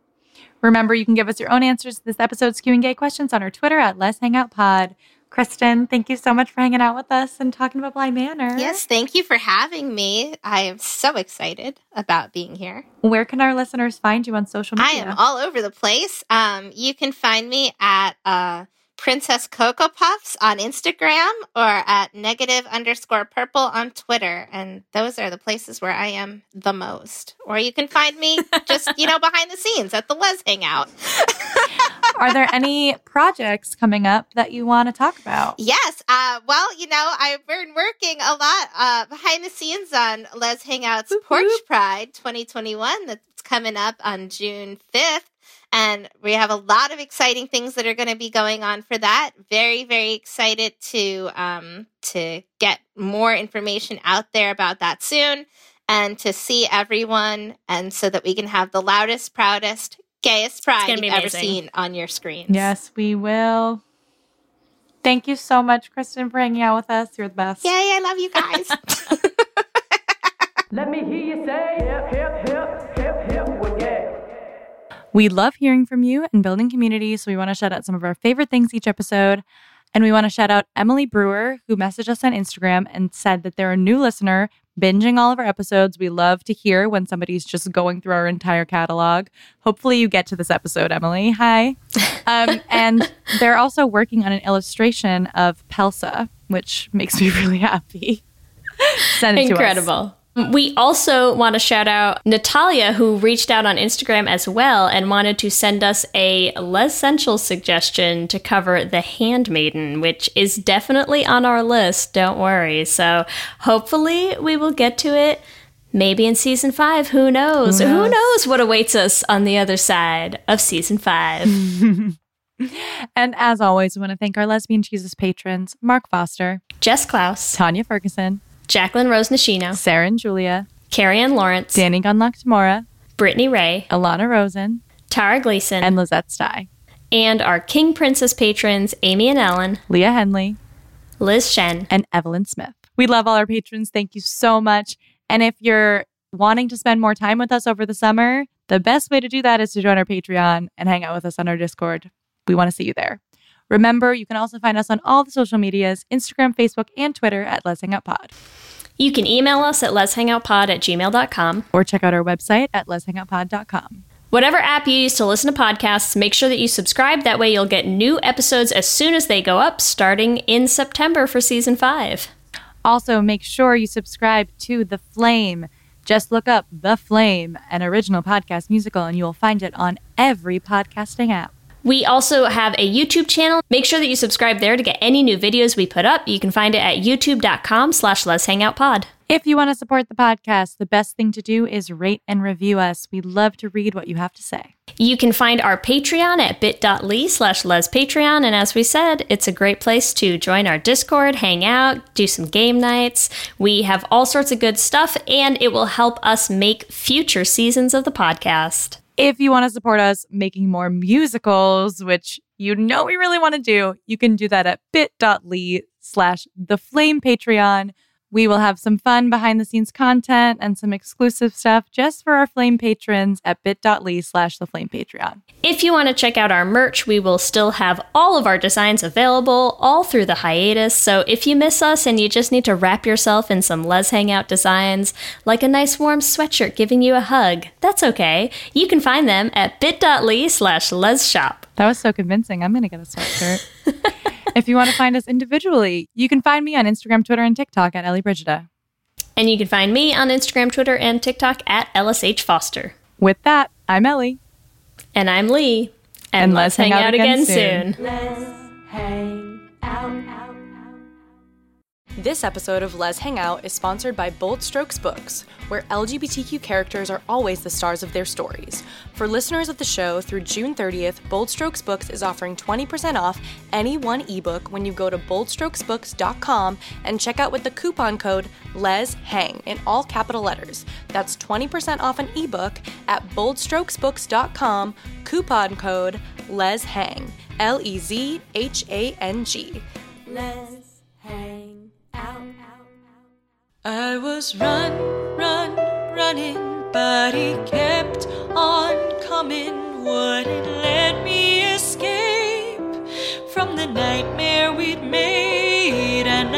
Remember, 0.61 0.93
you 0.93 1.05
can 1.05 1.15
give 1.15 1.29
us 1.29 1.39
your 1.39 1.51
own 1.51 1.63
answers 1.63 1.97
to 1.97 2.05
this 2.05 2.19
episode's 2.19 2.61
Q 2.61 2.73
and 2.73 2.81
Gay 2.83 2.93
questions 2.93 3.33
on 3.33 3.41
our 3.41 3.49
Twitter 3.49 3.79
at 3.79 3.97
Let's 3.97 4.19
Hang 4.19 4.33
Pod. 4.49 4.95
Kristin, 5.31 5.89
thank 5.89 6.09
you 6.09 6.17
so 6.17 6.33
much 6.33 6.51
for 6.51 6.61
hanging 6.61 6.81
out 6.81 6.95
with 6.95 7.11
us 7.11 7.39
and 7.39 7.53
talking 7.53 7.79
about 7.79 7.93
Bly 7.93 8.09
Manor. 8.09 8.57
Yes, 8.57 8.85
thank 8.85 9.13
you 9.13 9.23
for 9.23 9.37
having 9.37 9.93
me. 9.93 10.35
I 10.43 10.61
am 10.61 10.79
so 10.79 11.15
excited 11.15 11.79
about 11.93 12.33
being 12.33 12.55
here. 12.55 12.85
Where 13.01 13.25
can 13.25 13.39
our 13.39 13.53
listeners 13.53 13.99
find 13.99 14.25
you 14.25 14.35
on 14.35 14.47
social 14.47 14.77
media? 14.77 15.03
I 15.03 15.05
am 15.05 15.15
all 15.17 15.37
over 15.37 15.61
the 15.61 15.69
place. 15.69 16.23
Um, 16.29 16.71
you 16.73 16.95
can 16.95 17.11
find 17.11 17.47
me 17.47 17.73
at 17.79 18.13
uh, 18.25 18.65
Princess 18.99 19.47
Cocoa 19.47 19.87
Puffs 19.87 20.35
on 20.41 20.57
Instagram 20.57 21.31
or 21.55 21.83
at 21.87 22.13
negative 22.13 22.65
underscore 22.65 23.23
purple 23.23 23.61
on 23.61 23.91
Twitter. 23.91 24.49
And 24.51 24.83
those 24.91 25.17
are 25.17 25.29
the 25.29 25.37
places 25.37 25.79
where 25.79 25.93
I 25.93 26.07
am 26.07 26.43
the 26.53 26.73
most. 26.73 27.35
Or 27.45 27.57
you 27.57 27.71
can 27.71 27.87
find 27.87 28.17
me 28.17 28.39
just, 28.67 28.91
you 28.97 29.07
know, 29.07 29.17
behind 29.17 29.49
the 29.51 29.57
scenes 29.57 29.93
at 29.93 30.09
the 30.09 30.15
Lez 30.15 30.43
Hang 30.45 30.65
Out. 30.65 30.89
Are 32.19 32.33
there 32.33 32.49
any 32.51 32.95
projects 33.05 33.75
coming 33.75 34.05
up 34.05 34.33
that 34.33 34.51
you 34.51 34.65
want 34.65 34.89
to 34.89 34.93
talk 34.93 35.17
about? 35.19 35.55
Yes. 35.57 36.03
Uh, 36.09 36.41
well, 36.45 36.77
you 36.77 36.87
know, 36.87 37.13
I've 37.17 37.47
been 37.47 37.73
working 37.73 38.17
a 38.21 38.31
lot 38.31 38.69
uh, 38.75 39.05
behind 39.05 39.45
the 39.45 39.49
scenes 39.49 39.93
on 39.93 40.27
Lez 40.35 40.63
Hang 40.63 40.83
Outs 40.83 41.15
Porch 41.23 41.49
Pride 41.65 42.13
2021 42.13 43.05
that's 43.05 43.41
coming 43.41 43.77
up 43.77 43.95
on 44.03 44.27
June 44.27 44.79
5th. 44.93 45.21
And 45.71 46.09
we 46.21 46.33
have 46.33 46.49
a 46.49 46.55
lot 46.55 46.91
of 46.91 46.99
exciting 46.99 47.47
things 47.47 47.75
that 47.75 47.85
are 47.85 47.93
going 47.93 48.09
to 48.09 48.17
be 48.17 48.29
going 48.29 48.63
on 48.63 48.81
for 48.81 48.97
that. 48.97 49.31
Very, 49.49 49.85
very 49.85 50.13
excited 50.13 50.73
to 50.89 51.29
um, 51.35 51.87
to 52.01 52.41
get 52.59 52.79
more 52.95 53.33
information 53.33 53.99
out 54.03 54.33
there 54.33 54.49
about 54.49 54.79
that 54.79 55.03
soon, 55.03 55.45
and 55.87 56.17
to 56.19 56.33
see 56.33 56.67
everyone, 56.71 57.55
and 57.67 57.93
so 57.93 58.09
that 58.09 58.23
we 58.23 58.33
can 58.33 58.47
have 58.47 58.71
the 58.71 58.81
loudest, 58.81 59.35
proudest, 59.35 59.99
gayest 60.21 60.63
pride 60.63 60.87
gonna 60.87 61.01
be 61.01 61.07
you've 61.07 61.15
ever 61.15 61.29
seen 61.29 61.69
on 61.73 61.93
your 61.93 62.07
screen. 62.07 62.45
Yes, 62.49 62.91
we 62.95 63.15
will. 63.15 63.83
Thank 65.03 65.27
you 65.27 65.35
so 65.35 65.63
much, 65.63 65.91
Kristin, 65.93 66.29
for 66.29 66.39
hanging 66.39 66.61
out 66.61 66.75
with 66.75 66.89
us. 66.89 67.17
You're 67.17 67.29
the 67.29 67.35
best. 67.35 67.63
Yay! 67.63 67.71
I 67.71 67.99
love 68.03 68.19
you 68.19 68.29
guys. 68.29 68.69
Let 70.71 70.89
me 70.89 71.03
hear 71.03 71.37
you 71.37 71.45
say 71.45 71.77
hip, 71.79 72.13
hip, 72.13 72.47
hip, 72.47 72.97
hip, 72.97 73.31
hip, 73.31 73.47
well, 73.59 73.77
yeah. 73.79 74.15
We 75.13 75.29
love 75.29 75.55
hearing 75.55 75.85
from 75.85 76.03
you 76.03 76.27
and 76.31 76.43
building 76.43 76.69
community, 76.69 77.17
so 77.17 77.31
we 77.31 77.37
want 77.37 77.49
to 77.49 77.55
shout 77.55 77.73
out 77.73 77.85
some 77.85 77.95
of 77.95 78.03
our 78.03 78.13
favorite 78.13 78.49
things 78.49 78.73
each 78.73 78.87
episode. 78.87 79.43
And 79.93 80.03
we 80.03 80.11
want 80.11 80.25
to 80.25 80.29
shout 80.29 80.51
out 80.51 80.65
Emily 80.75 81.07
Brewer, 81.07 81.57
who 81.67 81.75
messaged 81.75 82.09
us 82.09 82.23
on 82.23 82.33
Instagram 82.33 82.85
and 82.91 83.13
said 83.13 83.41
that 83.41 83.55
they're 83.55 83.71
a 83.71 83.77
new 83.77 83.99
listener 83.99 84.49
binging 84.79 85.17
all 85.17 85.31
of 85.31 85.39
our 85.39 85.45
episodes. 85.45 85.99
We 85.99 86.09
love 86.09 86.43
to 86.45 86.53
hear 86.53 86.87
when 86.87 87.05
somebody's 87.05 87.45
just 87.45 87.71
going 87.71 88.01
through 88.01 88.13
our 88.13 88.27
entire 88.27 88.65
catalog. 88.65 89.27
Hopefully, 89.61 89.97
you 89.97 90.07
get 90.07 90.25
to 90.27 90.35
this 90.35 90.49
episode, 90.49 90.91
Emily. 90.91 91.31
Hi. 91.31 91.75
Um, 92.25 92.61
and 92.69 93.11
they're 93.39 93.57
also 93.57 93.85
working 93.85 94.25
on 94.25 94.31
an 94.31 94.41
illustration 94.41 95.27
of 95.27 95.67
Pelsa, 95.69 96.29
which 96.47 96.89
makes 96.93 97.19
me 97.19 97.29
really 97.41 97.59
happy. 97.59 98.23
Send 99.19 99.37
it 99.37 99.47
to 99.47 99.53
us. 99.53 99.59
Incredible. 99.59 100.15
We 100.51 100.73
also 100.75 101.33
want 101.35 101.53
to 101.55 101.59
shout 101.59 101.87
out 101.87 102.25
Natalia, 102.25 102.93
who 102.93 103.17
reached 103.17 103.49
out 103.51 103.65
on 103.65 103.77
Instagram 103.77 104.27
as 104.27 104.47
well 104.47 104.87
and 104.87 105.09
wanted 105.09 105.37
to 105.39 105.49
send 105.51 105.83
us 105.83 106.05
a 106.13 106.51
Lez-ssential 106.59 107.37
suggestion 107.39 108.27
to 108.29 108.39
cover 108.39 108.83
The 108.85 109.01
Handmaiden, 109.01 110.01
which 110.01 110.29
is 110.35 110.55
definitely 110.55 111.25
on 111.25 111.45
our 111.45 111.63
list. 111.63 112.13
Don't 112.13 112.37
worry. 112.39 112.85
So 112.85 113.25
hopefully 113.59 114.35
we 114.39 114.55
will 114.57 114.71
get 114.71 114.97
to 114.99 115.15
it. 115.17 115.41
Maybe 115.91 116.27
in 116.27 116.35
season 116.35 116.71
five. 116.71 117.07
Who 117.09 117.31
knows? 117.31 117.79
Who 117.79 117.87
Who 117.87 117.93
knows? 118.03 118.11
knows, 118.11 118.47
what 118.47 118.59
awaits 118.59 118.93
us 118.93 119.23
on 119.27 119.43
the 119.43 119.57
other 119.57 119.75
side 119.77 120.39
of 120.47 120.61
season 120.61 120.97
five? 120.99 121.47
And 123.15 123.33
as 123.37 123.61
always, 123.61 123.95
we 123.95 124.01
want 124.01 124.11
to 124.11 124.17
thank 124.17 124.37
our 124.37 124.45
Lesbian 124.45 124.81
Jesus 124.81 125.13
patrons 125.13 125.77
Mark 125.81 126.09
Foster, 126.09 126.61
Jess 126.81 127.05
Klaus, 127.05 127.53
Tanya 127.55 127.85
Ferguson, 127.85 128.41
Jacqueline 128.69 129.09
Rose 129.09 129.29
Nishino, 129.29 129.75
Sarah 129.75 130.05
and 130.05 130.19
Julia, 130.19 130.67
Carrie 130.91 131.19
Ann 131.19 131.33
Lawrence, 131.33 131.73
Danny 131.73 131.99
Gunlock 131.99 132.39
Tamora, 132.39 132.85
Brittany 133.17 133.47
Ray, 133.47 133.87
Alana 133.89 134.29
Rosen, 134.29 134.81
Tara 135.09 135.39
Gleason, 135.39 135.83
and 135.83 135.95
Lizette 135.95 136.31
Stye, 136.31 136.69
and 137.11 137.41
our 137.41 137.59
King 137.59 137.95
Princess 137.95 138.31
patrons 138.31 138.93
Amy 139.01 139.27
and 139.27 139.39
Ellen, 139.39 139.79
Leah 139.89 140.11
Henley, 140.11 140.55
Liz 141.17 141.51
Shen, 141.51 141.87
and 141.89 142.05
Evelyn 142.13 142.45
Smith. 142.45 142.75
We 142.95 143.07
love 143.07 143.27
all 143.27 143.35
our 143.35 143.47
patrons. 143.47 143.89
Thank 143.89 144.13
you 144.13 144.21
so 144.21 144.61
much. 144.61 144.97
And 145.31 145.41
if 145.41 145.55
you're 145.59 146.05
wanting 146.31 146.69
to 146.69 146.77
spend 146.77 147.01
more 147.01 147.15
time 147.15 147.39
with 147.39 147.51
us 147.51 147.65
over 147.65 147.87
the 147.87 147.95
summer, 147.95 148.45
the 148.67 148.79
best 148.79 149.09
way 149.09 149.19
to 149.19 149.27
do 149.27 149.41
that 149.41 149.59
is 149.59 149.71
to 149.71 149.81
join 149.81 149.97
our 149.97 150.05
Patreon 150.05 150.67
and 150.77 150.87
hang 150.87 151.03
out 151.03 151.15
with 151.15 151.25
us 151.25 151.39
on 151.39 151.47
our 151.47 151.57
Discord. 151.57 152.11
We 152.47 152.53
want 152.53 152.67
to 152.69 152.75
see 152.75 152.83
you 152.83 152.93
there. 152.95 153.19
Remember, 153.69 154.13
you 154.13 154.25
can 154.25 154.37
also 154.37 154.59
find 154.59 154.77
us 154.77 154.89
on 154.89 154.99
all 155.03 155.23
the 155.23 155.31
social 155.31 155.57
medias 155.57 156.05
Instagram, 156.11 156.55
Facebook, 156.55 156.87
and 156.97 157.15
Twitter 157.15 157.43
at 157.43 157.65
Lez 157.65 157.81
Hang 157.81 157.93
Out 157.93 158.05
Pod. 158.05 158.31
You 158.97 159.13
can 159.13 159.25
email 159.25 159.59
us 159.59 159.81
at 159.81 159.91
lezhangoutpod 159.91 160.69
at 160.69 160.81
gmail.com. 160.81 161.65
Or 161.71 161.83
check 161.85 162.03
out 162.03 162.13
our 162.13 162.23
website 162.23 162.67
at 162.73 162.87
lezhangoutpod.com. 162.87 164.03
Whatever 164.29 164.57
app 164.57 164.87
you 164.87 164.93
use 164.93 165.15
to 165.15 165.25
listen 165.25 165.51
to 165.51 165.59
podcasts, 165.59 166.15
make 166.15 166.33
sure 166.33 166.49
that 166.49 166.59
you 166.59 166.67
subscribe. 166.67 167.23
That 167.23 167.39
way 167.39 167.51
you'll 167.51 167.65
get 167.65 167.87
new 167.87 168.19
episodes 168.21 168.71
as 168.71 168.87
soon 168.87 169.15
as 169.15 169.27
they 169.27 169.41
go 169.41 169.57
up, 169.57 169.81
starting 169.81 170.37
in 170.39 170.67
September 170.67 171.25
for 171.25 171.41
season 171.41 171.75
five. 171.75 172.27
Also, 172.85 173.21
make 173.21 173.41
sure 173.41 173.75
you 173.75 173.87
subscribe 173.87 174.49
to 174.59 174.85
The 174.85 174.97
Flame. 174.97 175.67
Just 176.05 176.31
look 176.31 176.47
up 176.47 176.67
The 176.71 176.95
Flame, 176.95 177.57
an 177.71 177.81
original 177.81 178.21
podcast 178.21 178.69
musical, 178.69 179.05
and 179.05 179.17
you 179.17 179.23
will 179.23 179.33
find 179.33 179.63
it 179.63 179.73
on 179.75 179.97
every 180.17 180.59
podcasting 180.59 181.31
app. 181.31 181.53
We 181.83 182.05
also 182.05 182.45
have 182.45 182.75
a 182.77 182.93
YouTube 182.93 183.27
channel. 183.27 183.61
Make 183.69 183.85
sure 183.85 183.99
that 183.99 184.07
you 184.07 184.15
subscribe 184.15 184.59
there 184.59 184.77
to 184.77 184.83
get 184.83 184.97
any 185.01 185.23
new 185.23 185.37
videos 185.37 185.77
we 185.77 185.87
put 185.87 186.05
up. 186.05 186.27
You 186.27 186.39
can 186.39 186.51
find 186.51 186.75
it 186.75 186.79
at 186.79 186.97
youtube.com 186.97 187.93
slash 187.93 188.25
lez 188.25 188.45
hang 188.45 188.63
out 188.63 188.75
pod. 188.75 189.07
If 189.29 189.45
you 189.45 189.55
want 189.55 189.69
to 189.69 189.75
support 189.75 190.09
the 190.09 190.15
podcast, 190.15 190.77
the 190.77 190.87
best 190.87 191.15
thing 191.15 191.31
to 191.33 191.41
do 191.43 191.67
is 191.67 191.91
rate 191.91 192.23
and 192.27 192.41
review 192.41 192.79
us. 192.79 193.07
We 193.11 193.21
love 193.21 193.57
to 193.57 193.69
read 193.69 193.93
what 193.93 194.07
you 194.07 194.15
have 194.15 194.33
to 194.33 194.41
say. 194.41 194.73
You 194.97 195.17
can 195.17 195.31
find 195.33 195.61
our 195.61 195.77
Patreon 195.77 196.39
at 196.39 196.59
bit.ly 196.59 197.27
slash 197.27 197.61
lezpatreon. 197.61 198.43
And 198.43 198.55
as 198.55 198.73
we 198.73 198.81
said, 198.81 199.27
it's 199.29 199.47
a 199.47 199.51
great 199.51 199.79
place 199.79 200.15
to 200.15 200.39
join 200.39 200.65
our 200.65 200.79
Discord, 200.79 201.35
hang 201.35 201.63
out, 201.63 202.15
do 202.15 202.25
some 202.25 202.45
game 202.45 202.79
nights. 202.79 203.29
We 203.59 203.83
have 203.83 204.03
all 204.09 204.25
sorts 204.25 204.51
of 204.51 204.57
good 204.57 204.79
stuff, 204.79 205.15
and 205.27 205.61
it 205.61 205.71
will 205.71 205.85
help 205.85 206.17
us 206.23 206.49
make 206.49 206.91
future 206.91 207.45
seasons 207.45 207.93
of 207.93 208.05
the 208.05 208.11
podcast. 208.11 208.97
If 209.19 209.41
you 209.41 209.51
want 209.51 209.65
to 209.65 209.69
support 209.69 209.99
us 209.99 210.25
making 210.31 210.69
more 210.69 210.89
musicals, 210.89 212.01
which 212.01 212.39
you 212.57 212.73
know 212.73 213.03
we 213.03 213.17
really 213.17 213.37
want 213.37 213.53
to 213.53 213.59
do, 213.59 213.95
you 214.07 214.17
can 214.17 214.37
do 214.37 214.47
that 214.47 214.65
at 214.65 214.79
bit.ly 214.93 215.81
slash 215.99 216.47
the 216.55 216.77
flame 216.77 217.19
Patreon. 217.19 217.91
We 218.31 218.47
will 218.47 218.59
have 218.59 218.77
some 218.79 218.97
fun 218.97 219.29
behind 219.29 219.59
the 219.59 219.65
scenes 219.65 219.91
content 219.91 220.59
and 220.61 220.77
some 220.77 220.93
exclusive 220.93 221.53
stuff 221.53 221.85
just 221.91 222.23
for 222.23 222.33
our 222.33 222.47
flame 222.47 222.77
patrons 222.77 223.41
at 223.43 223.61
bit.ly 223.63 224.19
slash 224.21 224.57
the 224.57 224.67
flame 224.67 224.89
Patreon. 224.89 225.41
If 225.61 225.83
you 225.83 225.91
want 225.91 226.07
to 226.07 226.13
check 226.13 226.37
out 226.37 226.51
our 226.51 226.63
merch, 226.63 227.05
we 227.05 227.19
will 227.19 227.37
still 227.37 227.71
have 227.71 227.99
all 228.15 228.37
of 228.37 228.47
our 228.47 228.57
designs 228.57 229.03
available 229.03 229.77
all 229.79 230.03
through 230.03 230.25
the 230.25 230.35
hiatus. 230.35 230.95
So 230.95 231.23
if 231.27 231.45
you 231.45 231.55
miss 231.55 231.81
us 231.81 232.05
and 232.05 232.19
you 232.19 232.29
just 232.29 232.51
need 232.51 232.65
to 232.65 232.75
wrap 232.75 233.05
yourself 233.05 233.51
in 233.51 233.61
some 233.61 233.83
Lez 233.83 234.11
Hang 234.11 234.31
Out 234.31 234.47
designs, 234.47 235.13
like 235.43 235.63
a 235.63 235.67
nice 235.67 235.99
warm 235.99 236.19
sweatshirt 236.19 236.75
giving 236.75 237.01
you 237.01 237.15
a 237.15 237.21
hug, 237.21 237.65
that's 237.81 238.03
okay. 238.03 238.51
You 238.73 238.87
can 238.87 238.99
find 238.99 239.27
them 239.27 239.49
at 239.53 239.79
bit.ly 239.81 240.47
slash 240.47 240.91
Lez 240.91 241.27
Shop. 241.27 241.65
That 241.75 241.87
was 241.87 241.99
so 241.99 242.13
convincing. 242.13 242.63
I'm 242.63 242.71
going 242.71 242.83
to 242.83 242.89
get 242.89 242.99
a 242.99 243.03
sweatshirt. 243.03 244.13
If 244.59 244.67
you 244.67 244.75
want 244.75 244.89
to 244.89 244.95
find 244.97 245.15
us 245.15 245.25
individually, 245.25 246.09
you 246.13 246.27
can 246.27 246.41
find 246.41 246.65
me 246.65 246.75
on 246.75 246.83
Instagram, 246.83 247.23
Twitter, 247.23 247.41
and 247.41 247.55
TikTok 247.55 247.95
at 247.95 248.03
Ellie 248.03 248.19
Brigida. 248.19 248.67
And 249.37 249.49
you 249.49 249.57
can 249.57 249.67
find 249.67 249.93
me 249.93 250.13
on 250.13 250.27
Instagram, 250.27 250.69
Twitter, 250.69 250.97
and 250.97 251.23
TikTok 251.23 251.61
at 251.65 251.87
LSH 251.95 252.41
Foster. 252.41 252.93
With 253.21 253.41
that, 253.43 253.71
I'm 253.87 254.05
Ellie. 254.05 254.37
And 255.15 255.29
I'm 255.29 255.47
Leigh. 255.47 255.93
And, 256.33 256.53
let's, 256.53 256.75
hang, 256.75 256.91
out, 256.91 257.13
again, 257.13 257.45
soon. 257.45 257.95
Let's 257.99 258.41
hang 258.89 259.61
out. 259.81 260.38
This 262.19 262.43
episode 262.43 262.83
of 262.83 262.95
Lez 262.95 263.17
Hang 263.19 263.39
Out 263.39 263.63
is 263.63 263.71
sponsored 263.71 264.13
by 264.13 264.29
Bold 264.29 264.61
Strokes 264.61 264.97
Books, 264.97 265.45
where 265.69 265.83
LGBTQ 265.83 266.61
characters 266.61 267.09
are 267.09 267.21
always 267.29 267.63
the 267.63 267.69
stars 267.69 268.03
of 268.03 268.11
their 268.11 268.25
stories. 268.25 268.83
For 269.13 269.25
listeners 269.25 269.69
of 269.69 269.77
the 269.77 269.85
show, 269.85 270.19
through 270.19 270.41
June 270.41 270.75
30th, 270.75 271.17
Bold 271.29 271.49
Strokes 271.49 271.81
Books 271.81 272.09
is 272.09 272.21
offering 272.21 272.57
20% 272.57 273.15
off 273.15 273.39
any 273.71 273.95
one 273.95 274.29
ebook 274.29 274.69
when 274.69 274.83
you 274.83 274.91
go 274.91 275.09
to 275.09 275.17
boldstrokesbooks.com 275.17 276.77
and 277.05 277.21
check 277.21 277.39
out 277.39 277.53
with 277.53 277.63
the 277.63 277.71
coupon 277.71 278.17
code 278.17 278.49
LEZHANG 278.73 279.61
in 279.65 279.79
all 279.87 280.03
capital 280.03 280.41
letters. 280.41 280.85
That's 281.07 281.37
20% 281.37 282.01
off 282.01 282.19
an 282.19 282.27
ebook 282.35 282.81
at 283.07 283.25
boldstrokesbooks.com, 283.29 284.93
coupon 285.23 285.75
code 285.77 286.19
LEZHANG, 286.49 287.31
L 287.61 287.79
E 287.81 287.97
Z 287.97 288.41
H 288.55 288.83
A 288.89 289.13
N 289.21 289.45
G. 289.45 289.81
Let's 290.27 290.99
hang 291.19 291.78
out. 292.19 292.41
I 293.85 294.17
was 294.17 294.55
run, 294.55 294.91
run, 295.37 295.75
running, 296.15 296.57
but 296.91 297.33
he 297.33 297.55
kept 297.65 298.27
on 298.55 298.95
coming. 299.27 300.03
Wouldn't 300.03 300.67
let 300.87 301.23
me 301.23 301.61
escape 301.75 302.81
from 303.53 303.75
the 303.75 303.87
nightmare 303.87 304.71
we'd 304.73 305.03
made, 305.03 306.27
and 306.27 306.48